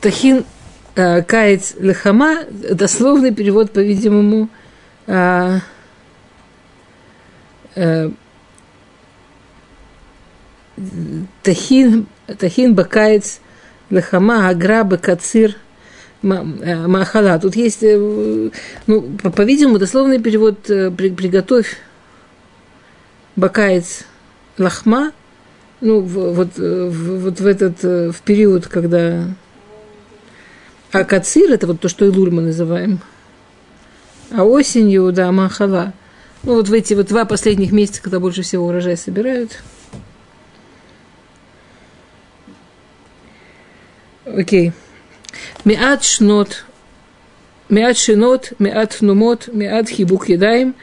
Тахин 0.00 0.44
э, 0.94 1.22
Каец 1.22 1.74
Лехама, 1.78 2.44
дословный 2.50 3.34
перевод, 3.34 3.72
по-видимому, 3.72 4.48
э, 5.06 5.58
э, 7.74 8.10
Тахин, 11.42 12.06
Тахин 12.38 12.74
Бакаец 12.74 13.40
Лехама, 13.88 14.48
Агра 14.48 14.84
Бакацир 14.84 15.56
Махала. 16.22 17.38
Тут 17.38 17.56
есть, 17.56 17.82
ну, 17.82 18.50
по-видимому, 19.34 19.78
дословный 19.78 20.20
перевод 20.20 20.60
«приготовь 20.62 21.76
Бакаец 23.36 24.04
Лахма», 24.58 25.12
ну, 25.80 26.00
вот, 26.00 26.56
вот 26.56 27.40
в 27.40 27.46
этот 27.46 27.82
в 27.82 28.22
период, 28.22 28.66
когда 28.66 29.24
а 30.92 31.04
кацир– 31.04 31.50
это 31.52 31.66
вот 31.66 31.80
то, 31.80 31.88
что 31.90 32.06
Илуль 32.06 32.30
мы 32.30 32.40
называем. 32.40 33.00
А 34.30 34.44
осенью, 34.44 35.12
да, 35.12 35.30
махала. 35.32 35.92
Ну, 36.42 36.54
вот 36.54 36.68
в 36.68 36.72
эти 36.72 36.94
вот 36.94 37.08
два 37.08 37.26
последних 37.26 37.72
месяца, 37.72 38.00
когда 38.02 38.18
больше 38.18 38.40
всего 38.40 38.66
урожай 38.66 38.96
собирают. 38.96 39.62
Окей. 44.24 44.72
Миат 45.64 46.04
шнот. 46.04 46.64
Миат 47.68 47.96
шинот, 47.98 48.52
миат 48.58 48.98
нумот, 49.00 49.48
миат 49.48 49.88
хибук 49.88 50.28
едаем. 50.28 50.74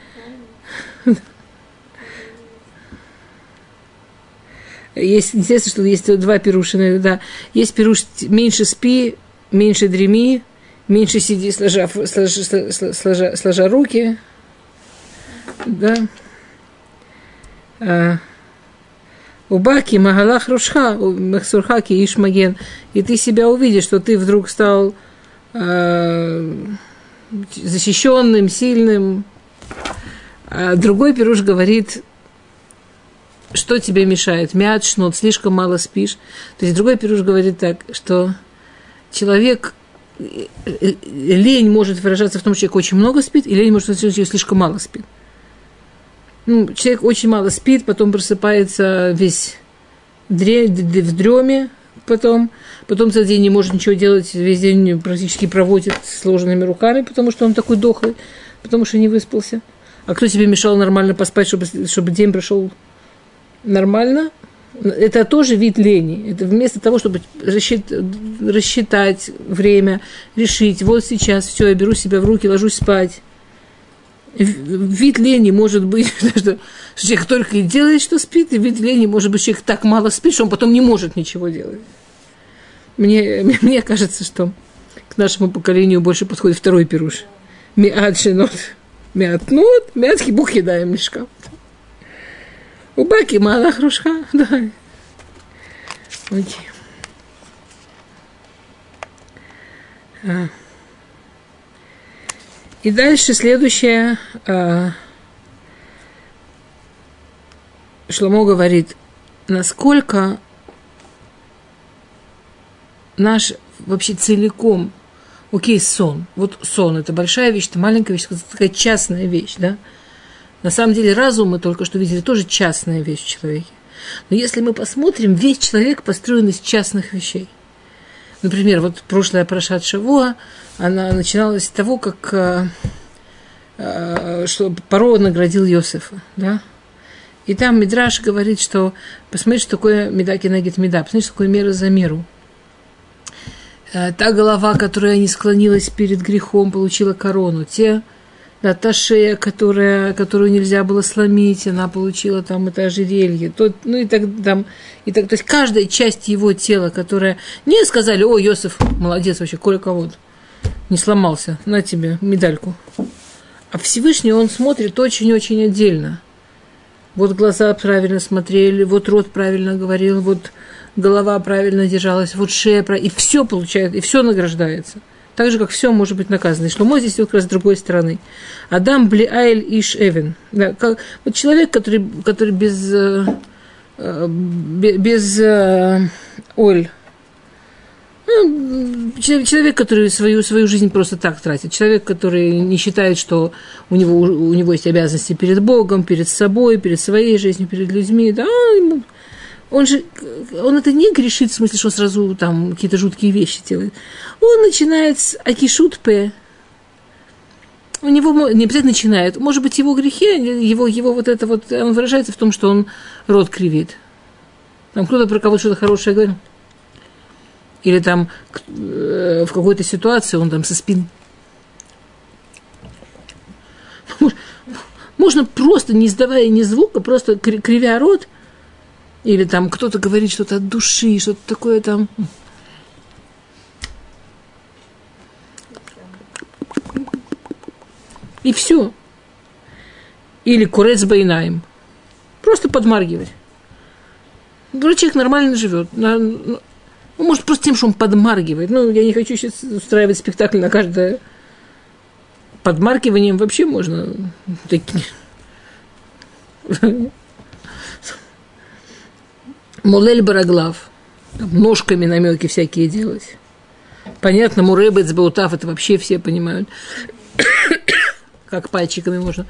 Есть, 4.96 5.34
интересно, 5.34 5.72
что 5.72 5.82
есть 5.84 6.20
два 6.20 6.38
пирушина, 6.40 7.00
да. 7.00 7.20
Есть 7.54 7.74
пируш 7.74 8.06
меньше 8.22 8.66
спи, 8.66 9.16
меньше 9.52 9.88
дреми, 9.88 10.44
меньше 10.88 11.20
сиди, 11.20 11.52
сложа, 11.52 11.88
сложа, 11.88 12.94
сложа, 12.94 13.36
сложа 13.36 13.68
руки. 13.70 14.18
Да. 15.66 15.96
А, 17.80 18.18
Убаки, 19.50 19.98
Магалах 19.98 20.48
Рушха, 20.48 20.94
Махсурхаки, 20.94 22.04
Ишмаген. 22.04 22.58
И 22.94 23.02
ты 23.02 23.18
себя 23.18 23.50
увидишь, 23.50 23.84
что 23.84 24.00
ты 24.00 24.18
вдруг 24.18 24.50
стал 24.50 24.96
э, 25.54 26.56
защищенным, 27.56 28.50
сильным. 28.50 29.26
А 30.48 30.76
другой 30.76 31.14
пируш 31.14 31.42
говорит, 31.42 32.04
что 33.54 33.80
тебе 33.80 34.06
мешает? 34.06 34.54
Мяч, 34.54 34.94
шнот, 34.94 35.16
слишком 35.16 35.54
мало 35.54 35.78
спишь. 35.78 36.18
То 36.58 36.66
есть 36.66 36.76
другой 36.76 36.98
пируш 36.98 37.22
говорит 37.22 37.60
так, 37.60 37.80
что 37.92 38.34
человек 39.12 39.74
э, 40.20 40.48
э, 40.66 40.94
лень 41.06 41.70
может 41.70 42.00
выражаться 42.00 42.40
в 42.40 42.44
том, 42.44 42.54
что 42.54 42.62
человек 42.62 42.76
очень 42.76 42.98
много 42.98 43.22
спит, 43.22 43.46
и 43.46 43.54
лень 43.54 43.72
может 43.72 43.88
выражаться 43.88 44.08
в 44.08 44.10
том, 44.10 44.12
что 44.12 44.16
человек 44.16 44.30
слишком 44.30 44.58
мало 44.58 44.78
спит. 44.78 45.04
Ну, 46.46 46.74
человек 46.74 47.04
очень 47.04 47.30
мало 47.30 47.50
спит, 47.50 47.86
потом 47.86 48.12
просыпается 48.12 49.12
весь 49.12 49.58
в 50.30 50.36
дреме 50.36 51.70
потом, 52.06 52.52
потом 52.88 53.12
целый 53.12 53.28
день 53.28 53.42
не 53.42 53.50
может 53.50 53.74
ничего 53.74 53.94
делать, 53.94 54.34
весь 54.34 54.60
день 54.60 55.02
практически 55.02 55.48
проводит 55.48 55.94
сложенными 56.04 56.64
руками, 56.64 57.02
потому 57.02 57.32
что 57.32 57.46
он 57.46 57.54
такой 57.54 57.78
дохлый, 57.78 58.16
потому 58.62 58.86
что 58.86 58.98
не 58.98 59.08
выспался. 59.08 59.62
А 60.06 60.16
кто 60.16 60.28
тебе 60.28 60.48
мешал 60.48 60.76
нормально 60.76 61.14
поспать, 61.14 61.48
чтобы, 61.48 61.66
чтобы 61.88 62.12
день 62.12 62.34
прошел 62.34 62.70
нормально? 63.64 64.32
Это 64.84 65.24
тоже 65.24 65.56
вид 65.56 65.78
лени. 65.78 66.32
Это 66.32 66.46
вместо 66.46 66.80
того, 66.80 66.98
чтобы 66.98 67.22
рассчитать, 67.42 68.04
рассчитать 68.42 69.30
время, 69.48 70.02
решить, 70.36 70.82
вот 70.82 71.06
сейчас 71.06 71.48
все, 71.48 71.68
я 71.68 71.74
беру 71.76 71.94
себя 71.94 72.20
в 72.20 72.26
руки, 72.26 72.50
ложусь 72.50 72.76
спать. 72.76 73.22
Вид 74.36 75.20
лени 75.20 75.52
может 75.52 75.86
быть, 75.86 76.12
что 76.36 76.58
человек 76.96 77.26
только 77.26 77.58
и 77.58 77.62
делает, 77.62 78.02
что 78.02 78.18
спит, 78.18 78.52
и 78.52 78.58
вид 78.58 78.80
лени 78.80 79.06
может 79.06 79.32
быть, 79.32 79.44
человек 79.44 79.64
так 79.64 79.84
мало 79.84 80.10
спит, 80.10 80.34
что 80.34 80.44
он 80.44 80.50
потом 80.50 80.74
не 80.74 80.82
может 80.82 81.16
ничего 81.16 81.50
делать. 81.50 81.80
Мне, 82.98 83.58
мне 83.62 83.82
кажется, 83.82 84.24
что 84.24 84.52
к 85.10 85.18
нашему 85.18 85.52
поколению 85.52 86.02
больше 86.02 86.26
подходит 86.26 86.58
второй 86.58 86.86
пируш. 86.86 87.26
Миат 87.76 88.18
шинот. 88.18 88.52
Миат 89.14 89.52
нот, 89.52 89.96
миат 89.96 90.22
хибух 90.22 90.52
едаем 90.52 90.92
мешкам. 90.92 91.28
У 92.96 93.06
Баки 93.06 93.38
мала 93.38 93.72
хрушха, 93.72 94.26
да. 94.34 94.48
Окей. 96.30 96.70
А. 100.24 100.48
И 102.84 102.92
дальше 102.92 103.34
следующее. 103.34 104.18
А, 104.46 104.92
Шломо 108.10 108.44
говорит, 108.44 108.98
насколько 109.48 110.38
наш 113.16 113.54
вообще 113.80 114.14
целиком, 114.14 114.92
окей, 115.54 115.80
сон. 115.80 116.26
Вот 116.36 116.60
сон– 116.62 116.98
это 116.98 117.14
большая 117.14 117.52
вещь, 117.52 117.70
это 117.70 117.80
маленькая 117.80 118.14
вещь, 118.14 118.26
это 118.30 118.40
такая 118.52 118.70
частная 118.70 119.28
вещь, 119.28 119.56
да? 119.58 119.78
На 120.62 120.70
самом 120.70 120.94
деле 120.94 121.14
разум, 121.14 121.52
мы 121.52 121.60
только 121.60 121.86
что 121.86 121.98
видели, 121.98 122.20
тоже 122.20 122.44
частная 122.44 123.02
вещь 123.02 123.24
в 123.24 123.28
человеке. 123.28 123.68
Но 124.30 124.36
если 124.36 124.60
мы 124.60 124.74
посмотрим, 124.74 125.36
весь 125.36 125.58
человек 125.58 126.04
построен 126.04 126.50
из 126.50 126.60
частных 126.60 127.14
вещей. 127.14 127.48
Например, 128.44 128.82
вот 128.82 129.02
прошлая 129.08 129.46
Прошат 129.46 129.86
Шавуа, 129.86 130.36
она 130.78 131.14
начиналась 131.14 131.64
с 131.64 131.70
того, 131.70 131.98
как 131.98 132.34
э, 132.34 132.68
э, 133.78 134.46
что 134.48 134.76
Паро 134.90 135.18
наградил 135.18 135.64
Йосифа, 135.64 136.22
да? 136.36 136.62
И 137.46 137.56
там 137.56 137.80
Мидраш 137.80 138.22
говорит, 138.22 138.60
что 138.60 138.94
посмотри, 139.32 139.60
что 139.60 139.72
такое 139.72 140.10
меда 140.10 140.38
кинагит 140.38 140.78
меда, 140.78 141.04
посмотри, 141.04 141.22
что 141.22 141.32
такое 141.32 141.48
мера 141.48 141.72
за 141.72 141.90
меру. 141.90 142.26
Э, 143.94 144.12
та 144.12 144.34
голова, 144.34 144.74
которая 144.74 145.16
не 145.16 145.30
склонилась 145.30 145.90
перед 145.90 146.20
грехом, 146.20 146.70
получила 146.72 147.14
корону. 147.14 147.64
Те, 147.64 148.02
да, 148.64 148.74
та 148.74 148.94
шея, 148.94 149.36
которая, 149.36 150.14
которую 150.14 150.50
нельзя 150.50 150.86
было 150.86 151.02
сломить, 151.02 151.68
она 151.68 151.90
получила 151.90 152.42
там 152.42 152.70
это 152.70 152.86
ожерелье. 152.86 153.50
То, 153.50 153.74
ну 153.84 153.98
и 153.98 154.06
так 154.06 154.22
там, 154.42 154.66
и 155.04 155.12
так, 155.12 155.28
то 155.28 155.34
есть 155.34 155.44
каждая 155.44 155.86
часть 155.86 156.30
его 156.30 156.54
тела, 156.54 156.90
которая 156.90 157.38
не 157.66 157.84
сказали, 157.84 158.24
о, 158.24 158.38
Йосиф, 158.38 158.80
молодец 159.00 159.42
вообще, 159.42 159.58
коля 159.58 159.80
кого 159.80 160.10
не 160.90 160.96
сломался, 160.96 161.60
на 161.66 161.82
тебе 161.82 162.18
медальку. 162.22 162.74
А 163.72 163.78
Всевышний, 163.78 164.32
он 164.32 164.50
смотрит 164.50 164.98
очень-очень 164.98 165.66
отдельно. 165.66 166.22
Вот 167.16 167.34
глаза 167.34 167.74
правильно 167.74 168.22
смотрели, 168.22 168.84
вот 168.84 169.10
рот 169.10 169.28
правильно 169.28 169.76
говорил, 169.76 170.22
вот 170.22 170.54
голова 170.96 171.38
правильно 171.40 171.86
держалась, 171.86 172.34
вот 172.34 172.50
шея, 172.50 172.82
и 172.82 173.10
все 173.10 173.44
получает, 173.44 173.94
и 173.94 174.00
все 174.00 174.24
награждается. 174.24 175.00
Так 175.36 175.52
же, 175.52 175.58
как 175.58 175.70
все 175.70 175.92
может 175.92 176.16
быть 176.16 176.30
наказано. 176.30 176.68
И 176.68 176.70
Шломо 176.70 177.00
здесь 177.00 177.18
вот 177.18 177.26
как 177.26 177.36
раз 177.36 177.44
с 177.44 177.48
другой 177.48 177.76
стороны. 177.76 178.20
Адам 178.70 179.10
Блиайль 179.10 179.66
Иш 179.68 179.96
Эвен. 179.96 180.36
Да, 180.52 180.74
как, 180.74 181.00
вот 181.26 181.34
человек, 181.34 181.72
который, 181.72 182.06
который 182.24 182.52
без, 182.52 182.94
э, 182.94 183.26
э 183.98 184.28
без 184.28 185.40
э, 185.40 186.10
оль, 186.56 186.90
ну, 188.26 189.12
человек, 189.20 189.76
который 189.76 190.10
свою, 190.10 190.44
свою 190.44 190.68
жизнь 190.68 190.90
просто 190.90 191.18
так 191.18 191.42
тратит. 191.42 191.72
Человек, 191.72 192.04
который 192.04 192.52
не 192.52 192.78
считает, 192.78 193.18
что 193.18 193.52
у 193.90 193.96
него, 193.96 194.20
у 194.20 194.54
него 194.54 194.72
есть 194.72 194.88
обязанности 194.88 195.34
перед 195.34 195.62
Богом, 195.62 196.04
перед 196.04 196.30
собой, 196.30 196.78
перед 196.78 197.00
своей 197.00 197.38
жизнью, 197.38 197.68
перед 197.68 197.92
людьми. 197.92 198.32
Да, 198.32 198.44
ему 198.44 199.04
он 199.74 199.88
же, 199.88 200.04
он 200.54 200.78
это 200.78 200.92
не 200.92 201.12
грешит, 201.12 201.50
в 201.52 201.56
смысле, 201.56 201.80
что 201.80 201.90
сразу 201.90 202.36
там 202.36 202.74
какие-то 202.74 202.98
жуткие 202.98 203.32
вещи 203.32 203.64
делает. 203.68 203.92
Он 204.40 204.62
начинает 204.62 205.20
с 205.20 205.36
Акишут 205.44 205.98
П. 205.98 206.32
У 208.04 208.10
него 208.10 208.50
не 208.52 208.66
обязательно 208.66 208.92
начинает. 208.92 209.38
Может 209.38 209.64
быть, 209.64 209.80
его 209.80 209.96
грехи, 209.96 210.26
его, 210.26 210.86
его 210.86 211.12
вот 211.16 211.28
это 211.28 211.48
вот, 211.48 211.72
он 211.72 211.94
выражается 211.94 212.32
в 212.32 212.36
том, 212.36 212.52
что 212.52 212.70
он 212.70 212.86
рот 213.26 213.50
кривит. 213.50 213.98
Там 214.94 215.08
кто-то 215.08 215.26
про 215.28 215.40
кого-то 215.40 215.62
что-то 215.62 215.76
хорошее 215.80 216.14
говорил. 216.14 216.36
Или 217.82 217.98
там 217.98 218.30
э, 218.68 219.46
в 219.48 219.52
какой-то 219.52 219.84
ситуации 219.84 220.38
он 220.38 220.52
там 220.52 220.64
со 220.64 220.76
спины. 220.76 221.08
Можно 225.18 225.46
просто, 225.46 225.96
не 225.96 226.06
издавая 226.06 226.48
ни 226.48 226.62
звука, 226.62 227.00
просто 227.00 227.38
кривя 227.38 227.98
рот, 227.98 228.28
или 229.24 229.44
там 229.46 229.70
кто-то 229.70 230.00
говорит 230.00 230.32
что-то 230.32 230.58
от 230.58 230.68
души, 230.68 231.18
что-то 231.20 231.40
такое 231.48 231.82
там. 231.82 232.10
И 238.44 238.52
все. 238.52 238.92
Или 240.44 240.66
курец 240.66 241.06
байнаем. 241.06 241.62
Просто 242.42 242.68
подмаргивать. 242.70 243.30
Человек 244.74 245.16
нормально 245.16 245.56
живет. 245.56 245.88
Ну, 245.94 246.60
может, 247.18 247.46
просто 247.46 247.66
тем, 247.66 247.76
что 247.76 247.88
он 247.88 247.94
подмаргивает. 247.94 248.70
Ну, 248.70 248.90
я 248.90 249.06
не 249.06 249.14
хочу 249.14 249.38
сейчас 249.38 249.64
устраивать 249.64 250.18
спектакль 250.18 250.60
на 250.60 250.70
каждое 250.70 251.20
подмаркиванием 252.64 253.38
вообще 253.38 253.66
можно 253.66 254.08
такие 254.70 255.04
Мулель 259.84 260.22
Бараглав. 260.22 260.90
Ножками 261.40 262.06
намеки 262.06 262.48
всякие 262.48 262.88
делать. 262.88 263.38
Понятно, 264.22 264.64
Муребец, 264.64 265.12
Баутав, 265.14 265.54
это 265.54 265.68
вообще 265.68 265.98
все 265.98 266.20
понимают. 266.20 266.70
как 268.46 268.70
пальчиками 268.70 269.18
можно. 269.18 269.46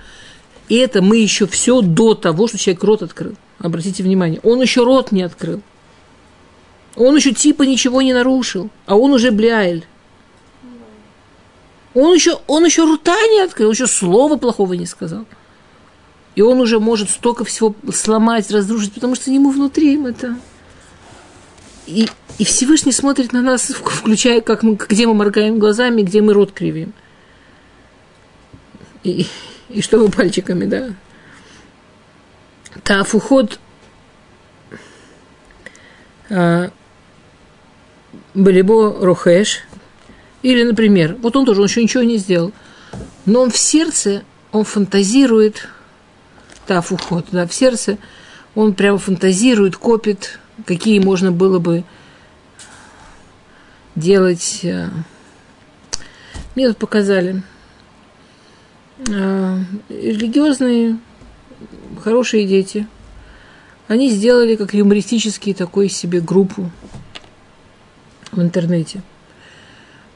И 0.70 0.78
это 0.78 1.02
мы 1.02 1.18
еще 1.18 1.46
все 1.46 1.82
до 1.82 2.16
того, 2.16 2.48
что 2.48 2.58
человек 2.58 2.84
рот 2.84 3.04
открыл. 3.04 3.36
Обратите 3.60 4.02
внимание, 4.02 4.40
он 4.44 4.62
еще 4.62 4.84
рот 4.84 5.12
не 5.12 5.24
открыл. 5.24 5.62
Он 6.96 7.16
еще 7.16 7.34
типа 7.34 7.64
ничего 7.64 8.02
не 8.02 8.14
нарушил, 8.14 8.70
а 8.86 8.96
он 8.96 9.12
уже 9.12 9.32
бляйль. 9.32 9.86
Он 11.94 12.14
еще, 12.14 12.40
он 12.48 12.66
еще 12.66 12.86
рута 12.86 13.16
не 13.32 13.42
открыл, 13.42 13.72
еще 13.72 13.88
слова 13.88 14.38
плохого 14.38 14.74
не 14.74 14.86
сказал. 14.86 15.26
И 16.36 16.42
он 16.42 16.60
уже 16.60 16.80
может 16.80 17.10
столько 17.10 17.46
всего 17.46 17.76
сломать, 17.94 18.50
разрушить, 18.50 18.94
потому 18.94 19.16
что 19.16 19.32
ему 19.32 19.52
внутри 19.52 19.94
им 19.94 20.08
это. 20.08 20.36
И, 21.86 22.10
и 22.40 22.46
Всевышний 22.46 22.92
смотрит 22.92 23.34
на 23.34 23.42
нас, 23.42 23.68
включая, 23.86 24.42
как 24.42 24.64
мы, 24.64 24.76
где 24.76 25.06
мы 25.06 25.14
моргаем 25.14 25.60
глазами, 25.60 26.02
где 26.02 26.22
мы 26.22 26.34
рот 26.34 26.52
кривим. 26.52 26.94
И, 29.04 29.28
и 29.70 29.82
что 29.82 30.00
мы 30.00 30.10
пальчиками, 30.10 30.66
да. 30.66 30.90
Тафуход 32.84 33.60
а, 36.30 36.72
Балибо 38.34 39.06
Рухеш. 39.06 39.60
Или, 40.42 40.64
например, 40.64 41.16
вот 41.22 41.36
он 41.36 41.46
тоже, 41.46 41.62
он 41.62 41.68
еще 41.68 41.84
ничего 41.84 42.04
не 42.04 42.18
сделал. 42.18 42.52
Но 43.26 43.42
он 43.42 43.52
в 43.52 43.58
сердце, 43.58 44.24
он 44.52 44.66
фантазирует– 44.66 45.68
тав 46.66 46.91
уход, 46.91 47.26
да, 47.32 47.47
в 47.47 47.53
сердце, 47.53 47.97
он 48.55 48.74
прямо 48.74 48.97
фантазирует, 48.97 49.78
копит, 49.78 50.39
какие 50.66 50.99
можно 50.99 51.32
было 51.32 51.59
бы 51.59 51.84
делать. 53.95 54.59
Э, 54.64 54.89
мне 56.55 56.68
тут 56.68 56.78
показали 56.78 57.41
э, 59.07 59.59
религиозные 59.89 60.97
хорошие 62.01 62.47
дети. 62.47 62.88
Они 63.88 64.09
сделали 64.09 64.55
как 64.55 64.74
юмористический 64.74 65.53
такой 65.53 65.89
себе 65.89 66.22
группу 66.22 66.72
в 68.32 68.41
интернете, 68.41 69.01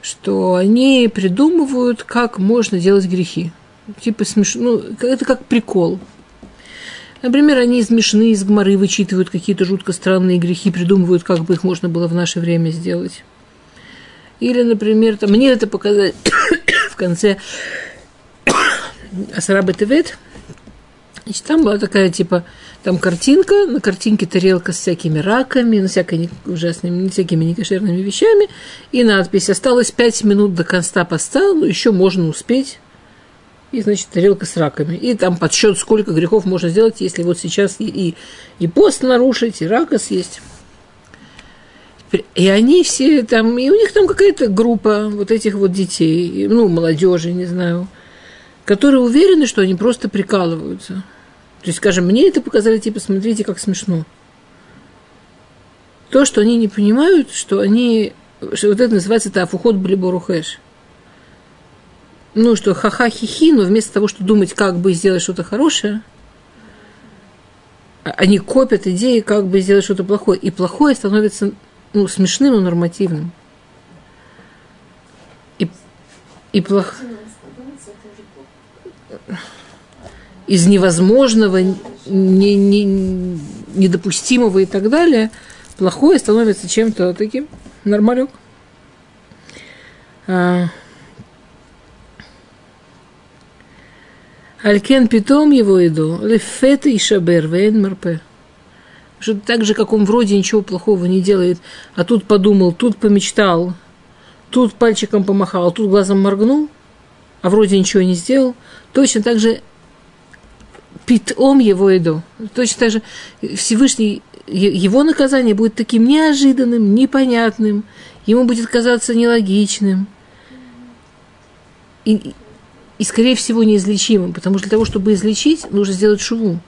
что 0.01 0.55
они 0.55 1.11
придумывают, 1.13 2.03
как 2.03 2.39
можно 2.39 2.79
делать 2.79 3.05
грехи. 3.05 3.51
Типа 3.99 4.25
смешно, 4.25 4.61
ну, 4.61 5.07
это 5.07 5.25
как 5.25 5.45
прикол– 5.45 5.99
Например, 7.21 7.57
они 7.57 7.79
из 7.79 7.89
Мишны, 7.89 8.31
из 8.31 8.43
Гмары 8.43 8.77
вычитывают 8.77 9.29
какие-то 9.29 9.65
жутко 9.65 9.91
странные 9.91 10.37
грехи, 10.37 10.71
придумывают, 10.71 11.23
как 11.23 11.39
бы 11.43 11.55
их 11.55 11.63
можно 11.63 11.89
было 11.89 12.07
в 12.07 12.13
наше 12.13 12.39
время 12.39 12.69
сделать. 12.69 13.23
Или, 14.39 14.61
например, 14.61 15.17
там, 15.17 15.31
мне 15.31 15.49
это 15.49 15.67
показали 15.67 16.13
в 16.91 16.95
конце 16.95 17.37
Асараба 19.35 19.73
Тевет. 19.73 20.17
Значит, 21.25 21.43
там 21.43 21.63
была 21.63 21.77
такая, 21.77 22.09
типа, 22.09 22.45
там 22.83 22.99
картинка, 22.99 23.65
на 23.65 23.81
картинке 23.81 24.25
тарелка 24.25 24.71
с 24.71 24.77
всякими 24.77 25.19
раками, 25.19 25.79
на 25.79 25.87
всякими 25.89 26.29
ужасными, 26.45 27.09
всякими 27.09 27.43
некошерными 27.43 28.01
вещами, 28.01 28.47
и 28.93 29.03
надпись 29.03 29.49
«Осталось 29.49 29.91
пять 29.91 30.23
минут 30.23 30.53
до 30.53 30.63
конца 30.63 31.03
поста, 31.03 31.53
но 31.53 31.65
еще 31.65 31.91
можно 31.91 32.29
успеть». 32.29 32.79
И, 33.71 33.81
значит, 33.81 34.07
тарелка 34.07 34.45
с 34.45 34.55
раками. 34.55 34.95
И 34.95 35.13
там 35.15 35.37
подсчет, 35.37 35.77
сколько 35.77 36.11
грехов 36.11 36.45
можно 36.45 36.69
сделать, 36.69 37.01
если 37.01 37.23
вот 37.23 37.37
сейчас 37.37 37.75
и, 37.79 37.85
и, 37.85 38.15
и 38.59 38.67
пост 38.67 39.03
нарушить, 39.03 39.61
и 39.61 39.67
рака 39.67 39.99
съесть. 39.99 40.41
И 42.35 42.47
они 42.47 42.83
все 42.83 43.23
там, 43.23 43.57
и 43.57 43.69
у 43.69 43.75
них 43.75 43.91
там 43.91 44.07
какая-то 44.07 44.47
группа 44.47 45.09
вот 45.09 45.31
этих 45.31 45.55
вот 45.55 45.73
детей, 45.73 46.47
ну, 46.47 46.69
молодежи, 46.69 47.33
не 47.33 47.45
знаю, 47.45 47.89
которые 48.63 49.01
уверены, 49.01 49.45
что 49.45 49.61
они 49.61 49.75
просто 49.75 50.07
прикалываются. 50.07 51.03
То 51.61 51.67
есть, 51.67 51.79
скажем, 51.79 52.05
мне 52.05 52.29
это 52.29 52.39
показали, 52.41 52.77
типа, 52.77 53.01
смотрите, 53.01 53.43
как 53.43 53.59
смешно. 53.59 54.05
То, 56.09 56.23
что 56.23 56.39
они 56.39 56.55
не 56.55 56.69
понимают, 56.69 57.31
что 57.31 57.59
они, 57.59 58.13
что 58.53 58.69
вот 58.69 58.79
это 58.79 58.93
называется 58.93 59.29
тафухот 59.29 59.75
блиборухэш. 59.75 60.59
Ну, 62.39 62.55
что 62.55 62.75
ха-ха-хи-хи, 62.75 63.51
но 63.51 63.63
вместо 63.63 63.93
того, 63.93 64.07
чтобы 64.07 64.27
думать, 64.27 64.53
как 64.53 64.77
бы 64.77 64.93
сделать 64.93 65.23
что-то 65.23 65.43
хорошее, 65.43 66.03
а, 68.03 68.11
они 68.11 68.37
копят 68.37 68.85
идеи, 68.85 69.21
как 69.21 69.47
бы 69.47 69.59
сделать 69.59 69.83
что-то 69.83 70.03
плохое. 70.03 70.39
И 70.39 70.51
плохое 70.51 70.95
становится 70.95 71.51
ну, 71.93 72.07
смешным 72.07 72.53
и 72.53 72.59
нормативным. 72.59 73.31
И, 75.57 75.67
и 76.53 76.61
плохо 76.61 76.93
из 80.45 80.67
невозможного, 80.67 81.57
не, 82.05 82.55
не, 82.55 82.83
недопустимого 83.73 84.59
и 84.59 84.67
так 84.67 84.91
далее, 84.91 85.31
плохое 85.75 86.19
становится 86.19 86.69
чем-то 86.69 87.15
таким 87.15 87.47
нормалек. 87.83 88.29
Алькен 94.63 95.07
питом 95.07 95.51
его 95.51 95.85
иду, 95.85 96.19
лефета 96.21 96.89
и 96.89 96.97
шабер, 96.97 97.47
вейн 97.47 97.81
марпе. 97.81 98.21
Что 99.19 99.35
так 99.35 99.63
же, 99.63 99.73
как 99.73 99.93
он 99.93 100.05
вроде 100.05 100.37
ничего 100.37 100.61
плохого 100.61 101.05
не 101.05 101.21
делает, 101.21 101.59
а 101.95 102.03
тут 102.03 102.25
подумал, 102.25 102.71
тут 102.71 102.97
помечтал, 102.97 103.73
тут 104.49 104.73
пальчиком 104.73 105.23
помахал, 105.23 105.71
тут 105.71 105.89
глазом 105.89 106.21
моргнул, 106.21 106.69
а 107.41 107.49
вроде 107.49 107.77
ничего 107.77 108.03
не 108.03 108.13
сделал, 108.13 108.55
точно 108.93 109.21
так 109.21 109.39
же 109.39 109.61
питом 111.05 111.59
его 111.59 111.95
иду. 111.95 112.21
Точно 112.53 112.79
так 112.79 112.91
же 112.91 113.01
Всевышний, 113.55 114.21
его 114.47 115.03
наказание 115.03 115.55
будет 115.55 115.75
таким 115.75 116.05
неожиданным, 116.05 116.95
непонятным, 116.95 117.83
ему 118.25 118.45
будет 118.45 118.67
казаться 118.67 119.15
нелогичным. 119.15 120.07
И, 122.05 122.33
и 122.97 123.03
скорее 123.03 123.35
всего, 123.35 123.63
неизлечимым, 123.63 124.33
потому 124.33 124.57
что 124.57 124.67
для 124.67 124.71
того, 124.71 124.85
чтобы 124.85 125.13
излечить, 125.13 125.71
нужно 125.71 125.93
сделать 125.93 126.21
шуву. 126.21 126.59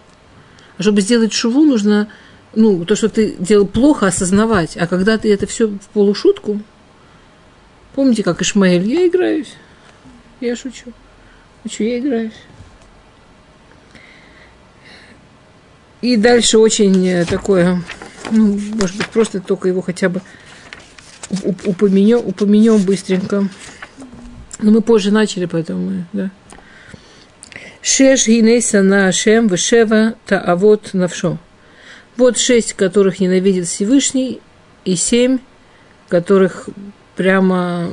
А 0.78 0.84
чтобы 0.84 1.02
сделать 1.02 1.34
шуву, 1.34 1.64
нужно, 1.64 2.08
ну, 2.56 2.86
то, 2.86 2.96
что 2.96 3.10
ты 3.10 3.36
делал 3.40 3.66
плохо, 3.66 4.08
осознавать. 4.08 4.78
А 4.78 4.88
когда 4.88 5.18
ты 5.18 5.34
это 5.34 5.48
все 5.48 5.68
в 5.68 5.88
полушутку, 5.94 6.62
помните, 7.96 8.24
как 8.24 8.42
Ишмаэль, 8.42 8.88
я 8.88 9.08
играюсь, 9.08 9.54
я 10.40 10.56
шучу. 10.56 10.94
Что, 11.70 11.84
я 11.84 12.00
играюсь. 12.00 12.34
И 16.02 16.16
дальше 16.16 16.58
очень 16.58 17.06
э, 17.06 17.26
такое, 17.26 17.84
ну, 18.32 18.58
может 18.76 18.96
быть, 18.96 19.08
просто 19.08 19.42
только 19.42 19.68
его 19.68 19.82
хотя 19.82 20.08
бы 20.08 20.22
упомянем, 21.66 22.20
упомянем 22.20 22.82
быстренько. 22.82 23.50
Но 24.60 24.72
мы 24.72 24.82
позже 24.82 25.12
начали, 25.12 25.46
поэтому 25.46 25.90
мы, 25.90 26.06
да. 26.14 26.32
Шеш 27.82 28.28
гинейса 28.28 28.82
на 28.82 29.08
Ашем 29.08 29.48
вешева 29.48 30.16
таавот 30.26 30.90
навшо. 30.94 31.38
Вот 32.18 32.38
шесть, 32.38 32.74
которых 32.74 33.22
ненавидит 33.22 33.68
Всевышний, 33.68 34.42
и 34.84 34.96
семь, 34.96 35.40
которых 36.10 36.68
прямо 37.16 37.90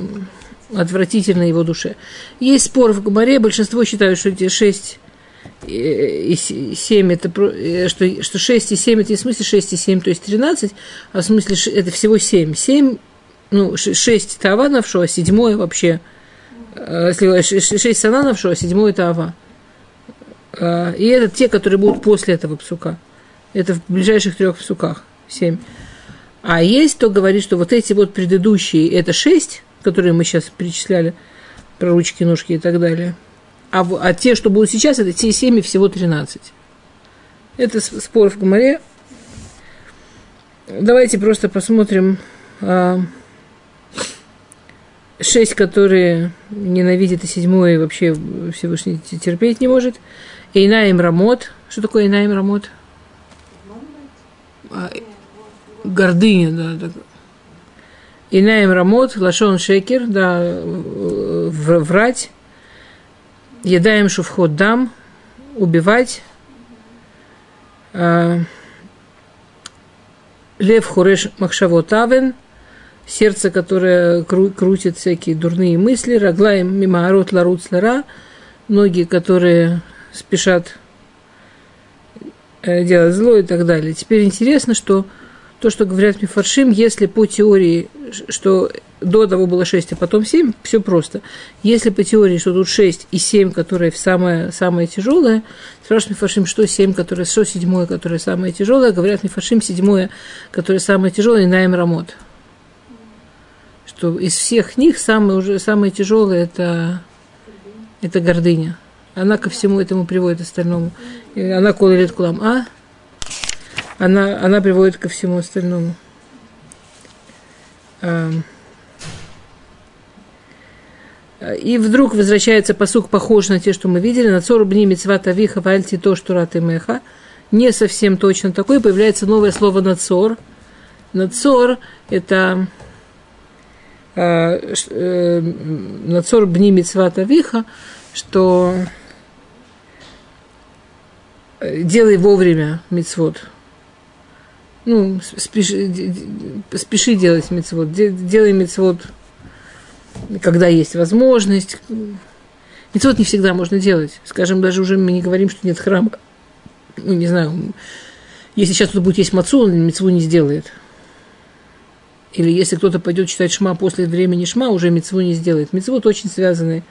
отвратительно 0.75 1.49
его 1.49 1.63
душе. 1.63 1.95
Есть 2.41 2.67
спор 2.67 2.93
в 2.93 3.03
Гамаре, 3.03 3.39
большинство 3.39 3.85
считают, 3.85 4.19
что 4.19 4.31
эти 4.31 4.49
шесть 4.49 4.99
и 5.67 6.37
7 6.37 7.13
это, 7.13 7.31
э, 7.41 7.89
что, 7.89 8.23
что 8.23 8.39
6 8.39 8.73
и 8.73 8.77
7 8.77 9.01
это 9.01 9.13
не 9.13 9.17
в 9.17 9.21
смысле 9.21 9.45
6 9.45 9.73
и 9.73 9.77
7, 9.77 10.01
то 10.01 10.11
есть 10.11 10.23
13, 10.23 10.73
а 11.13 11.21
в 11.21 11.25
смысле 11.25 11.57
это 11.73 11.91
всего 11.91 12.19
7. 12.19 12.55
7, 12.55 12.97
ну, 13.53 13.77
6 13.77 14.39
это 14.39 14.53
Ава 14.53 14.69
навшо, 14.69 15.01
а 15.01 15.09
7 15.09 15.57
вообще, 15.57 15.89
э, 15.89 15.99
если 16.77 17.77
6 17.77 17.99
Сана 17.99 18.23
навшо, 18.23 18.51
а 18.51 18.57
7 18.57 18.89
это 18.89 19.11
Ава. 19.11 19.35
А, 20.59 20.93
и 20.93 21.07
это 21.07 21.29
те, 21.29 21.49
которые 21.49 21.79
будут 21.79 22.03
после 22.03 22.35
этого 22.35 22.57
псука. 22.57 22.99
Это 23.55 23.75
в 23.75 23.81
ближайших 23.89 24.37
трех 24.37 24.59
псуках. 24.59 25.05
7. 25.29 25.59
А 26.43 26.63
есть, 26.63 26.97
кто 26.97 27.11
говорит, 27.11 27.43
что 27.43 27.57
вот 27.57 27.73
эти 27.73 27.93
вот 27.93 28.15
предыдущие, 28.15 28.91
это 28.93 29.13
6, 29.13 29.63
которые 29.83 30.13
мы 30.13 30.25
сейчас 30.25 30.45
перечисляли, 30.57 31.15
про 31.79 31.91
ручки, 31.91 32.25
ножки 32.25 32.53
и 32.55 32.59
так 32.59 32.79
далее– 32.81 33.15
а, 33.71 33.87
а 34.01 34.15
те, 34.15 34.35
что 34.35 34.51
будут 34.51 34.71
сейчас, 34.71 34.99
это 34.99 35.13
те 35.13 35.33
семьи 35.33 35.61
всего 35.61 35.89
13. 35.89 36.41
Это 37.57 37.81
спор 37.81 38.31
в 38.31 38.39
Гамаре. 38.39 38.81
Давайте 40.69 41.19
просто 41.19 41.49
посмотрим 41.49 42.19
а, 42.61 43.01
шесть, 45.21 45.55
которые 45.55 46.33
ненавидят, 46.51 47.25
и 47.25 47.27
седьмой 47.27 47.79
вообще 47.79 48.15
Всевышний 48.53 48.99
терпеть 48.99 49.61
не 49.61 49.69
может. 49.69 49.97
Эйнаим 50.55 51.01
Рамот. 51.01 51.53
Что 51.69 51.83
такое 51.83 52.05
Эйнаим 52.05 52.33
Рамот? 52.33 52.71
А, 54.71 54.91
гордыня, 55.85 56.51
да. 56.51 56.91
Инаем 58.31 58.73
Рамот, 58.73 59.17
Лашон 59.17 59.59
Шекер, 59.59 60.07
да, 60.07 60.61
врать. 60.63 62.31
Едаем 63.63 64.09
шуфхот 64.09 64.57
дам, 64.57 64.93
убивать. 65.55 66.23
А, 67.93 68.41
лев 70.59 70.87
хуреш 70.87 71.29
махшавот 71.39 71.93
авен, 71.93 72.35
сердце, 73.07 73.51
которое 73.51 74.23
кру- 74.23 74.53
крутит 74.53 74.99
всякие 74.99 75.37
дурные 75.37 75.79
мысли, 75.79 76.17
раглаем 76.17 76.75
мимо 76.75 77.07
арот 77.07 77.33
ларут 77.33 77.63
слара, 77.63 78.05
ноги, 78.69 79.05
которые 79.05 79.81
спешат 80.13 80.75
э, 82.63 82.85
делать 82.85 83.15
зло 83.15 83.37
и 83.37 83.43
так 83.43 83.65
далее. 83.65 83.95
Теперь 83.95 84.25
интересно, 84.25 84.75
что 84.75 85.07
то, 85.61 85.71
что 85.71 85.87
говорят 85.87 86.21
Мифаршим, 86.21 86.71
если 86.71 87.07
по 87.07 87.27
теории, 87.27 87.89
что 88.29 88.71
до 89.01 89.27
того 89.27 89.47
было 89.47 89.65
6, 89.65 89.93
а 89.93 89.97
потом 89.97 90.25
7, 90.25 90.53
все 90.63 90.81
просто. 90.81 91.21
Если 91.63 91.91
по 91.91 92.03
теории, 92.03 92.39
что 92.39 92.53
тут 92.53 92.69
6 92.69 93.09
и 93.11 93.19
7, 93.19 93.53
которое 93.53 93.91
самое, 93.93 94.53
самое 94.53 94.87
тяжелое, 94.87 95.43
спрашивают 95.85 96.19
Мифашим, 96.19 96.47
что 96.47 96.67
7, 96.67 96.93
которое, 96.93 97.25
что 97.25 97.45
седьмое, 97.45 97.87
которое 97.87 98.19
самое 98.19 98.53
тяжелое, 98.53 98.93
говорят 98.93 99.23
Мифашим, 99.23 99.63
седьмое, 99.63 100.11
которое 100.51 100.79
самое 100.79 101.13
тяжелое, 101.13 101.47
Наим 101.47 101.75
Рамот. 101.75 102.15
Что 103.97 104.19
из 104.19 104.37
всех 104.37 104.77
них 104.77 104.99
самое, 104.99 105.39
уже, 105.39 105.59
самое 105.59 105.91
тяжелое 105.91 106.45
это, 106.45 107.03
это 108.03 108.21
гордыня. 108.21 108.77
Она 109.15 109.39
ко 109.39 109.49
всему 109.49 109.81
этому 109.81 110.05
приводит 110.05 110.43
остальному. 110.43 110.91
Она 111.35 111.73
колет 111.73 112.13
кулам. 112.13 112.43
А? 112.43 112.67
Она, 113.99 114.39
она 114.45 114.61
приводит 114.61 114.99
ко 114.99 115.09
всему 115.09 115.39
остальному. 115.39 115.95
И 121.63 121.79
вдруг 121.79 122.15
возвращается 122.15 122.75
посук, 122.75 123.09
похож 123.09 123.49
на 123.49 123.59
те, 123.61 123.73
что 123.73 123.89
мы 123.89 124.01
видели. 124.01 124.29
На 124.29 124.43
цору 124.43 124.67
бни 124.67 124.85
мецвата 124.85 125.31
виха 125.31 125.63
вальти 125.63 125.97
то, 125.97 126.15
что 126.15 126.35
рат 126.35 126.55
и 126.55 126.61
меха. 126.61 127.01
Не 127.51 127.73
совсем 127.73 128.19
точно 128.19 128.53
такой. 128.53 128.81
Появляется 128.81 129.25
новое 129.25 129.53
слово 129.53 129.81
нацор. 129.81 130.37
Нацор– 131.15 131.79
это 132.11 132.67
нацор 136.07 136.47
бни 136.47 136.71
мецвата 136.71 137.23
виха, 137.23 137.65
что 138.15 138.75
э, 141.61 141.83
делай 141.83 142.17
вовремя 142.17 142.81
мицвод. 142.91 143.49
Ну, 144.87 145.21
спеши, 145.37 146.15
спеши 146.75 147.15
делать 147.15 147.51
мицвод. 147.51 147.93
Делай 147.93 148.53
мицвод, 148.53 149.03
когда 150.41 150.67
есть 150.69 150.95
возможность. 150.95 151.79
Мицвод 152.95 153.19
не 153.19 153.25
всегда 153.25 153.53
можно 153.53 153.79
делать. 153.79 154.21
Скажем, 154.25 154.63
даже 154.63 154.81
уже 154.81 154.97
мы 154.97 155.13
не 155.13 155.21
говорим, 155.21 155.51
что 155.51 155.67
нет 155.67 155.79
храма. 155.79 156.13
Ну, 156.97 157.13
не 157.13 157.27
знаю, 157.27 157.75
если 158.55 158.73
сейчас 158.73 158.89
кто-то 158.89 159.05
будет 159.05 159.19
есть 159.19 159.35
мацу, 159.35 159.65
он 159.65 159.79
мицву 159.79 160.09
не 160.09 160.21
сделает. 160.21 160.73
Или 162.37 162.51
если 162.51 162.77
кто-то 162.77 163.01
пойдет 163.01 163.29
читать 163.29 163.53
шма 163.53 163.75
после 163.75 164.07
времени 164.07 164.45
шма, 164.45 164.69
уже 164.69 164.91
мицву 164.91 165.21
не 165.21 165.33
сделает. 165.33 165.73
Мицвод 165.73 166.07
очень 166.07 166.31
связаны 166.31 166.85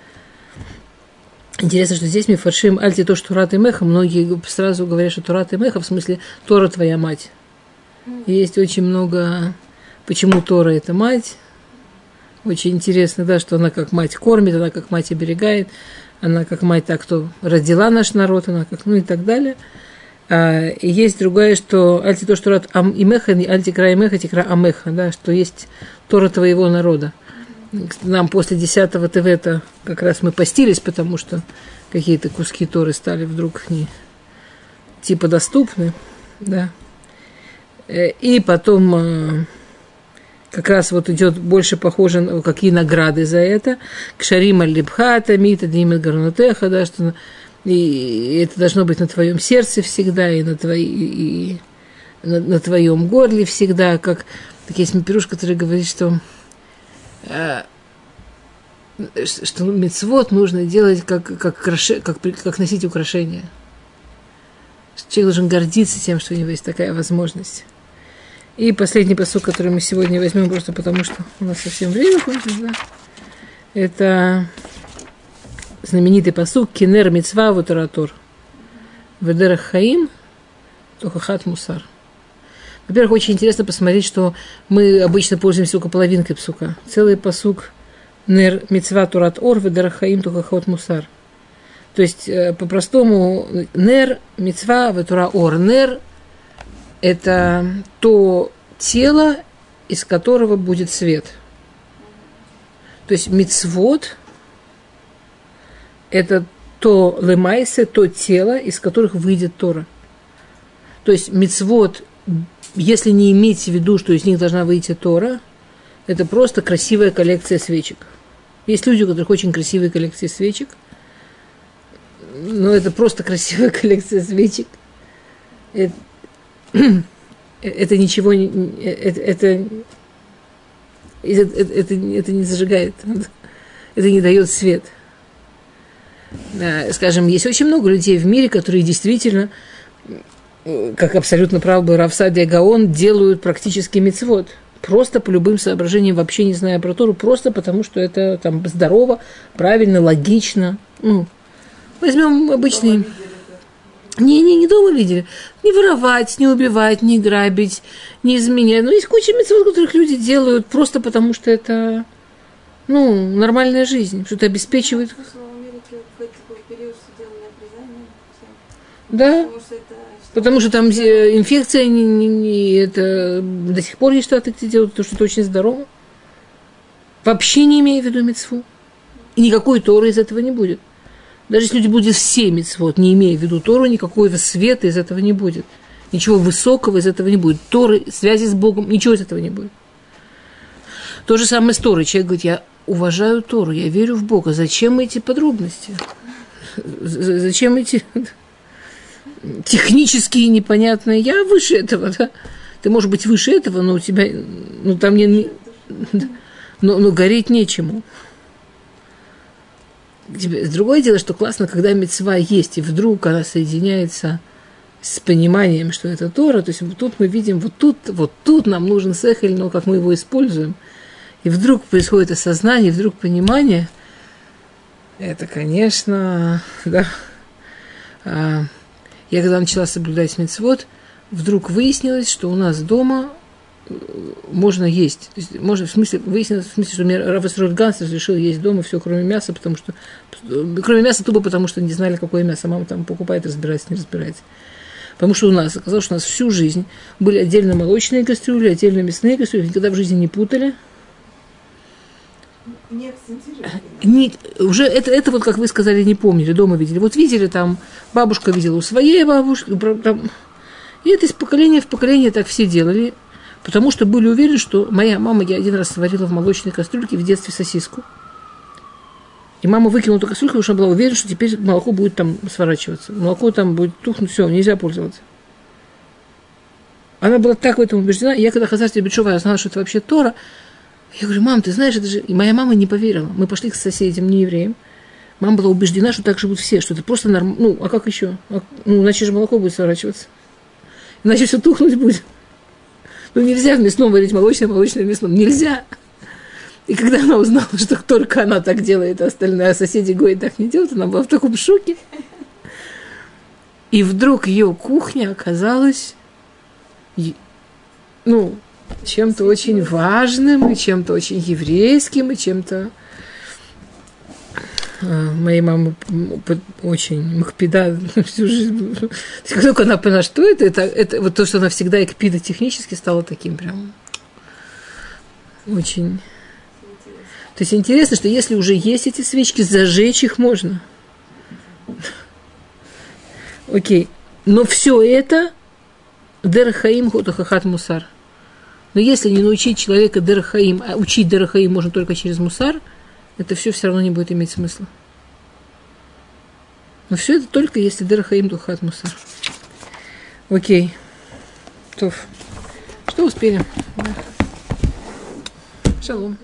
Интересно, 1.59 1.95
что 1.95 2.07
здесь 2.07 2.27
мы 2.27 2.35
фаршим 2.35 2.79
альти 2.79 3.05
то, 3.05 3.15
что 3.15 3.29
Турат 3.29 3.53
и 3.53 3.57
Меха. 3.57 3.85
Многие 3.85 4.27
сразу 4.45 4.85
говорят, 4.85 5.13
что 5.13 5.21
Турат 5.21 5.53
и 5.53 5.57
Меха, 5.57 5.79
в 5.79 5.85
смысле 5.85 6.19
Тора 6.45 6.67
твоя 6.67 6.97
мать. 6.97 7.31
Есть 8.25 8.57
очень 8.57 8.83
много, 8.83 9.53
почему 10.05 10.41
Тора 10.41 10.71
это 10.71 10.93
мать. 10.93 11.37
Очень 12.43 12.71
интересно, 12.71 13.23
да, 13.23 13.39
что 13.39 13.55
она 13.55 13.69
как 13.69 13.93
мать 13.93 14.15
кормит, 14.17 14.53
она 14.53 14.69
как 14.69 14.91
мать 14.91 15.13
оберегает, 15.13 15.69
она 16.19 16.43
как 16.43 16.61
мать 16.61 16.85
так, 16.85 17.01
кто 17.01 17.29
родила 17.41 17.89
наш 17.89 18.13
народ, 18.13 18.49
она 18.49 18.65
как, 18.65 18.85
ну 18.85 18.95
и 18.95 19.01
так 19.01 19.23
далее. 19.23 19.55
А, 20.29 20.67
и 20.67 20.89
есть 20.89 21.19
другое, 21.19 21.55
что 21.55 22.01
альти 22.03 22.25
то, 22.25 22.35
что 22.35 22.49
рад 22.49 22.69
ам 22.73 22.91
и 22.91 23.03
меха, 23.03 23.31
альти 23.31 23.71
кра 23.71 23.91
и 23.91 23.95
меха, 23.95 24.17
тикра 24.17 24.41
амеха, 24.41 24.91
да, 24.91 25.11
что 25.11 25.31
есть 25.31 25.67
Тора 26.07 26.29
твоего 26.29 26.69
народа 26.69 27.13
нам 28.03 28.27
после 28.27 28.57
10 28.57 28.91
ТВ-то 28.91 29.61
как 29.83 30.01
раз 30.01 30.21
мы 30.21 30.31
постились, 30.31 30.79
потому 30.79 31.17
что 31.17 31.41
какие-то 31.91 32.29
куски 32.29 32.65
Торы 32.65 32.93
стали 32.93 33.25
вдруг 33.25 33.69
не 33.69 33.87
типа 35.01 35.27
доступны, 35.27 35.93
да. 36.39 36.69
Э, 37.87 38.09
и 38.09 38.39
потом 38.39 38.95
э, 38.95 39.45
как 40.51 40.69
раз 40.69 40.91
вот 40.91 41.09
идет 41.09 41.37
больше 41.37 41.77
похоже 41.77 42.21
на 42.21 42.41
какие 42.41 42.71
награды 42.71 43.25
за 43.25 43.39
это. 43.39 43.77
К 44.17 44.23
Шарима 44.23 44.65
Либхата, 44.65 45.37
Мита, 45.37 45.67
Димит 45.67 46.01
Гарнутеха, 46.01 46.69
да, 46.69 46.85
что 46.85 47.13
и 47.65 48.41
это 48.43 48.59
должно 48.59 48.85
быть 48.85 48.99
на 48.99 49.07
твоем 49.07 49.39
сердце 49.39 49.81
всегда, 49.81 50.31
и 50.31 50.43
на, 50.43 50.55
твои, 50.55 50.85
и 50.85 51.61
на, 52.23 52.39
на 52.39 52.59
твоем 52.59 53.07
горле 53.07 53.43
всегда, 53.45 53.97
как 53.97 54.25
так 54.67 54.77
есть 54.79 54.93
пируш, 55.05 55.27
который 55.27 55.55
говорит, 55.55 55.85
что 55.85 56.19
Э, 57.27 57.63
что 59.25 59.65
мецвод 59.65 60.31
нужно 60.31 60.65
делать 60.65 61.05
как, 61.05 61.25
как, 61.37 61.57
как, 61.57 62.21
как 62.21 62.59
носить 62.59 62.85
украшения. 62.85 63.43
Человек 65.09 65.35
должен 65.35 65.47
гордиться 65.49 65.99
тем, 65.99 66.19
что 66.21 66.33
у 66.33 66.37
него 66.37 66.49
есть 66.49 66.63
такая 66.63 66.93
возможность. 66.93 67.65
И 68.55 68.71
последний 68.71 69.15
посыл, 69.15 69.41
который 69.41 69.69
мы 69.69 69.81
сегодня 69.81 70.21
возьмем, 70.21 70.49
просто 70.49 70.71
потому 70.71 71.03
что 71.03 71.15
у 71.41 71.45
нас 71.45 71.59
совсем 71.59 71.91
время 71.91 72.21
кончилось, 72.21 72.55
да? 72.61 72.71
Это 73.73 74.47
знаменитый 75.85 76.33
посук 76.33 76.71
Кинер 76.71 77.09
Мицва 77.09 77.51
Вутаратур. 77.51 78.13
Ведерах 79.21 79.61
Хаим 79.61 80.09
Тухахат 80.99 81.45
Мусар. 81.45 81.83
Во-первых, 82.87 83.13
очень 83.13 83.33
интересно 83.33 83.65
посмотреть, 83.65 84.05
что 84.05 84.33
мы 84.69 85.01
обычно 85.01 85.37
пользуемся 85.37 85.73
только 85.73 85.89
половинкой 85.89 86.35
псука. 86.35 86.75
Целый 86.87 87.17
посук 87.17 87.71
Нер 88.27 88.63
Мицва 88.69 89.05
Турат 89.05 89.39
Ор 89.41 89.59
Ведарахаим 89.59 90.21
Тухахот 90.21 90.67
Мусар. 90.67 91.07
То 91.95 92.01
есть, 92.01 92.27
э, 92.27 92.53
по-простому, 92.53 93.47
Нер 93.73 94.19
Мицва 94.37 94.91
Ветура 94.91 95.27
Ор. 95.27 95.57
Нер– 95.57 95.99
это 97.01 97.65
то 98.01 98.51
тело, 98.77 99.37
из 99.87 100.03
которого 100.03 100.57
будет 100.57 100.91
свет. 100.91 101.25
То 103.07 103.13
есть, 103.13 103.27
Мицвод– 103.29 104.17
это 106.15 106.45
то 106.79 107.17
лемайсе, 107.21 107.85
то 107.85 108.07
тело, 108.07 108.57
из 108.57 108.79
которых 108.79 109.15
выйдет 109.15 109.55
Тора. 109.57 109.85
То 111.03 111.11
есть, 111.11 111.31
Мицвод 111.31 112.03
если 112.75 113.11
не 113.11 113.31
иметь 113.31 113.63
в 113.63 113.67
виду, 113.69 113.97
что 113.97 114.13
из 114.13 114.25
них 114.25 114.37
должна 114.37 114.65
выйти 114.65 114.93
Тора, 114.93 115.39
это 116.07 116.25
просто 116.25 116.61
красивая 116.61 117.11
коллекция 117.11 117.57
свечек. 117.57 117.97
Есть 118.67 118.85
люди, 118.85 119.03
у 119.03 119.07
которых 119.07 119.29
очень 119.29 119.51
красивые 119.51 119.89
коллекции 119.89 120.27
свечек, 120.27 120.69
но 122.33 122.71
это 122.71 122.91
просто 122.91 123.23
красивая 123.23 123.69
коллекция 123.81 124.21
свечек. 124.21 124.67
Это, 125.73 125.93
это 127.61 127.97
ничего 127.97 128.33
не... 128.33 128.47
Это, 128.83 129.21
это, 129.21 129.47
это, 131.23 131.61
это, 131.61 131.93
это 131.93 132.31
не 132.31 132.43
зажигает, 132.43 132.93
это 133.95 134.11
не 134.11 134.21
дает 134.21 134.49
свет. 134.49 134.83
Скажем, 136.91 137.27
есть 137.27 137.45
очень 137.45 137.67
много 137.67 137.89
людей 137.89 138.17
в 138.17 138.25
мире, 138.25 138.49
которые 138.49 138.83
действительно 138.83 139.49
как 140.97 141.15
абсолютно 141.15 141.59
прав 141.59 141.83
был 141.83 141.95
Равсадия 141.95 142.45
Гаон, 142.45 142.91
делают 142.91 143.41
практически 143.41 143.99
мецвод. 143.99 144.47
Просто 144.81 145.19
по 145.19 145.29
любым 145.31 145.57
соображениям, 145.57 146.15
вообще 146.15 146.43
не 146.43 146.53
зная 146.53 146.79
про 146.79 146.93
Тору, 146.93 147.13
просто 147.13 147.51
потому 147.51 147.83
что 147.83 147.99
это 147.99 148.39
там 148.41 148.65
здорово, 148.67 149.19
правильно, 149.55 150.01
логично. 150.01 150.77
Ну, 151.01 151.27
возьмем 152.01 152.51
обычный... 152.51 153.03
Не, 154.17 154.41
не, 154.41 154.55
не 154.55 154.67
дома 154.67 154.91
видели. 154.91 155.25
Не 155.61 155.73
воровать, 155.73 156.39
не 156.39 156.47
убивать, 156.47 157.01
не 157.01 157.19
грабить, 157.19 157.83
не 158.23 158.37
изменять. 158.37 158.85
Но 158.85 158.91
есть 158.91 159.07
куча 159.07 159.33
мецвод, 159.33 159.65
которых 159.65 159.93
люди 159.93 160.15
делают 160.15 160.67
просто 160.67 161.01
потому, 161.01 161.33
что 161.33 161.51
это, 161.51 162.05
ну, 162.87 163.35
нормальная 163.35 163.85
жизнь, 163.85 164.25
что-то 164.25 164.45
обеспечивает. 164.45 165.13
Да. 169.09 169.43
Потому 169.43 169.59
что 169.59 169.75
это 169.75 169.95
Потому 170.35 170.59
что 170.59 170.69
там 170.69 170.89
инфекция, 170.89 171.85
не, 171.85 172.03
не, 172.03 172.27
не, 172.27 172.73
это 172.73 173.41
до 173.41 173.81
сих 173.81 173.97
пор 173.97 174.11
есть 174.11 174.27
штаты, 174.27 174.53
где 174.55 174.67
делают 174.67 174.93
то, 174.93 175.01
что 175.01 175.15
это 175.15 175.23
очень 175.23 175.45
здорово. 175.45 175.85
Вообще 177.23 177.63
не 177.63 177.79
имея 177.79 178.01
в 178.01 178.05
виду 178.05 178.21
мецву. 178.21 178.61
И 179.37 179.41
никакой 179.41 179.79
Торы 179.79 180.09
из 180.09 180.17
этого 180.17 180.39
не 180.39 180.51
будет. 180.51 180.81
Даже 181.47 181.65
если 181.65 181.77
люди 181.77 181.87
будут 181.87 182.13
все 182.15 182.51
мецвод, 182.51 182.97
не 182.97 183.13
имея 183.13 183.37
в 183.37 183.41
виду 183.41 183.61
Тору, 183.61 183.85
никакого 183.85 184.27
света 184.35 184.87
из 184.87 184.97
этого 184.97 185.19
не 185.19 185.31
будет. 185.31 185.65
Ничего 186.11 186.37
высокого 186.37 186.97
из 186.97 187.07
этого 187.07 187.29
не 187.29 187.37
будет. 187.37 187.61
Торы, 187.69 188.03
связи 188.11 188.45
с 188.45 188.53
Богом, 188.53 188.89
ничего 188.89 189.13
из 189.13 189.21
этого 189.21 189.39
не 189.39 189.49
будет. 189.49 189.71
То 191.25 191.37
же 191.37 191.45
самое 191.45 191.73
с 191.73 191.77
Торой. 191.77 192.03
Человек 192.03 192.27
говорит, 192.27 192.43
я 192.43 192.63
уважаю 192.87 193.41
Тору, 193.41 193.71
я 193.71 193.87
верю 193.87 194.17
в 194.17 194.23
Бога. 194.25 194.51
Зачем 194.51 194.99
эти 194.99 195.19
подробности? 195.19 195.95
Зачем 196.75 197.77
эти 197.77 198.03
технические 199.63 200.47
непонятные. 200.47 201.19
Я 201.19 201.43
выше 201.43 201.77
этого, 201.77 202.11
да. 202.17 202.29
Ты 202.81 202.89
можешь 202.89 203.09
быть 203.09 203.25
выше 203.25 203.51
этого, 203.51 203.81
но 203.81 203.93
у 203.93 203.99
тебя, 203.99 204.25
ну 204.83 204.97
там 204.97 205.15
не, 205.15 205.49
но, 206.81 206.99
но 206.99 207.11
гореть 207.11 207.49
нечему. 207.49 208.03
Другое 210.27 211.01
дело, 211.01 211.19
что 211.19 211.33
классно, 211.33 211.67
когда 211.67 211.93
мецва 211.93 212.35
есть, 212.35 212.77
и 212.77 212.81
вдруг 212.81 213.25
она 213.27 213.43
соединяется 213.43 214.39
с 215.01 215.19
пониманием, 215.19 215.91
что 215.91 216.07
это 216.07 216.31
Тора, 216.31 216.63
то 216.63 216.69
есть 216.69 216.81
вот 216.81 216.97
тут 216.97 217.13
мы 217.19 217.27
видим, 217.27 217.59
вот 217.59 217.73
тут, 217.77 217.97
вот 218.07 218.31
тут 218.43 218.65
нам 218.65 218.87
нужен 218.87 219.13
сехель, 219.13 219.55
но 219.55 219.69
как 219.69 219.85
мы 219.85 219.97
его 219.97 220.11
используем, 220.15 220.73
и 221.43 221.49
вдруг 221.49 221.83
происходит 221.83 222.31
осознание, 222.31 222.91
вдруг 222.91 223.13
понимание, 223.13 223.87
это, 225.19 225.45
конечно, 225.45 226.63
да, 226.85 227.07
а, 228.23 228.63
я 229.31 229.41
когда 229.41 229.59
начала 229.59 229.85
соблюдать 229.85 230.37
мецвод, 230.37 230.87
вдруг 231.31 231.69
выяснилось, 231.69 232.29
что 232.29 232.49
у 232.49 232.55
нас 232.55 232.81
дома 232.81 233.29
э, 233.87 233.93
можно 234.51 234.85
есть. 234.85 235.31
То 235.33 235.41
есть, 235.41 235.59
можно, 235.59 235.85
в 235.87 235.91
смысле, 235.91 236.19
выяснилось, 236.19 236.67
в 236.67 236.73
смысле, 236.73 236.93
что 236.93 237.03
мне 237.03 237.17
Равасрот 237.17 237.73
Ганс 237.73 238.01
разрешил 238.01 238.35
есть 238.35 238.61
дома 238.61 238.83
все, 238.83 238.99
кроме 238.99 239.23
мяса, 239.23 239.53
потому 239.53 239.75
что, 239.75 239.93
э, 240.43 240.75
кроме 240.83 241.01
мяса 241.01 241.23
тупо, 241.23 241.41
потому 241.41 241.67
что 241.67 241.81
не 241.81 241.93
знали, 241.93 242.15
какое 242.15 242.43
мясо 242.43 242.67
мама 242.67 242.85
там 242.85 243.05
покупает, 243.05 243.45
разбирается, 243.45 243.87
не 243.89 243.97
разбирается. 243.97 244.41
Потому 245.15 245.33
что 245.33 245.47
у 245.47 245.51
нас, 245.51 245.75
оказалось, 245.75 246.03
что 246.03 246.13
у 246.13 246.17
нас 246.17 246.23
всю 246.23 246.51
жизнь 246.51 246.85
были 247.19 247.37
отдельно 247.37 247.73
молочные 247.73 248.25
кастрюли, 248.25 248.69
отдельно 248.69 248.99
мясные 248.99 249.37
кастрюли, 249.37 249.67
никогда 249.67 249.89
в 249.89 249.95
жизни 249.95 250.15
не 250.15 250.27
путали. 250.27 250.73
Не 254.03 254.33
уже 254.59 254.85
это, 254.85 255.11
это 255.11 255.31
вот, 255.31 255.43
как 255.43 255.57
вы 255.57 255.67
сказали, 255.67 256.03
не 256.03 256.15
помнили, 256.15 256.51
дома 256.51 256.75
видели. 256.75 256.99
Вот 256.99 257.15
видели 257.15 257.47
там, 257.47 257.77
бабушка 258.13 258.51
видела 258.51 258.75
у 258.75 258.81
своей 258.81 259.23
бабушки, 259.23 259.75
там, 260.03 260.29
и 261.03 261.11
это 261.11 261.25
из 261.27 261.33
поколения 261.33 261.81
в 261.81 261.87
поколение 261.87 262.31
так 262.31 262.47
все 262.47 262.65
делали, 262.65 263.13
потому 263.63 263.91
что 263.91 264.05
были 264.05 264.27
уверены, 264.27 264.57
что 264.57 264.87
моя 264.89 265.19
мама, 265.19 265.43
я 265.43 265.57
один 265.57 265.75
раз 265.75 265.89
сварила 265.89 266.25
в 266.25 266.31
молочной 266.31 266.71
кастрюльке 266.71 267.17
в 267.17 267.23
детстве 267.23 267.53
сосиску. 267.53 268.03
И 269.61 269.67
мама 269.67 269.89
выкинула 269.89 270.19
только 270.19 270.35
сульку, 270.35 270.53
потому 270.53 270.63
что 270.63 270.73
она 270.73 270.79
была 270.79 270.91
уверена, 270.91 271.15
что 271.15 271.27
теперь 271.27 271.59
молоко 271.59 271.91
будет 271.91 272.15
там 272.15 272.37
сворачиваться. 272.51 273.13
Молоко 273.13 273.51
там 273.51 273.75
будет 273.75 273.97
тухнуть, 273.99 274.31
все, 274.31 274.47
нельзя 274.47 274.75
пользоваться. 274.75 275.21
Она 277.19 277.39
была 277.39 277.55
так 277.55 277.77
в 277.77 277.81
этом 277.81 277.99
убеждена. 277.99 278.35
И 278.35 278.41
я 278.41 278.51
когда 278.51 278.67
Хазарти 278.67 278.99
Бичува, 278.99 279.29
я 279.31 279.39
знала, 279.39 279.57
что 279.57 279.69
это 279.69 279.79
вообще 279.79 279.99
Тора. 279.99 280.35
Я 281.19 281.27
говорю, 281.27 281.41
мам, 281.41 281.61
ты 281.61 281.71
знаешь, 281.71 281.95
это 281.95 282.07
же... 282.07 282.19
И 282.19 282.33
моя 282.33 282.53
мама 282.53 282.75
не 282.75 282.87
поверила. 282.87 283.29
Мы 283.37 283.47
пошли 283.47 283.69
к 283.69 283.75
соседям, 283.75 284.27
не 284.27 284.41
евреям. 284.41 284.75
Мама 285.39 285.57
была 285.57 285.69
убеждена, 285.69 286.11
что 286.11 286.23
так 286.23 286.39
живут 286.39 286.59
все, 286.59 286.81
что 286.81 286.93
это 286.93 287.03
просто 287.03 287.29
нормально. 287.29 287.55
Ну, 287.59 287.77
а 287.81 287.89
как 287.89 288.07
еще? 288.07 288.37
А, 288.49 288.61
ну, 288.85 289.01
иначе 289.01 289.25
же 289.25 289.31
молоко 289.31 289.59
будет 289.59 289.73
сворачиваться. 289.73 290.27
Иначе 291.23 291.45
все 291.45 291.59
тухнуть 291.59 291.95
будет. 291.95 292.23
Ну, 293.33 293.41
нельзя 293.41 293.75
в 293.75 293.79
мясном 293.79 294.11
варить 294.11 294.33
молочное, 294.33 294.67
молочное 294.67 295.03
мясном. 295.03 295.33
Нельзя. 295.33 295.83
И 296.87 296.95
когда 296.95 297.19
она 297.19 297.37
узнала, 297.37 297.67
что 297.75 298.01
только 298.01 298.43
она 298.43 298.59
так 298.59 298.81
делает, 298.81 299.21
а 299.21 299.25
остальные 299.25 299.69
а 299.69 299.73
соседи 299.73 300.11
Гои 300.11 300.35
так 300.35 300.59
не 300.59 300.69
делают, 300.69 300.93
она 300.93 301.07
была 301.07 301.23
в 301.23 301.27
таком 301.27 301.55
шоке. 301.57 301.97
И 303.91 304.03
вдруг 304.03 304.47
ее 304.47 304.73
кухня 304.73 305.31
оказалась, 305.31 306.15
ну, 308.25 308.55
чем-то 309.03 309.45
очень 309.45 309.83
важным, 309.83 310.71
и 310.71 310.75
чем-то 310.75 311.13
очень 311.13 311.39
еврейским, 311.39 312.31
и 312.31 312.35
чем-то 312.35 312.89
а, 315.01 315.31
моей 315.31 315.61
мамы 315.61 315.95
очень 316.81 317.37
махпида 317.37 317.99
всю 318.25 318.47
жизнь. 318.47 318.95
Как 319.47 319.61
только 319.61 319.83
она 319.83 319.97
поняла, 319.97 320.23
что 320.23 320.43
это, 320.47 320.65
это, 320.65 320.81
это 320.81 321.21
вот 321.21 321.35
то, 321.35 321.45
что 321.45 321.59
она 321.59 321.69
всегда 321.69 322.03
экпида 322.03 322.39
технически 322.39 322.95
стала 322.95 323.23
таким 323.23 323.57
прям 323.57 323.93
очень 325.67 326.19
то 327.55 327.61
есть 327.61 327.73
интересно, 327.73 328.17
что 328.17 328.27
если 328.27 328.55
уже 328.55 328.73
есть 328.73 329.07
эти 329.07 329.21
свечки, 329.21 329.61
зажечь 329.61 330.25
их 330.25 330.37
можно. 330.37 330.81
Окей. 333.71 334.09
Но 334.45 334.65
все 334.65 335.01
это 335.01 335.51
Дерхаим 336.43 337.09
Хотахахат 337.09 337.63
Мусар. 337.63 338.05
Но 338.95 339.01
если 339.01 339.29
не 339.29 339.43
научить 339.43 339.77
человека 339.77 340.21
Дерхаим, 340.21 340.81
а 340.81 340.95
учить 340.95 341.27
Дерхаим 341.27 341.73
можно 341.73 341.91
только 341.91 342.15
через 342.15 342.39
Мусар, 342.39 342.79
это 343.37 343.53
все 343.53 343.71
все 343.71 343.87
равно 343.87 344.01
не 344.01 344.09
будет 344.09 344.31
иметь 344.31 344.49
смысла. 344.49 344.87
Но 347.09 347.17
все 347.17 347.37
это 347.37 347.47
только 347.47 347.79
если 347.79 348.05
Дерхаим 348.05 348.49
Тухат 348.49 348.81
Мусар. 348.81 349.11
Окей. 350.49 350.93
Тоф. 351.97 352.25
Что 353.09 353.25
успели? 353.25 353.61
Шалом. 356.01 356.37